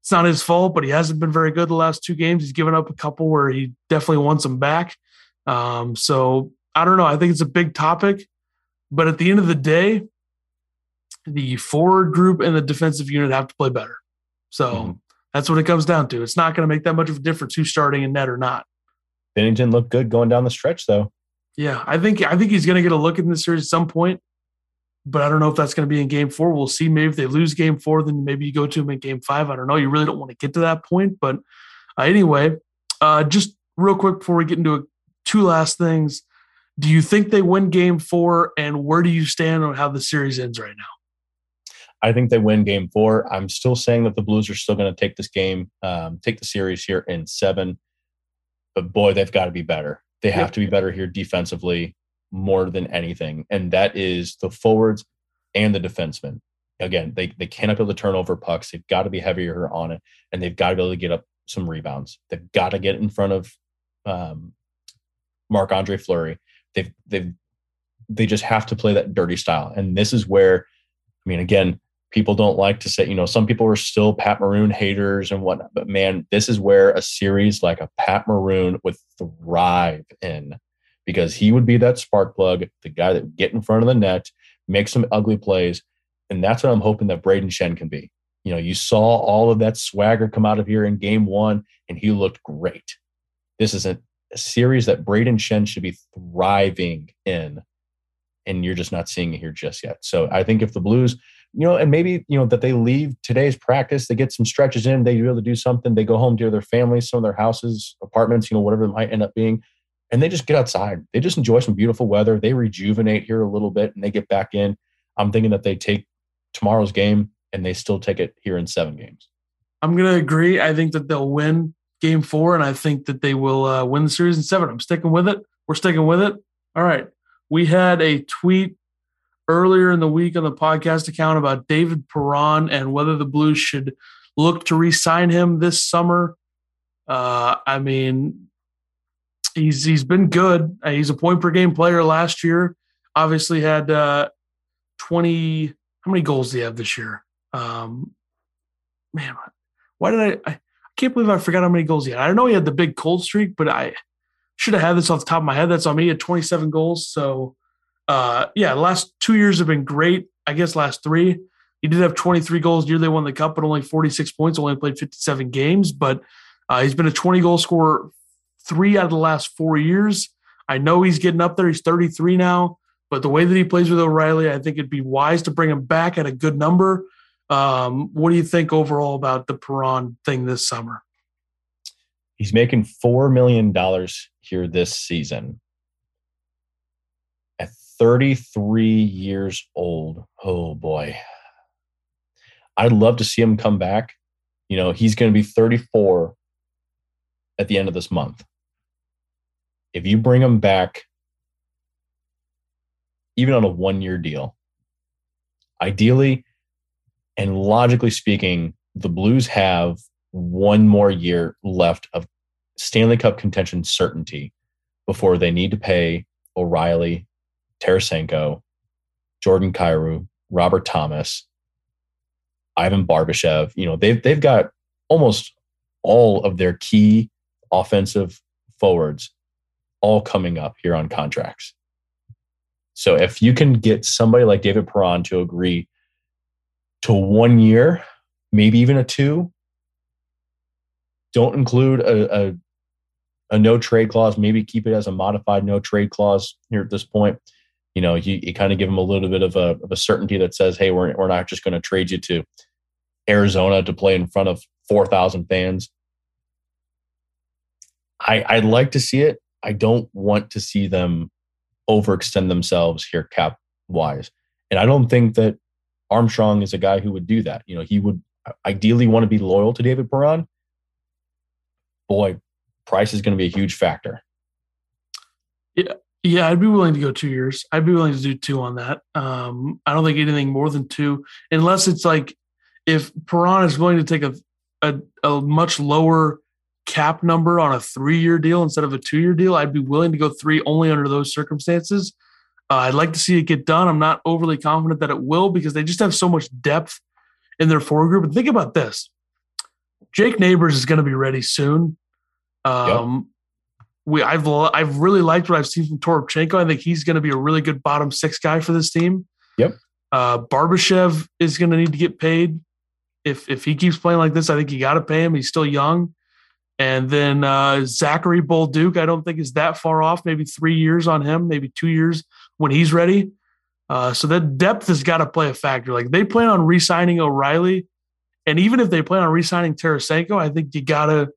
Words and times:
it's 0.00 0.10
not 0.10 0.24
his 0.24 0.42
fault, 0.42 0.74
but 0.74 0.82
he 0.82 0.88
hasn't 0.88 1.20
been 1.20 1.30
very 1.30 1.50
good 1.50 1.68
the 1.68 1.74
last 1.74 2.02
two 2.02 2.14
games. 2.14 2.42
He's 2.42 2.52
given 2.52 2.74
up 2.74 2.88
a 2.88 2.94
couple 2.94 3.28
where 3.28 3.50
he 3.50 3.74
definitely 3.90 4.24
wants 4.24 4.44
them 4.44 4.58
back. 4.58 4.96
Um, 5.46 5.94
so 5.94 6.52
I 6.74 6.86
don't 6.86 6.96
know. 6.96 7.04
I 7.04 7.18
think 7.18 7.32
it's 7.32 7.42
a 7.42 7.46
big 7.46 7.74
topic, 7.74 8.26
but 8.90 9.08
at 9.08 9.18
the 9.18 9.30
end 9.30 9.40
of 9.40 9.46
the 9.46 9.54
day, 9.54 10.04
the 11.26 11.56
forward 11.56 12.14
group 12.14 12.40
and 12.40 12.56
the 12.56 12.62
defensive 12.62 13.10
unit 13.10 13.30
have 13.30 13.48
to 13.48 13.54
play 13.56 13.68
better. 13.68 13.98
So 14.48 14.72
mm-hmm. 14.72 14.92
That's 15.32 15.48
what 15.48 15.58
it 15.58 15.66
comes 15.66 15.84
down 15.84 16.08
to. 16.08 16.22
It's 16.22 16.36
not 16.36 16.54
going 16.54 16.68
to 16.68 16.74
make 16.74 16.84
that 16.84 16.94
much 16.94 17.08
of 17.08 17.16
a 17.16 17.20
difference 17.20 17.54
who's 17.54 17.70
starting 17.70 18.02
in 18.02 18.12
net 18.12 18.28
or 18.28 18.36
not. 18.36 18.66
Binnington 19.38 19.72
looked 19.72 19.90
good 19.90 20.08
going 20.08 20.28
down 20.28 20.44
the 20.44 20.50
stretch, 20.50 20.86
though. 20.86 21.12
Yeah, 21.56 21.84
I 21.86 21.98
think 21.98 22.22
I 22.22 22.36
think 22.36 22.50
he's 22.50 22.66
going 22.66 22.76
to 22.76 22.82
get 22.82 22.92
a 22.92 22.96
look 22.96 23.18
in 23.18 23.28
this 23.28 23.44
series 23.44 23.62
at 23.62 23.68
some 23.68 23.86
point 23.86 24.20
but 25.06 25.22
I 25.22 25.28
don't 25.28 25.40
know 25.40 25.48
if 25.48 25.56
that's 25.56 25.74
going 25.74 25.88
to 25.88 25.92
be 25.92 26.00
in 26.00 26.08
game 26.08 26.30
four. 26.30 26.52
We'll 26.52 26.66
see. 26.66 26.88
Maybe 26.88 27.08
if 27.08 27.16
they 27.16 27.26
lose 27.26 27.54
game 27.54 27.78
four, 27.78 28.02
then 28.02 28.24
maybe 28.24 28.46
you 28.46 28.52
go 28.52 28.66
to 28.66 28.80
him 28.80 28.90
in 28.90 28.98
game 28.98 29.20
five. 29.20 29.50
I 29.50 29.56
don't 29.56 29.66
know. 29.66 29.76
You 29.76 29.88
really 29.88 30.04
don't 30.04 30.18
want 30.18 30.30
to 30.30 30.36
get 30.36 30.54
to 30.54 30.60
that 30.60 30.84
point. 30.84 31.18
But 31.20 31.36
uh, 31.98 32.02
anyway, 32.02 32.56
uh, 33.00 33.24
just 33.24 33.56
real 33.76 33.96
quick 33.96 34.18
before 34.18 34.36
we 34.36 34.44
get 34.44 34.58
into 34.58 34.74
a, 34.74 34.82
two 35.24 35.42
last 35.42 35.78
things. 35.78 36.22
Do 36.78 36.88
you 36.88 37.02
think 37.02 37.30
they 37.30 37.42
win 37.42 37.70
game 37.70 37.98
four? 37.98 38.52
And 38.58 38.84
where 38.84 39.02
do 39.02 39.10
you 39.10 39.24
stand 39.24 39.64
on 39.64 39.74
how 39.74 39.88
the 39.88 40.00
series 40.00 40.38
ends 40.38 40.58
right 40.58 40.74
now? 40.76 40.84
I 42.02 42.12
think 42.12 42.30
they 42.30 42.38
win 42.38 42.64
game 42.64 42.88
four. 42.88 43.30
I'm 43.32 43.48
still 43.48 43.76
saying 43.76 44.04
that 44.04 44.16
the 44.16 44.22
Blues 44.22 44.48
are 44.48 44.54
still 44.54 44.74
going 44.74 44.92
to 44.92 44.98
take 44.98 45.16
this 45.16 45.28
game, 45.28 45.70
um, 45.82 46.18
take 46.22 46.38
the 46.38 46.46
series 46.46 46.84
here 46.84 47.04
in 47.06 47.26
seven. 47.26 47.78
But 48.74 48.92
boy, 48.92 49.12
they've 49.12 49.30
got 49.30 49.46
to 49.46 49.50
be 49.50 49.62
better. 49.62 50.02
They 50.22 50.30
have 50.30 50.52
to 50.52 50.60
be 50.60 50.66
better 50.66 50.92
here 50.92 51.06
defensively 51.06 51.96
more 52.30 52.70
than 52.70 52.86
anything, 52.88 53.44
and 53.50 53.72
that 53.72 53.96
is 53.96 54.36
the 54.36 54.50
forwards 54.50 55.04
and 55.54 55.74
the 55.74 55.80
defensemen. 55.80 56.40
Again, 56.78 57.12
they 57.14 57.32
they 57.38 57.46
cannot 57.46 57.76
be 57.76 57.82
able 57.82 57.94
to 57.94 58.00
turn 58.00 58.14
over 58.14 58.36
pucks. 58.36 58.70
They've 58.70 58.86
got 58.86 59.02
to 59.02 59.10
be 59.10 59.20
heavier 59.20 59.68
on 59.70 59.92
it, 59.92 60.02
and 60.30 60.42
they've 60.42 60.54
got 60.54 60.70
to 60.70 60.76
be 60.76 60.82
able 60.82 60.92
to 60.92 60.96
get 60.96 61.12
up 61.12 61.24
some 61.46 61.68
rebounds. 61.68 62.18
They've 62.30 62.50
got 62.52 62.70
to 62.70 62.78
get 62.78 62.96
in 62.96 63.10
front 63.10 63.32
of 63.32 63.52
um, 64.06 64.52
Marc 65.50 65.72
Andre 65.72 65.96
Fleury. 65.96 66.38
They've 66.74 66.92
they've 67.06 67.32
they 68.08 68.26
just 68.26 68.44
have 68.44 68.66
to 68.66 68.76
play 68.76 68.94
that 68.94 69.14
dirty 69.14 69.36
style, 69.36 69.72
and 69.76 69.96
this 69.96 70.12
is 70.12 70.26
where, 70.26 70.66
I 71.24 71.28
mean, 71.28 71.40
again, 71.40 71.80
people 72.10 72.34
don't 72.34 72.58
like 72.58 72.80
to 72.80 72.88
say, 72.88 73.06
you 73.06 73.14
know, 73.14 73.26
some 73.26 73.46
people 73.46 73.66
are 73.66 73.76
still 73.76 74.14
Pat 74.14 74.40
Maroon 74.40 74.70
haters 74.70 75.30
and 75.30 75.42
whatnot, 75.42 75.70
but 75.72 75.88
man, 75.88 76.26
this 76.30 76.48
is 76.48 76.58
where 76.58 76.90
a 76.90 77.02
series 77.02 77.62
like 77.62 77.80
a 77.80 77.88
Pat 77.98 78.26
Maroon 78.26 78.80
would 78.82 78.96
thrive 79.18 80.04
in 80.20 80.56
because 81.06 81.34
he 81.34 81.52
would 81.52 81.66
be 81.66 81.76
that 81.76 81.98
spark 81.98 82.36
plug, 82.36 82.66
the 82.82 82.88
guy 82.88 83.12
that 83.12 83.22
would 83.22 83.36
get 83.36 83.52
in 83.52 83.62
front 83.62 83.82
of 83.82 83.88
the 83.88 83.94
net, 83.94 84.30
make 84.68 84.88
some 84.88 85.06
ugly 85.10 85.36
plays. 85.36 85.82
And 86.30 86.42
that's 86.42 86.62
what 86.62 86.72
I'm 86.72 86.80
hoping 86.80 87.08
that 87.08 87.22
Brayden 87.22 87.50
Schenn 87.50 87.76
can 87.76 87.88
be. 87.88 88.10
You 88.44 88.52
know, 88.52 88.58
you 88.58 88.74
saw 88.74 89.18
all 89.18 89.50
of 89.50 89.58
that 89.58 89.76
swagger 89.76 90.28
come 90.28 90.46
out 90.46 90.58
of 90.58 90.66
here 90.66 90.84
in 90.84 90.96
game 90.96 91.26
one, 91.26 91.64
and 91.88 91.98
he 91.98 92.10
looked 92.10 92.42
great. 92.42 92.96
This 93.58 93.74
is 93.74 93.84
a, 93.84 93.98
a 94.32 94.38
series 94.38 94.86
that 94.86 95.04
Brayden 95.04 95.38
Schenn 95.38 95.66
should 95.66 95.82
be 95.82 95.98
thriving 96.14 97.10
in, 97.26 97.60
and 98.46 98.64
you're 98.64 98.74
just 98.74 98.92
not 98.92 99.08
seeing 99.08 99.34
it 99.34 99.40
here 99.40 99.52
just 99.52 99.82
yet. 99.82 99.98
So 100.02 100.28
I 100.30 100.44
think 100.44 100.62
if 100.62 100.72
the 100.72 100.80
Blues, 100.80 101.16
you 101.52 101.66
know, 101.66 101.76
and 101.76 101.90
maybe, 101.90 102.24
you 102.28 102.38
know, 102.38 102.46
that 102.46 102.60
they 102.60 102.72
leave 102.72 103.14
today's 103.22 103.56
practice, 103.56 104.06
they 104.06 104.14
get 104.14 104.32
some 104.32 104.46
stretches 104.46 104.86
in, 104.86 105.04
they 105.04 105.14
be 105.14 105.24
able 105.24 105.36
to 105.36 105.42
do 105.42 105.56
something, 105.56 105.94
they 105.94 106.04
go 106.04 106.16
home 106.16 106.36
to 106.36 106.50
their 106.50 106.62
families, 106.62 107.08
some 107.08 107.18
of 107.18 107.22
their 107.22 107.32
houses, 107.32 107.96
apartments, 108.02 108.50
you 108.50 108.56
know, 108.56 108.60
whatever 108.60 108.84
it 108.84 108.88
might 108.88 109.12
end 109.12 109.22
up 109.22 109.34
being 109.34 109.62
and 110.10 110.22
they 110.22 110.28
just 110.28 110.46
get 110.46 110.56
outside. 110.56 111.06
They 111.12 111.20
just 111.20 111.36
enjoy 111.36 111.60
some 111.60 111.74
beautiful 111.74 112.06
weather. 112.06 112.38
They 112.38 112.52
rejuvenate 112.52 113.24
here 113.24 113.42
a 113.42 113.48
little 113.48 113.70
bit 113.70 113.94
and 113.94 114.02
they 114.02 114.10
get 114.10 114.28
back 114.28 114.54
in. 114.54 114.76
I'm 115.16 115.32
thinking 115.32 115.50
that 115.52 115.62
they 115.62 115.76
take 115.76 116.06
tomorrow's 116.52 116.92
game 116.92 117.30
and 117.52 117.64
they 117.64 117.72
still 117.72 118.00
take 118.00 118.20
it 118.20 118.34
here 118.42 118.56
in 118.56 118.66
seven 118.66 118.96
games. 118.96 119.28
I'm 119.82 119.96
going 119.96 120.12
to 120.12 120.18
agree. 120.18 120.60
I 120.60 120.74
think 120.74 120.92
that 120.92 121.08
they'll 121.08 121.28
win 121.28 121.74
game 122.00 122.22
four, 122.22 122.54
and 122.54 122.62
I 122.62 122.72
think 122.72 123.06
that 123.06 123.22
they 123.22 123.34
will 123.34 123.64
uh, 123.64 123.84
win 123.84 124.04
the 124.04 124.10
series 124.10 124.36
in 124.36 124.42
seven. 124.42 124.68
I'm 124.68 124.80
sticking 124.80 125.10
with 125.10 125.28
it. 125.28 125.38
We're 125.66 125.74
sticking 125.74 126.06
with 126.06 126.20
it. 126.20 126.34
All 126.74 126.82
right. 126.82 127.06
We 127.48 127.66
had 127.66 128.02
a 128.02 128.22
tweet 128.22 128.76
earlier 129.50 129.90
in 129.90 130.00
the 130.00 130.08
week 130.08 130.36
on 130.36 130.44
the 130.44 130.52
podcast 130.52 131.08
account 131.08 131.38
about 131.38 131.66
David 131.66 132.08
Perron 132.08 132.70
and 132.70 132.92
whether 132.92 133.16
the 133.16 133.24
Blues 133.24 133.58
should 133.58 133.94
look 134.36 134.64
to 134.66 134.76
re 134.76 134.92
sign 134.92 135.30
him 135.30 135.58
this 135.58 135.82
summer. 135.82 136.36
Uh, 137.08 137.56
I 137.66 137.78
mean, 137.78 138.48
he's 139.54 139.84
he's 139.84 140.04
been 140.04 140.28
good. 140.30 140.78
Uh, 140.82 140.90
he's 140.90 141.10
a 141.10 141.14
point 141.14 141.40
per 141.40 141.50
game 141.50 141.74
player 141.74 142.02
last 142.04 142.44
year. 142.44 142.76
Obviously 143.16 143.60
had 143.60 143.90
uh, 143.90 144.28
twenty. 144.98 145.74
How 146.02 146.12
many 146.12 146.22
goals 146.22 146.52
do 146.52 146.58
he 146.58 146.62
have 146.64 146.76
this 146.76 146.96
year? 146.96 147.24
Um, 147.52 148.14
man, 149.12 149.36
why 149.98 150.10
did 150.12 150.20
I, 150.20 150.50
I? 150.50 150.58
I 150.90 151.00
can't 151.00 151.14
believe 151.14 151.30
I 151.30 151.38
forgot 151.38 151.62
how 151.62 151.68
many 151.68 151.84
goals 151.84 152.06
he 152.06 152.12
had. 152.12 152.20
I 152.20 152.32
know 152.32 152.46
he 152.46 152.54
had 152.54 152.64
the 152.64 152.72
big 152.72 152.96
cold 152.96 153.24
streak, 153.24 153.56
but 153.56 153.68
I 153.68 153.94
should 154.56 154.74
have 154.74 154.82
had 154.82 154.96
this 154.96 155.08
off 155.08 155.20
the 155.20 155.26
top 155.26 155.38
of 155.38 155.44
my 155.44 155.54
head. 155.54 155.70
That's 155.70 155.86
on 155.86 155.96
me. 155.96 156.08
Had 156.08 156.20
27 156.20 156.68
goals. 156.68 157.08
So, 157.08 157.56
uh, 158.10 158.48
yeah, 158.56 158.72
last 158.72 159.12
two 159.20 159.36
years 159.36 159.58
have 159.58 159.68
been 159.68 159.84
great. 159.84 160.26
I 160.44 160.52
guess 160.52 160.74
last 160.74 161.04
three. 161.04 161.38
He 161.80 161.86
did 161.86 162.00
have 162.00 162.16
23 162.16 162.58
goals 162.58 162.88
year 162.88 162.98
they 162.98 163.06
won 163.06 163.22
the 163.22 163.32
cup, 163.32 163.54
but 163.54 163.62
only 163.62 163.82
46 163.82 164.32
points. 164.32 164.58
Only 164.58 164.74
played 164.74 164.98
57 164.98 165.50
games, 165.50 165.92
but 165.92 166.20
uh, 166.68 166.82
he's 166.82 166.94
been 166.94 167.06
a 167.06 167.12
20 167.12 167.40
goal 167.40 167.56
scorer 167.56 168.10
three 168.66 168.98
out 168.98 169.04
of 169.04 169.10
the 169.10 169.16
last 169.16 169.56
four 169.56 169.76
years. 169.76 170.28
I 170.68 170.78
know 170.78 171.02
he's 171.02 171.20
getting 171.20 171.40
up 171.40 171.56
there. 171.56 171.68
He's 171.68 171.82
33 171.82 172.36
now. 172.36 172.78
But 173.12 173.22
the 173.22 173.28
way 173.28 173.44
that 173.44 173.56
he 173.56 173.62
plays 173.62 173.88
with 173.88 174.00
O'Reilly, 174.00 174.50
I 174.50 174.58
think 174.58 174.76
it'd 174.76 174.90
be 174.90 175.00
wise 175.00 175.42
to 175.42 175.52
bring 175.52 175.70
him 175.70 175.84
back 175.84 176.18
at 176.18 176.26
a 176.26 176.32
good 176.32 176.58
number. 176.58 177.04
Um, 177.48 178.12
what 178.12 178.30
do 178.30 178.36
you 178.36 178.42
think 178.42 178.72
overall 178.72 179.14
about 179.14 179.46
the 179.46 179.54
Perron 179.54 180.16
thing 180.24 180.46
this 180.46 180.66
summer? 180.68 181.02
He's 182.34 182.52
making 182.52 182.84
four 182.84 183.30
million 183.30 183.70
dollars 183.70 184.30
here 184.40 184.66
this 184.66 184.96
season. 184.96 185.59
At 188.00 188.04
33 188.06 188.86
years 188.86 189.68
old, 189.76 190.24
oh 190.42 190.74
boy. 190.74 191.16
I'd 192.76 192.92
love 192.92 193.18
to 193.18 193.24
see 193.24 193.42
him 193.42 193.56
come 193.56 193.78
back. 193.78 194.14
You 194.68 194.76
know, 194.76 194.92
he's 194.92 195.14
going 195.14 195.30
to 195.30 195.34
be 195.38 195.42
34 195.42 196.34
at 197.58 197.68
the 197.68 197.76
end 197.76 197.88
of 197.88 197.94
this 197.94 198.10
month. 198.10 198.42
If 199.92 200.06
you 200.06 200.16
bring 200.16 200.40
him 200.40 200.60
back, 200.60 201.02
even 203.36 203.54
on 203.54 203.64
a 203.64 203.68
one 203.68 204.00
year 204.00 204.16
deal, 204.16 204.56
ideally 205.82 206.44
and 207.36 207.56
logically 207.56 208.10
speaking, 208.10 208.74
the 208.94 209.08
Blues 209.08 209.46
have 209.48 209.98
one 210.30 210.88
more 210.88 211.10
year 211.10 211.56
left 211.62 212.08
of 212.14 212.26
Stanley 212.78 213.16
Cup 213.16 213.36
contention 213.36 213.84
certainty 213.84 214.52
before 215.06 215.36
they 215.36 215.50
need 215.50 215.70
to 215.72 215.76
pay 215.76 216.24
O'Reilly, 216.56 217.26
Tarasenko, 217.82 218.62
Jordan 219.42 219.72
Kyrou, 219.72 220.26
Robert 220.50 220.84
Thomas, 220.84 221.46
Ivan 222.76 223.06
Barbashev. 223.06 223.72
You 223.74 223.86
know, 223.86 223.96
they've 223.96 224.22
they've 224.22 224.40
got 224.40 224.70
almost 225.08 225.52
all 226.02 226.44
of 226.44 226.56
their 226.56 226.74
key 226.74 227.30
offensive 227.72 228.40
forwards 228.78 229.32
all 230.00 230.20
coming 230.22 230.58
up 230.58 230.76
here 230.82 230.94
on 230.94 231.08
contracts. 231.08 231.74
So 232.94 233.14
if 233.14 233.40
you 233.40 233.52
can 233.52 233.74
get 233.74 234.04
somebody 234.04 234.44
like 234.44 234.62
David 234.62 234.86
Perron 234.86 235.22
to 235.24 235.40
agree 235.40 235.88
to 237.02 237.12
one 237.12 237.58
year, 237.58 238.04
maybe 238.52 238.78
even 238.78 238.96
a 238.96 239.04
two, 239.04 239.52
don't 241.32 241.54
include 241.54 242.00
a, 242.00 242.48
a, 242.48 242.54
a 243.50 243.58
no 243.58 243.78
trade 243.78 244.08
clause. 244.08 244.36
Maybe 244.36 244.64
keep 244.64 244.86
it 244.86 244.92
as 244.92 245.06
a 245.06 245.12
modified 245.12 245.64
no 245.64 245.80
trade 245.80 246.10
clause 246.10 246.56
here 246.70 246.82
at 246.82 246.90
this 246.90 247.04
point. 247.04 247.38
You 247.94 248.02
know, 248.02 248.14
you, 248.14 248.38
you 248.42 248.54
kind 248.54 248.72
of 248.72 248.78
give 248.78 248.88
them 248.88 248.98
a 248.98 249.02
little 249.02 249.28
bit 249.28 249.42
of 249.42 249.56
a, 249.56 249.78
of 249.82 249.90
a 249.90 249.96
certainty 249.96 250.38
that 250.38 250.54
says, 250.54 250.78
hey, 250.78 250.90
we're, 250.90 251.14
we're 251.16 251.28
not 251.28 251.48
just 251.48 251.64
going 251.64 251.72
to 251.72 251.80
trade 251.80 252.10
you 252.10 252.18
to 252.18 252.44
Arizona 253.28 253.82
to 253.82 253.92
play 253.92 254.14
in 254.14 254.26
front 254.26 254.48
of 254.48 254.62
4,000 254.88 255.46
fans. 255.46 255.90
I, 258.20 258.44
I'd 258.48 258.64
like 258.64 258.92
to 258.92 259.00
see 259.00 259.22
it. 259.22 259.38
I 259.62 259.72
don't 259.72 260.08
want 260.12 260.50
to 260.50 260.60
see 260.60 260.86
them 260.86 261.30
overextend 261.88 262.48
themselves 262.48 263.04
here 263.04 263.24
cap 263.24 263.58
wise. 263.88 264.30
And 264.70 264.78
I 264.78 264.86
don't 264.86 265.08
think 265.08 265.34
that 265.34 265.58
Armstrong 266.10 266.62
is 266.62 266.72
a 266.72 266.78
guy 266.78 267.00
who 267.00 267.12
would 267.12 267.26
do 267.26 267.42
that. 267.42 267.62
You 267.66 267.76
know, 267.76 267.82
he 267.82 267.98
would 267.98 268.22
uh, 268.46 268.52
ideally 268.64 269.06
want 269.06 269.24
to 269.24 269.28
be 269.28 269.38
loyal 269.38 269.72
to 269.74 269.82
David 269.82 270.10
Perron, 270.10 270.46
boy, 272.08 272.40
price 272.86 273.14
is 273.14 273.22
going 273.22 273.36
to 273.36 273.40
be 273.40 273.46
a 273.46 273.56
huge 273.56 273.74
factor. 273.74 274.22
Yeah. 275.74 275.94
Yeah, 276.22 276.48
I'd 276.48 276.60
be 276.60 276.66
willing 276.66 276.94
to 276.94 277.00
go 277.00 277.12
two 277.12 277.28
years. 277.28 277.64
I'd 277.72 277.86
be 277.86 277.94
willing 277.94 278.12
to 278.12 278.20
do 278.20 278.34
two 278.34 278.60
on 278.60 278.74
that. 278.74 279.00
Um, 279.14 279.80
I 279.86 279.94
don't 279.94 280.04
think 280.04 280.18
anything 280.18 280.48
more 280.48 280.68
than 280.68 280.86
two, 280.86 281.24
unless 281.50 281.88
it's 281.88 282.04
like 282.04 282.36
if 282.84 283.10
Perron 283.26 283.64
is 283.64 283.78
willing 283.78 283.96
to 283.96 284.04
take 284.04 284.22
a, 284.22 284.34
a, 284.82 285.00
a 285.26 285.40
much 285.40 285.80
lower 285.80 286.40
cap 286.86 287.22
number 287.22 287.60
on 287.60 287.72
a 287.72 287.80
three 287.80 288.18
year 288.18 288.38
deal 288.38 288.62
instead 288.62 288.84
of 288.84 288.92
a 288.92 288.98
two 288.98 289.18
year 289.18 289.32
deal, 289.32 289.54
I'd 289.54 289.72
be 289.72 289.80
willing 289.80 290.12
to 290.12 290.18
go 290.18 290.28
three 290.28 290.62
only 290.66 290.90
under 290.90 291.08
those 291.08 291.32
circumstances. 291.32 292.12
Uh, 292.68 292.76
I'd 292.76 292.94
like 292.94 293.12
to 293.14 293.18
see 293.18 293.38
it 293.38 293.42
get 293.42 293.64
done. 293.64 293.88
I'm 293.88 293.98
not 293.98 294.20
overly 294.24 294.56
confident 294.58 295.00
that 295.00 295.10
it 295.10 295.22
will 295.22 295.50
because 295.50 295.72
they 295.72 295.82
just 295.82 296.00
have 296.00 296.14
so 296.14 296.28
much 296.28 296.48
depth 296.60 297.00
in 297.58 297.68
their 297.68 297.80
forward 297.80 298.08
group. 298.08 298.24
And 298.24 298.34
think 298.34 298.48
about 298.48 298.74
this 298.74 299.10
Jake 300.12 300.38
Neighbours 300.38 300.76
is 300.76 300.84
going 300.84 300.98
to 300.98 301.02
be 301.02 301.14
ready 301.14 301.42
soon. 301.42 301.96
Um, 302.64 303.14
yep. 303.14 303.24
We 304.10 304.22
I've 304.22 304.46
I've 304.46 304.98
really 304.98 305.22
liked 305.22 305.48
what 305.48 305.58
I've 305.58 305.66
seen 305.66 305.86
from 305.86 305.98
Toropchenko. 305.98 306.54
I 306.54 306.66
think 306.66 306.80
he's 306.80 307.04
going 307.04 307.14
to 307.14 307.20
be 307.20 307.30
a 307.30 307.36
really 307.36 307.60
good 307.60 307.82
bottom 307.82 308.10
six 308.10 308.38
guy 308.38 308.60
for 308.60 308.72
this 308.72 308.90
team. 308.90 309.26
Yep. 309.58 309.76
Uh, 310.12 310.38
Barbashev 310.38 311.26
is 311.38 311.58
going 311.58 311.70
to 311.70 311.76
need 311.76 311.92
to 311.92 311.98
get 311.98 312.18
paid. 312.18 312.60
If 313.24 313.48
if 313.48 313.64
he 313.64 313.74
keeps 313.74 313.96
playing 313.96 314.18
like 314.18 314.34
this, 314.34 314.50
I 314.50 314.56
think 314.56 314.72
you 314.72 314.80
got 314.80 314.94
to 314.94 315.02
pay 315.02 315.24
him. 315.24 315.34
He's 315.34 315.48
still 315.48 315.66
young. 315.66 316.14
And 316.78 317.10
then 317.10 317.44
uh, 317.44 317.84
Zachary 317.84 318.40
Bolduc, 318.40 318.96
I 318.96 319.04
don't 319.04 319.22
think 319.22 319.38
is 319.38 319.52
that 319.52 319.76
far 319.76 320.02
off. 320.02 320.24
Maybe 320.24 320.44
three 320.44 320.76
years 320.76 321.06
on 321.06 321.20
him, 321.20 321.46
maybe 321.46 321.70
two 321.76 321.88
years 321.88 322.24
when 322.56 322.70
he's 322.70 322.92
ready. 322.92 323.32
Uh, 323.90 324.14
so 324.14 324.26
that 324.28 324.56
depth 324.56 324.86
has 324.86 325.02
got 325.02 325.18
to 325.18 325.26
play 325.26 325.50
a 325.50 325.54
factor. 325.54 325.92
Like 325.92 326.10
they 326.10 326.24
plan 326.24 326.48
on 326.48 326.64
re-signing 326.64 327.20
O'Reilly, 327.20 327.86
and 328.46 328.58
even 328.58 328.80
if 328.80 328.88
they 328.88 329.02
plan 329.02 329.22
on 329.22 329.28
re-signing 329.30 329.74
Tarasenko, 329.74 330.40
I 330.40 330.48
think 330.48 330.74
you 330.74 330.80
gotta 330.80 331.30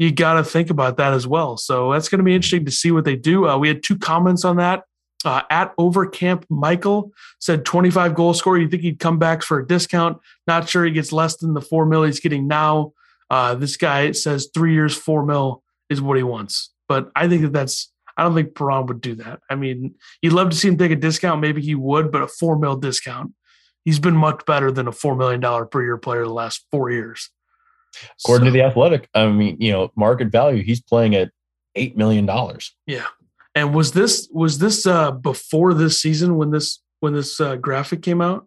you 0.00 0.10
got 0.10 0.34
to 0.34 0.44
think 0.44 0.70
about 0.70 0.96
that 0.96 1.12
as 1.12 1.26
well. 1.26 1.58
So 1.58 1.92
that's 1.92 2.08
going 2.08 2.20
to 2.20 2.24
be 2.24 2.34
interesting 2.34 2.64
to 2.64 2.70
see 2.70 2.90
what 2.90 3.04
they 3.04 3.16
do. 3.16 3.46
Uh, 3.46 3.58
we 3.58 3.68
had 3.68 3.82
two 3.82 3.98
comments 3.98 4.46
on 4.46 4.56
that. 4.56 4.84
Uh, 5.26 5.42
at 5.50 5.76
Overcamp, 5.76 6.44
Michael 6.48 7.12
said 7.38 7.66
25 7.66 8.14
goal 8.14 8.32
scorer. 8.32 8.56
You 8.56 8.66
think 8.66 8.80
he'd 8.80 8.98
come 8.98 9.18
back 9.18 9.42
for 9.42 9.58
a 9.58 9.66
discount? 9.66 10.16
Not 10.46 10.70
sure 10.70 10.86
he 10.86 10.90
gets 10.90 11.12
less 11.12 11.36
than 11.36 11.52
the 11.52 11.60
four 11.60 11.84
mil 11.84 12.04
he's 12.04 12.18
getting 12.18 12.48
now. 12.48 12.94
Uh, 13.28 13.54
this 13.54 13.76
guy 13.76 14.12
says 14.12 14.48
three 14.54 14.72
years, 14.72 14.96
four 14.96 15.22
mil 15.22 15.62
is 15.90 16.00
what 16.00 16.16
he 16.16 16.22
wants. 16.22 16.72
But 16.88 17.10
I 17.14 17.28
think 17.28 17.42
that 17.42 17.52
that's, 17.52 17.92
I 18.16 18.22
don't 18.22 18.34
think 18.34 18.54
Perron 18.54 18.86
would 18.86 19.02
do 19.02 19.16
that. 19.16 19.40
I 19.50 19.54
mean, 19.54 19.96
you'd 20.22 20.32
love 20.32 20.48
to 20.48 20.56
see 20.56 20.68
him 20.68 20.78
take 20.78 20.92
a 20.92 20.96
discount. 20.96 21.42
Maybe 21.42 21.60
he 21.60 21.74
would, 21.74 22.10
but 22.10 22.22
a 22.22 22.26
four 22.26 22.58
mil 22.58 22.76
discount, 22.76 23.34
he's 23.84 23.98
been 23.98 24.16
much 24.16 24.46
better 24.46 24.72
than 24.72 24.88
a 24.88 24.92
$4 24.92 25.18
million 25.18 25.68
per 25.68 25.82
year 25.82 25.98
player 25.98 26.24
the 26.24 26.32
last 26.32 26.64
four 26.70 26.90
years. 26.90 27.28
According 28.24 28.46
so, 28.46 28.46
to 28.46 28.50
the 28.52 28.62
Athletic, 28.62 29.08
I 29.14 29.28
mean, 29.28 29.56
you 29.60 29.72
know, 29.72 29.90
market 29.96 30.28
value, 30.28 30.62
he's 30.62 30.80
playing 30.80 31.14
at 31.14 31.30
eight 31.74 31.96
million 31.96 32.26
dollars. 32.26 32.74
Yeah. 32.86 33.06
And 33.54 33.74
was 33.74 33.92
this 33.92 34.28
was 34.32 34.58
this 34.58 34.86
uh 34.86 35.10
before 35.10 35.74
this 35.74 36.00
season 36.00 36.36
when 36.36 36.50
this 36.50 36.80
when 37.00 37.14
this 37.14 37.40
uh, 37.40 37.56
graphic 37.56 38.02
came 38.02 38.20
out? 38.20 38.46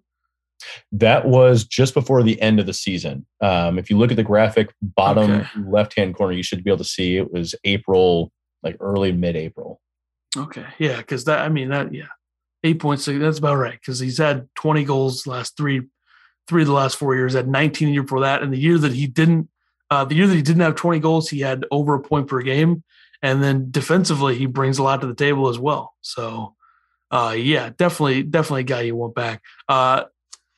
That 0.94 1.26
was 1.28 1.66
just 1.66 1.94
before 1.94 2.24
the 2.24 2.41
end 2.41 2.60
of 2.60 2.66
the 2.66 2.74
season. 2.74 3.26
Um, 3.41 3.78
if 3.78 3.89
you 3.89 3.98
look 3.98 4.12
at 4.12 4.18
the 4.18 4.24
graphic 4.24 4.74
bottom 4.82 5.32
okay. 5.32 5.48
left 5.68 5.98
hand 5.98 6.16
corner, 6.16 6.34
you 6.34 6.44
should 6.44 6.64
be 6.64 6.70
able 6.70 6.78
to 6.78 6.84
see 6.86 7.18
it 7.18 7.34
was 7.34 7.54
April, 7.66 8.32
like 8.62 8.78
early 8.80 9.12
mid 9.12 9.36
April. 9.36 9.82
Okay, 10.38 10.66
yeah, 10.80 10.98
because 10.98 11.26
that 11.26 11.39
I 11.39 11.50
mean 11.50 11.70
that 11.70 11.94
yeah, 11.94 12.08
eight 12.64 12.80
points 12.80 13.06
that's 13.06 13.39
about 13.39 13.56
right 13.56 13.80
because 13.80 14.00
he's 14.00 14.18
had 14.18 14.48
twenty 14.56 14.86
goals 14.86 15.28
last 15.28 15.58
three 15.58 15.82
three 16.48 16.64
of 16.64 16.68
the 16.68 16.74
last 16.74 16.96
four 16.98 17.16
years, 17.16 17.34
had 17.34 17.48
19 17.48 17.88
the 17.88 17.94
year 17.94 18.04
before 18.04 18.22
that. 18.22 18.41
And 18.41 18.52
the 18.52 18.58
year 18.58 18.78
that 18.78 18.94
he 18.94 19.08
didn't, 19.08 19.50
uh, 19.89 20.06
the 20.06 20.16
year 20.16 20.28
that 20.28 20.36
he 20.36 20.41
didn't 20.41 20.62
have 20.62 20.76
20 20.76 21.00
goals, 21.00 21.30
he 21.30 21.39
had 21.39 21.66
over 21.72 21.96
a 21.96 22.02
point 22.02 22.28
per 22.28 22.41
game. 22.41 22.84
And 23.22 23.41
then 23.41 23.72
defensively, 23.72 24.36
he 24.36 24.46
brings 24.46 24.78
a 24.78 24.84
lot 24.84 25.02
to 25.02 25.08
the 25.08 25.16
table 25.16 25.48
as 25.48 25.58
well. 25.58 25.94
So, 26.02 26.56
uh, 27.10 27.36
yeah, 27.38 27.70
definitely, 27.78 28.24
definitely 28.24 28.62
a 28.62 28.66
guy 28.66 28.82
you 28.82 28.96
want 28.96 29.16
back. 29.16 29.41
Uh, 29.70 30.04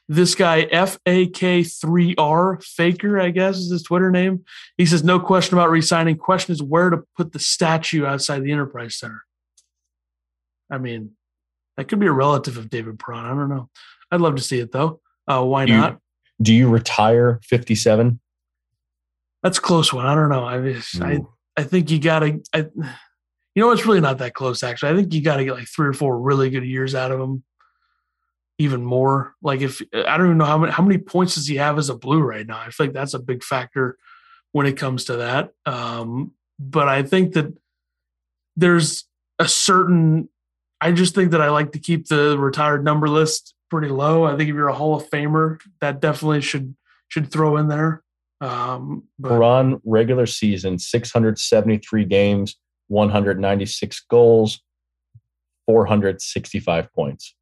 this 0.08 0.36
guy 0.36 0.66
FAK3R 0.66 2.64
Faker, 2.64 3.20
I 3.20 3.30
guess 3.32 3.58
is 3.58 3.72
his 3.72 3.84
Twitter 3.84 4.12
name. 4.12 4.46
He 4.78 4.86
says, 4.86 5.04
no 5.04 5.20
question 5.20 5.58
about 5.58 5.70
resigning. 5.72 6.18
Question 6.18 6.54
is 6.54 6.62
where 6.62 6.90
to 6.90 7.04
put 7.18 7.34
the 7.34 7.40
statue 7.40 8.06
outside 8.06 8.44
the 8.44 8.52
Enterprise 8.52 8.98
Center. 8.98 9.24
I 10.70 10.78
mean, 10.78 11.12
that 11.78 11.88
could 11.88 12.00
be 12.00 12.08
a 12.08 12.12
relative 12.12 12.58
of 12.58 12.70
David 12.70 13.00
Perron. 13.00 13.26
I 13.26 13.30
don't 13.30 13.50
know. 13.50 13.70
I'd 14.12 14.22
love 14.22 14.36
to 14.36 14.42
see 14.42 14.60
it 14.60 14.72
though. 14.72 15.02
Uh, 15.28 15.44
why 15.44 15.66
do 15.66 15.74
not? 15.78 15.94
You, 15.94 16.00
do 16.42 16.54
you 16.54 16.70
retire 16.70 17.40
57? 17.44 18.20
That's 19.44 19.58
a 19.58 19.62
close 19.62 19.94
one. 19.94 20.06
I 20.06 20.16
don't 20.16 20.30
know. 20.30 20.44
I 20.44 20.82
I, 21.02 21.20
I 21.56 21.64
think 21.64 21.92
you 21.92 22.00
got 22.00 22.20
to. 22.20 22.42
I, 22.54 22.66
you 23.56 23.64
know, 23.64 23.72
it's 23.72 23.86
really 23.86 24.02
not 24.02 24.18
that 24.18 24.34
close. 24.34 24.64
Actually, 24.64 24.92
I 24.92 24.96
think 24.96 25.14
you 25.14 25.22
got 25.22 25.38
to 25.38 25.46
get 25.46 25.54
like 25.54 25.68
three 25.68 25.88
or 25.88 25.94
four 25.94 26.20
really 26.20 26.50
good 26.50 26.66
years 26.66 26.96
out 26.96 27.12
of 27.12 27.20
him. 27.20 27.44
Even 28.58 28.84
more. 28.84 29.36
Like 29.42 29.62
if 29.62 29.82
I 29.94 30.18
don't 30.18 30.28
even 30.28 30.38
know 30.38 30.46
how 30.46 30.58
many 30.58 30.72
how 30.72 30.82
many 30.82 30.98
points 30.98 31.36
does 31.36 31.48
he 31.48 31.58
have 31.58 31.78
as 31.78 31.90
a 31.90 31.96
blue 31.96 32.22
right 32.22 32.48
now. 32.48 32.58
I 32.58 32.70
feel 32.70 32.88
like 32.88 32.94
that's 32.94 33.14
a 33.14 33.20
big 33.20 33.44
factor 33.44 33.98
when 34.52 34.66
it 34.66 34.78
comes 34.78 35.06
to 35.06 35.18
that. 35.18 35.52
Um, 35.66 36.32
but 36.58 36.88
I 36.88 37.04
think 37.04 37.34
that 37.34 37.54
there's 38.56 39.06
a 39.40 39.48
certain. 39.48 40.30
I 40.82 40.92
just 40.92 41.16
think 41.16 41.32
that 41.32 41.42
I 41.42 41.50
like 41.50 41.72
to 41.74 41.80
keep 41.80 42.08
the 42.08 42.38
retired 42.38 42.84
number 42.84 43.10
list 43.10 43.54
pretty 43.70 43.90
low. 43.90 44.24
I 44.26 44.38
think 44.38 44.50
if 44.50 44.56
you're 44.56 44.68
a 44.68 44.76
Hall 44.76 44.96
of 44.96 45.10
Famer, 45.10 45.60
that 45.82 46.00
definitely 46.00 46.42
should 46.42 46.76
should 47.08 47.32
throw 47.32 47.58
in 47.58 47.68
there. 47.68 48.04
Um, 48.42 49.04
but, 49.18 49.80
regular 49.86 50.26
season, 50.26 50.78
673 50.78 52.06
games, 52.06 52.58
196 52.88 54.02
goals, 54.10 54.62
465 55.68 56.94
points. 56.94 57.36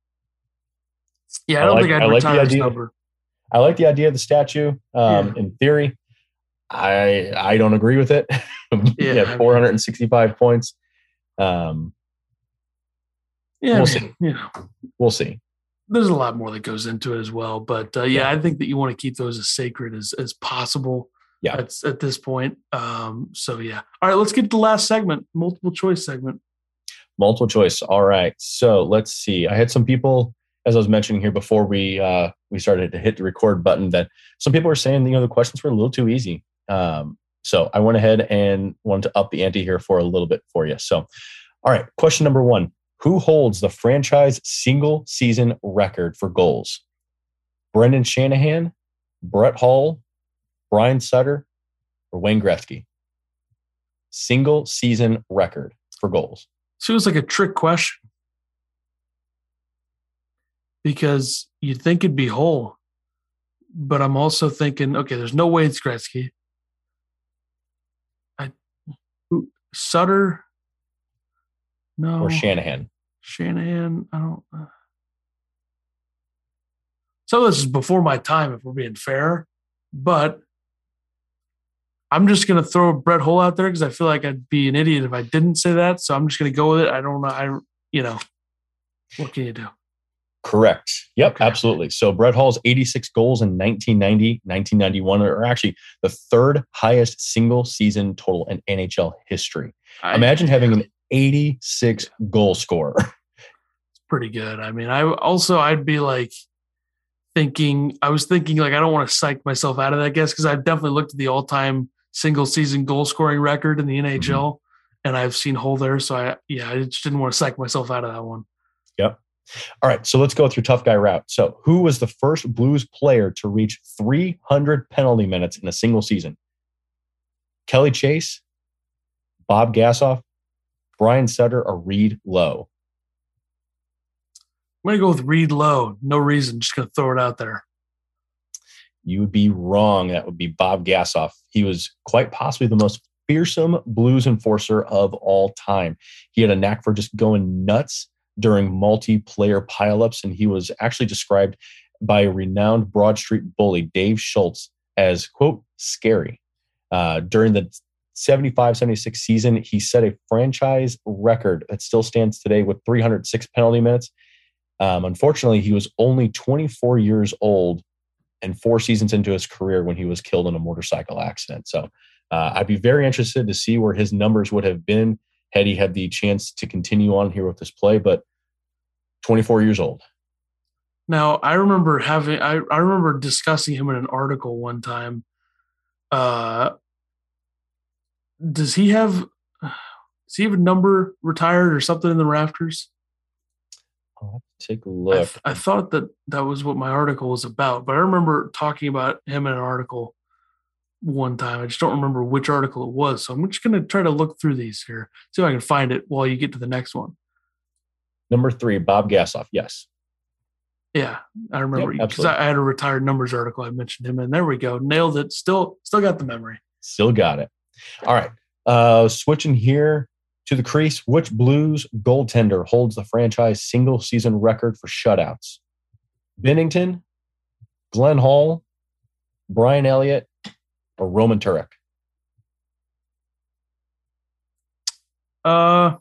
Yeah, 1.47 1.63
I 1.63 1.65
don't 1.65 1.69
I 1.69 1.73
like, 1.73 1.83
think 1.83 1.93
I'd 1.93 2.03
I 2.03 2.05
retire 2.05 2.11
like 2.11 2.23
the 2.23 2.41
idea, 2.41 2.63
number. 2.63 2.93
I 3.51 3.57
like 3.59 3.77
the 3.77 3.87
idea 3.87 4.07
of 4.07 4.13
the 4.13 4.19
statue. 4.19 4.73
Um, 4.93 5.27
yeah. 5.27 5.33
In 5.37 5.51
theory, 5.59 5.97
I 6.69 7.31
I 7.35 7.57
don't 7.57 7.73
agree 7.73 7.97
with 7.97 8.11
it. 8.11 8.25
yeah, 8.97 9.13
yeah 9.13 9.37
465 9.37 10.37
points. 10.37 10.75
Um, 11.37 11.93
Yeah, 13.61 13.79
We'll 13.81 13.89
I 13.89 13.99
mean, 13.99 14.15
you 14.19 14.33
know, 14.33 14.49
We'll 14.99 15.11
see. 15.11 15.39
There's 15.87 16.07
a 16.07 16.15
lot 16.15 16.35
more 16.35 16.51
that 16.51 16.61
goes 16.61 16.85
into 16.85 17.13
it 17.13 17.19
as 17.19 17.31
well. 17.31 17.59
But 17.59 17.95
uh, 17.95 18.03
yeah, 18.03 18.29
I 18.29 18.39
think 18.39 18.59
that 18.59 18.67
you 18.67 18.77
want 18.77 18.91
to 18.91 19.01
keep 19.01 19.17
those 19.17 19.37
as 19.37 19.49
sacred 19.49 19.93
as 19.93 20.13
as 20.13 20.33
possible. 20.33 21.09
Yeah. 21.41 21.57
At, 21.57 21.73
at 21.83 21.99
this 21.99 22.17
point. 22.17 22.57
Um, 22.71 23.27
so 23.33 23.59
yeah. 23.59 23.81
All 24.01 24.07
right, 24.07 24.15
let's 24.15 24.31
get 24.31 24.43
to 24.43 24.47
the 24.47 24.55
last 24.57 24.87
segment, 24.87 25.27
multiple 25.33 25.71
choice 25.71 26.05
segment. 26.05 26.39
Multiple 27.19 27.47
choice. 27.47 27.81
All 27.81 28.03
right. 28.05 28.33
So 28.37 28.83
let's 28.83 29.11
see. 29.11 29.45
I 29.45 29.53
had 29.53 29.69
some 29.69 29.83
people, 29.83 30.33
as 30.65 30.77
I 30.77 30.79
was 30.79 30.87
mentioning 30.87 31.21
here 31.21 31.31
before 31.31 31.65
we 31.65 31.99
uh, 31.99 32.29
we 32.49 32.59
started 32.59 32.93
to 32.93 32.97
hit 32.97 33.17
the 33.17 33.23
record 33.23 33.61
button, 33.61 33.89
that 33.89 34.07
some 34.39 34.53
people 34.53 34.69
were 34.69 34.75
saying 34.75 35.05
you 35.05 35.11
know 35.11 35.19
the 35.21 35.27
questions 35.27 35.61
were 35.63 35.69
a 35.69 35.73
little 35.73 35.91
too 35.91 36.07
easy. 36.07 36.45
Um, 36.69 37.17
so 37.43 37.69
I 37.73 37.79
went 37.81 37.97
ahead 37.97 38.21
and 38.21 38.73
wanted 38.85 39.09
to 39.09 39.17
up 39.17 39.31
the 39.31 39.43
ante 39.43 39.65
here 39.65 39.79
for 39.79 39.97
a 39.97 40.03
little 40.03 40.27
bit 40.27 40.43
for 40.47 40.65
you. 40.65 40.79
So, 40.79 41.07
all 41.63 41.73
right. 41.73 41.85
Question 41.97 42.23
number 42.23 42.41
one: 42.41 42.71
Who 43.03 43.19
holds 43.19 43.59
the 43.59 43.69
franchise 43.69 44.39
single 44.45 45.03
season 45.05 45.55
record 45.61 46.15
for 46.15 46.29
goals? 46.29 46.79
Brendan 47.73 48.05
Shanahan, 48.05 48.71
Brett 49.21 49.59
Hull, 49.59 50.01
Brian 50.71 51.01
Sutter, 51.01 51.45
or 52.13 52.19
Wayne 52.21 52.41
Gretzky? 52.41 52.85
Single 54.09 54.65
season 54.65 55.25
record 55.29 55.73
for 55.99 56.07
goals. 56.07 56.47
so 56.77 56.93
Seems 56.93 57.05
like 57.05 57.15
a 57.15 57.21
trick 57.21 57.55
question 57.55 58.09
because 60.81 61.47
you'd 61.59 61.81
think 61.81 62.05
it'd 62.05 62.15
be 62.15 62.27
Hull, 62.29 62.77
but 63.75 64.01
I'm 64.01 64.15
also 64.15 64.49
thinking, 64.49 64.95
okay, 64.95 65.17
there's 65.17 65.33
no 65.33 65.47
way 65.47 65.65
it's 65.65 65.81
Gretzky. 65.81 66.29
I 68.39 68.51
Sutter, 69.73 70.45
no, 71.97 72.21
or 72.21 72.29
Shanahan. 72.29 72.89
Shanahan. 73.23 74.07
I 74.13 74.19
don't. 74.19 74.43
Uh, 74.55 74.65
some 77.25 77.41
of 77.43 77.49
this 77.49 77.59
is 77.59 77.65
before 77.65 78.01
my 78.01 78.17
time, 78.17 78.53
if 78.53 78.63
we're 78.63 78.73
being 78.73 78.95
fair, 78.95 79.47
but 79.91 80.41
I'm 82.11 82.27
just 82.27 82.47
going 82.47 82.61
to 82.63 82.69
throw 82.69 82.93
Brett 82.93 83.21
Hull 83.21 83.39
out 83.39 83.55
there 83.55 83.67
because 83.67 83.81
I 83.81 83.89
feel 83.89 84.05
like 84.05 84.23
I'd 84.23 84.47
be 84.49 84.67
an 84.69 84.75
idiot 84.75 85.03
if 85.03 85.13
I 85.13 85.23
didn't 85.23 85.55
say 85.55 85.73
that. 85.73 85.99
So 85.99 86.13
I'm 86.15 86.27
just 86.27 86.39
going 86.39 86.51
to 86.51 86.55
go 86.55 86.71
with 86.71 86.81
it. 86.81 86.89
I 86.89 87.01
don't 87.01 87.21
know. 87.21 87.27
I, 87.29 87.57
you 87.91 88.03
know, 88.03 88.19
what 89.17 89.33
can 89.33 89.45
you 89.45 89.53
do? 89.53 89.67
Correct. 90.43 90.91
Yep, 91.15 91.35
Okay. 91.35 91.45
absolutely. 91.45 91.89
So 91.89 92.11
Brett 92.11 92.35
Hull's 92.35 92.59
86 92.65 93.09
goals 93.09 93.41
in 93.41 93.57
1990, 93.57 94.41
1991 94.43 95.21
are 95.21 95.45
actually 95.45 95.75
the 96.03 96.09
third 96.09 96.63
highest 96.71 97.19
single 97.21 97.63
season 97.63 98.13
total 98.15 98.45
in 98.49 98.61
NHL 98.69 99.13
history. 99.27 99.73
I- 100.03 100.15
Imagine 100.15 100.47
having 100.47 100.73
an 100.73 100.83
86 101.13 102.09
goal 102.29 102.55
scorer. 102.55 102.95
It's 102.97 104.01
pretty 104.09 104.29
good. 104.29 104.59
I 104.59 104.71
mean, 104.71 104.89
I 104.89 105.03
also 105.03 105.59
I'd 105.59 105.85
be 105.85 105.99
like 105.99 106.33
thinking 107.35 107.97
I 108.01 108.09
was 108.09 108.25
thinking 108.25 108.57
like 108.57 108.73
I 108.73 108.79
don't 108.79 108.91
want 108.91 109.07
to 109.07 109.15
psych 109.15 109.45
myself 109.45 109.79
out 109.79 109.93
of 109.93 109.99
that 109.99 110.13
guess 110.13 110.31
because 110.31 110.45
I've 110.45 110.65
definitely 110.65 110.91
looked 110.91 111.13
at 111.13 111.17
the 111.17 111.29
all 111.29 111.43
time 111.43 111.89
single 112.11 112.45
season 112.45 112.85
goal 112.85 113.05
scoring 113.05 113.39
record 113.39 113.79
in 113.79 113.85
the 113.85 113.99
mm-hmm. 113.99 114.19
NHL 114.19 114.57
and 115.03 115.15
I've 115.15 115.35
seen 115.35 115.55
Hull 115.55 115.77
there. 115.77 115.99
So 115.99 116.15
I 116.15 116.35
yeah, 116.47 116.69
I 116.69 116.83
just 116.83 117.03
didn't 117.03 117.19
want 117.19 117.31
to 117.31 117.37
psych 117.37 117.57
myself 117.57 117.91
out 117.91 118.03
of 118.03 118.13
that 118.13 118.23
one. 118.23 118.45
Yep. 118.97 119.19
All 119.81 119.89
right, 119.89 120.05
so 120.05 120.19
let's 120.19 120.33
go 120.33 120.47
through 120.47 120.63
tough 120.63 120.85
guy 120.85 120.95
route. 120.95 121.23
So, 121.27 121.59
who 121.63 121.81
was 121.81 121.99
the 121.99 122.07
first 122.07 122.55
Blues 122.55 122.87
player 122.87 123.29
to 123.31 123.49
reach 123.49 123.79
300 123.97 124.89
penalty 124.89 125.25
minutes 125.25 125.57
in 125.57 125.67
a 125.67 125.71
single 125.71 126.01
season? 126.01 126.37
Kelly 127.67 127.91
Chase, 127.91 128.41
Bob 129.47 129.75
Gassoff, 129.75 130.21
Brian 131.03 131.27
Sutter, 131.27 131.61
or 131.61 131.77
Reed 131.77 132.21
Low? 132.25 132.69
I'm 134.85 134.91
gonna 134.91 134.99
go 134.99 135.09
with 135.09 135.23
Reed 135.23 135.51
Low. 135.51 135.97
No 136.01 136.17
reason, 136.17 136.61
just 136.61 136.77
gonna 136.77 136.89
throw 136.95 137.11
it 137.11 137.19
out 137.19 137.37
there. 137.37 137.65
You 139.03 139.19
would 139.19 139.31
be 139.33 139.49
wrong. 139.49 140.07
That 140.07 140.25
would 140.25 140.37
be 140.37 140.47
Bob 140.47 140.85
Gassoff. 140.85 141.31
He 141.49 141.65
was 141.65 141.93
quite 142.05 142.31
possibly 142.31 142.67
the 142.67 142.77
most 142.77 143.01
fearsome 143.27 143.79
blues 143.85 144.25
enforcer 144.25 144.83
of 144.83 145.13
all 145.15 145.49
time. 145.49 145.97
He 146.31 146.41
had 146.41 146.51
a 146.51 146.55
knack 146.55 146.85
for 146.85 146.93
just 146.93 147.13
going 147.17 147.65
nuts 147.65 148.07
during 148.39 148.71
multiplayer 148.71 149.67
pileups, 149.67 150.23
and 150.23 150.33
he 150.33 150.47
was 150.47 150.71
actually 150.79 151.07
described 151.07 151.57
by 152.01 152.21
a 152.21 152.31
renowned 152.31 152.93
Broad 152.93 153.17
Street 153.17 153.43
bully, 153.57 153.81
Dave 153.93 154.21
Schultz, 154.21 154.71
as, 154.95 155.27
quote, 155.27 155.63
scary. 155.75 156.39
Uh, 156.91 157.19
during 157.19 157.51
the 157.51 157.69
75 158.13 158.77
76 158.77 159.19
season, 159.19 159.63
he 159.63 159.79
set 159.79 160.03
a 160.03 160.15
franchise 160.27 160.97
record 161.05 161.65
that 161.69 161.81
still 161.81 162.03
stands 162.03 162.39
today 162.39 162.63
with 162.63 162.77
306 162.85 163.47
penalty 163.47 163.81
minutes. 163.81 164.11
Um, 164.79 165.05
unfortunately, 165.05 165.61
he 165.61 165.73
was 165.73 165.91
only 165.97 166.29
24 166.29 166.99
years 166.99 167.33
old 167.41 167.81
and 168.41 168.59
four 168.59 168.79
seasons 168.79 169.13
into 169.13 169.31
his 169.31 169.47
career 169.47 169.83
when 169.83 169.95
he 169.95 170.05
was 170.05 170.21
killed 170.21 170.47
in 170.47 170.55
a 170.55 170.59
motorcycle 170.59 171.21
accident. 171.21 171.67
So 171.67 171.89
uh, 172.31 172.51
I'd 172.55 172.67
be 172.67 172.75
very 172.75 173.05
interested 173.05 173.47
to 173.47 173.53
see 173.53 173.77
where 173.77 173.93
his 173.93 174.11
numbers 174.11 174.51
would 174.51 174.63
have 174.63 174.85
been 174.85 175.19
had 175.53 175.67
he 175.67 175.75
had 175.75 175.93
the 175.93 176.09
chance 176.09 176.51
to 176.51 176.67
continue 176.67 177.15
on 177.15 177.31
here 177.31 177.47
with 177.47 177.57
this 177.57 177.71
play. 177.71 177.99
But 177.99 178.23
24 179.23 179.61
years 179.61 179.79
old. 179.79 180.01
Now 181.07 181.35
I 181.37 181.53
remember 181.53 181.99
having 181.99 182.41
I, 182.41 182.59
I 182.71 182.77
remember 182.77 183.17
discussing 183.17 183.75
him 183.75 183.89
in 183.89 183.95
an 183.95 184.07
article 184.07 184.57
one 184.57 184.81
time. 184.81 185.23
Uh 186.11 186.71
does 188.51 188.75
he 188.75 188.89
have 188.89 189.25
does 189.61 190.35
he 190.35 190.43
have 190.43 190.53
a 190.53 190.57
number 190.57 191.15
retired 191.21 191.73
or 191.73 191.79
something 191.79 192.09
in 192.09 192.17
the 192.17 192.25
rafters? 192.25 192.89
I'll 194.21 194.31
have 194.31 194.41
to 194.59 194.67
take 194.67 194.85
a 194.85 194.89
look. 194.89 195.15
th- 195.15 195.39
I 195.45 195.53
thought 195.53 195.91
that 195.91 196.09
that 196.27 196.43
was 196.43 196.63
what 196.63 196.77
my 196.77 196.89
article 196.89 197.29
was 197.29 197.45
about, 197.45 197.85
but 197.85 197.93
I 197.93 197.99
remember 197.99 198.51
talking 198.53 198.87
about 198.87 199.21
him 199.25 199.45
in 199.47 199.53
an 199.53 199.59
article 199.59 200.15
one 201.01 201.37
time. 201.37 201.61
I 201.61 201.67
just 201.67 201.79
don't 201.79 201.95
remember 201.95 202.23
which 202.23 202.49
article 202.49 202.83
it 202.83 202.93
was. 202.93 203.25
So 203.25 203.33
I'm 203.33 203.49
just 203.51 203.63
going 203.63 203.73
to 203.73 203.85
try 203.85 204.01
to 204.01 204.09
look 204.09 204.39
through 204.39 204.55
these 204.55 204.83
here, 204.83 205.09
see 205.31 205.41
if 205.41 205.45
I 205.45 205.51
can 205.51 205.59
find 205.59 205.91
it 205.91 206.05
while 206.07 206.25
you 206.25 206.37
get 206.37 206.53
to 206.53 206.59
the 206.59 206.67
next 206.67 206.95
one. 206.95 207.17
Number 208.31 208.49
three, 208.49 208.77
Bob 208.77 209.09
Gassoff. 209.09 209.47
Yes. 209.51 209.87
Yeah, 210.93 211.19
I 211.51 211.59
remember 211.59 211.91
because. 211.91 212.23
I, 212.23 212.39
I 212.39 212.45
had 212.45 212.55
a 212.55 212.59
retired 212.59 213.03
numbers 213.03 213.33
article. 213.33 213.63
I 213.63 213.71
mentioned 213.71 214.07
him, 214.07 214.19
and 214.19 214.31
there 214.31 214.45
we 214.45 214.57
go, 214.57 214.77
nailed 214.77 215.17
it. 215.17 215.33
Still, 215.33 215.77
still 215.83 216.01
got 216.01 216.19
the 216.19 216.25
memory. 216.25 216.59
Still 216.81 217.11
got 217.11 217.39
it. 217.39 217.49
All 218.05 218.13
right. 218.13 218.31
Uh, 218.65 219.07
switching 219.07 219.55
here 219.55 220.07
to 220.45 220.55
the 220.55 220.63
crease, 220.63 220.99
which 221.07 221.31
Blues 221.31 221.87
goaltender 222.01 222.67
holds 222.67 222.95
the 222.95 223.05
franchise 223.05 223.61
single 223.61 223.99
season 223.99 224.35
record 224.35 224.77
for 224.77 224.87
shutouts? 224.87 225.59
Binnington, 226.41 227.01
Glenn 227.91 228.17
Hall, 228.17 228.63
Brian 229.49 229.85
Elliott, 229.85 230.27
or 230.97 231.07
Roman 231.09 231.39
Turek? 231.39 231.67
Uh, 235.45 235.97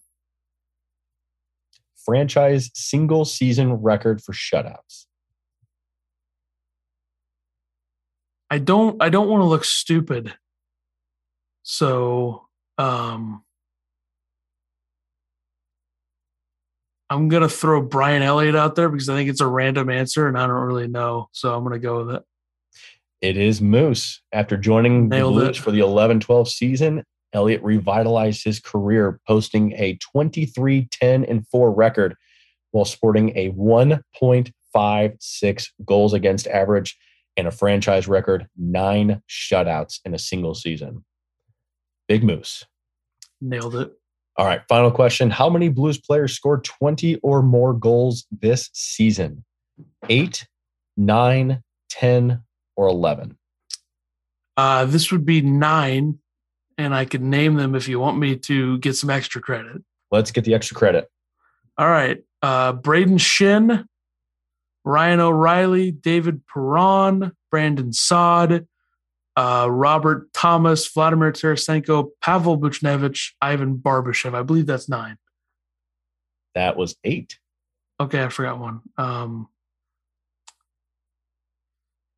Franchise 2.04 2.70
single 2.74 3.24
season 3.24 3.74
record 3.74 4.22
for 4.22 4.32
shutouts. 4.32 5.06
I 8.50 8.58
don't, 8.58 9.02
I 9.02 9.08
don't 9.08 9.28
want 9.28 9.40
to 9.40 9.46
look 9.46 9.64
stupid, 9.64 10.34
so 11.62 12.46
um, 12.78 13.44
I'm 17.10 17.28
gonna 17.28 17.48
throw 17.48 17.82
Brian 17.82 18.22
Elliott 18.22 18.56
out 18.56 18.74
there 18.74 18.88
because 18.88 19.08
I 19.08 19.16
think 19.16 19.28
it's 19.28 19.40
a 19.40 19.46
random 19.46 19.90
answer, 19.90 20.28
and 20.28 20.38
I 20.38 20.46
don't 20.46 20.56
really 20.56 20.88
know, 20.88 21.28
so 21.32 21.54
I'm 21.54 21.62
gonna 21.62 21.78
go 21.78 22.04
with 22.04 22.16
it. 22.16 22.22
It 23.20 23.36
is 23.36 23.60
Moose. 23.60 24.20
After 24.32 24.56
joining 24.56 25.08
Nailed 25.08 25.36
the 25.36 25.40
it. 25.40 25.44
Blues 25.44 25.56
for 25.58 25.70
the 25.70 25.80
11 25.80 26.20
12 26.20 26.48
season, 26.48 27.04
Elliott 27.32 27.62
revitalized 27.62 28.44
his 28.44 28.60
career, 28.60 29.20
posting 29.26 29.72
a 29.74 29.96
23 29.96 30.88
10 30.90 31.24
and 31.24 31.46
4 31.48 31.72
record 31.72 32.16
while 32.72 32.84
sporting 32.84 33.30
a 33.36 33.50
1.56 33.50 35.66
goals 35.84 36.14
against 36.14 36.48
average 36.48 36.98
and 37.36 37.46
a 37.46 37.50
franchise 37.50 38.08
record 38.08 38.48
nine 38.56 39.22
shutouts 39.28 40.00
in 40.04 40.14
a 40.14 40.18
single 40.18 40.54
season. 40.54 41.04
Big 42.12 42.22
Moose. 42.22 42.66
Nailed 43.40 43.74
it. 43.74 43.90
All 44.36 44.44
right, 44.44 44.60
final 44.68 44.90
question. 44.90 45.30
How 45.30 45.48
many 45.48 45.70
Blues 45.70 45.98
players 45.98 46.34
scored 46.34 46.62
20 46.62 47.16
or 47.22 47.42
more 47.42 47.72
goals 47.72 48.26
this 48.30 48.68
season? 48.74 49.46
Eight, 50.10 50.46
nine, 50.94 51.62
10, 51.88 52.42
or 52.76 52.88
11? 52.88 53.38
Uh, 54.58 54.84
this 54.84 55.10
would 55.10 55.24
be 55.24 55.40
nine, 55.40 56.18
and 56.76 56.94
I 56.94 57.06
could 57.06 57.22
name 57.22 57.54
them 57.54 57.74
if 57.74 57.88
you 57.88 57.98
want 57.98 58.18
me 58.18 58.36
to 58.36 58.76
get 58.80 58.94
some 58.94 59.08
extra 59.08 59.40
credit. 59.40 59.82
Let's 60.10 60.32
get 60.32 60.44
the 60.44 60.52
extra 60.52 60.76
credit. 60.76 61.08
All 61.78 61.88
right. 61.88 62.22
Uh, 62.42 62.74
Brayden 62.74 63.18
Schenn, 63.18 63.86
Ryan 64.84 65.20
O'Reilly, 65.20 65.92
David 65.92 66.42
Perron, 66.46 67.32
Brandon 67.50 67.94
Saad, 67.94 68.66
uh, 69.36 69.68
Robert 69.70 70.32
Thomas, 70.32 70.86
Vladimir 70.88 71.32
Tarasenko, 71.32 72.10
Pavel 72.20 72.58
Buchnevich, 72.58 73.32
Ivan 73.40 73.76
Barbashev. 73.76 74.34
I 74.34 74.42
believe 74.42 74.66
that's 74.66 74.88
nine. 74.88 75.16
That 76.54 76.76
was 76.76 76.96
eight. 77.04 77.38
Okay, 78.00 78.22
I 78.22 78.28
forgot 78.28 78.58
one. 78.58 78.80
Um, 78.98 79.48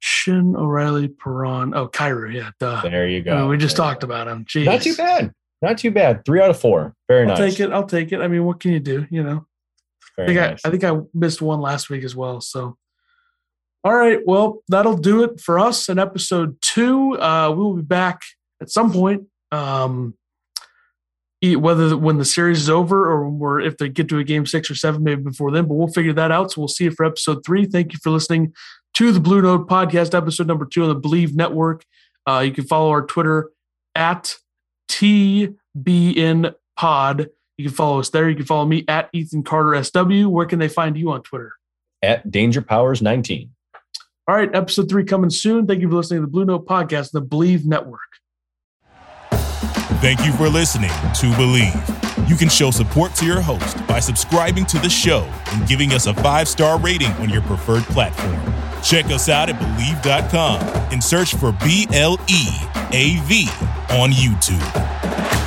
Schenn 0.02 0.56
O'Reilly 0.56 1.08
Perron. 1.08 1.74
Oh, 1.74 1.88
Kyrou. 1.88 2.32
Yeah, 2.32 2.50
duh. 2.60 2.82
There 2.82 3.08
you 3.08 3.22
go. 3.22 3.44
Uh, 3.44 3.48
we 3.48 3.56
just 3.56 3.76
There 3.76 3.86
talked 3.86 4.02
about 4.02 4.28
him. 4.28 4.44
Jeez. 4.44 4.64
Not 4.64 4.82
too 4.82 4.94
bad. 4.94 5.32
Not 5.62 5.78
too 5.78 5.90
bad. 5.90 6.24
Three 6.24 6.42
out 6.42 6.50
of 6.50 6.60
four. 6.60 6.94
Very 7.08 7.22
I'll 7.22 7.28
nice. 7.28 7.38
take 7.38 7.60
it. 7.60 7.72
I'll 7.72 7.86
take 7.86 8.12
it. 8.12 8.20
I 8.20 8.28
mean, 8.28 8.44
what 8.44 8.60
can 8.60 8.72
you 8.72 8.80
do? 8.80 9.06
You 9.10 9.22
know, 9.22 9.46
I 10.18 10.26
think 10.26 10.38
nice. 10.38 10.60
I, 10.64 10.68
I 10.68 10.70
think 10.70 10.84
I 10.84 11.00
missed 11.14 11.40
one 11.40 11.60
last 11.60 11.88
week 11.88 12.04
as 12.04 12.14
well. 12.14 12.40
So, 12.42 12.76
all 13.84 13.94
right. 13.94 14.18
Well, 14.24 14.62
that'll 14.68 14.96
do 14.96 15.22
it 15.24 15.40
for 15.40 15.58
us 15.58 15.88
in 15.88 15.98
episode 15.98 16.56
two. 16.62 17.20
Uh, 17.20 17.50
we 17.50 17.62
will 17.62 17.76
be 17.76 17.82
back 17.82 18.22
at 18.60 18.70
some 18.70 18.92
point. 18.92 19.24
Um, 19.52 20.14
whether 21.52 21.94
when 21.94 22.16
the 22.16 22.24
series 22.24 22.62
is 22.62 22.70
over 22.70 23.12
or 23.12 23.60
if 23.60 23.76
they 23.76 23.90
get 23.90 24.08
to 24.08 24.18
a 24.18 24.24
game 24.24 24.46
six 24.46 24.70
or 24.70 24.74
seven, 24.74 25.04
maybe 25.04 25.22
before 25.22 25.50
then, 25.50 25.66
but 25.66 25.74
we'll 25.74 25.88
figure 25.88 26.14
that 26.14 26.32
out. 26.32 26.50
So 26.50 26.62
we'll 26.62 26.68
see 26.68 26.84
you 26.84 26.90
for 26.90 27.04
episode 27.04 27.44
three. 27.44 27.66
Thank 27.66 27.92
you 27.92 27.98
for 28.02 28.08
listening 28.08 28.54
to 28.94 29.12
the 29.12 29.20
Blue 29.20 29.42
Note 29.42 29.68
podcast, 29.68 30.14
episode 30.14 30.46
number 30.46 30.64
two 30.64 30.84
on 30.84 30.88
the 30.88 30.98
Bleav 30.98 31.34
Network. 31.34 31.84
Uh, 32.26 32.42
you 32.46 32.52
can 32.52 32.64
follow 32.64 32.88
our 32.88 33.04
Twitter 33.04 33.50
at 33.94 34.36
TBN 34.90 36.54
Pod. 36.76 37.28
You 37.58 37.66
can 37.66 37.74
follow 37.74 38.00
us 38.00 38.08
there. 38.08 38.30
You 38.30 38.36
can 38.36 38.46
follow 38.46 38.64
me 38.64 38.86
at 38.88 39.10
Ethan 39.12 39.42
Carter 39.42 39.82
SW. 39.84 40.28
Where 40.30 40.46
can 40.46 40.58
they 40.58 40.68
find 40.68 40.96
you 40.96 41.10
on 41.10 41.22
Twitter? 41.22 41.52
At 42.02 42.30
Danger 42.30 42.62
Powers 42.62 43.02
19. 43.02 43.53
All 44.26 44.34
right, 44.34 44.54
episode 44.54 44.88
three 44.88 45.04
coming 45.04 45.28
soon. 45.28 45.66
Thank 45.66 45.82
you 45.82 45.88
for 45.88 45.96
listening 45.96 46.20
to 46.20 46.26
the 46.26 46.30
Blue 46.30 46.46
Note 46.46 46.66
podcast, 46.66 47.10
the 47.10 47.20
Bleav 47.20 47.66
Network. 47.66 48.00
Thank 50.00 50.24
you 50.24 50.32
for 50.32 50.48
listening 50.48 50.88
to 50.88 51.26
Bleav. 51.36 52.28
You 52.28 52.36
can 52.36 52.48
show 52.48 52.70
support 52.70 53.14
to 53.16 53.26
your 53.26 53.42
host 53.42 53.86
by 53.86 54.00
subscribing 54.00 54.64
to 54.66 54.78
the 54.78 54.88
show 54.88 55.30
and 55.52 55.68
giving 55.68 55.92
us 55.92 56.06
a 56.06 56.14
five 56.14 56.48
star 56.48 56.78
rating 56.78 57.10
on 57.12 57.28
your 57.28 57.42
preferred 57.42 57.82
platform. 57.84 58.40
Check 58.82 59.06
us 59.06 59.28
out 59.28 59.50
at 59.50 59.56
Bleav.com 59.56 60.60
and 60.90 61.04
search 61.04 61.34
for 61.34 61.52
B 61.62 61.86
L 61.92 62.18
E 62.28 62.46
A 62.92 63.20
V 63.24 63.46
on 63.90 64.10
YouTube. 64.10 65.43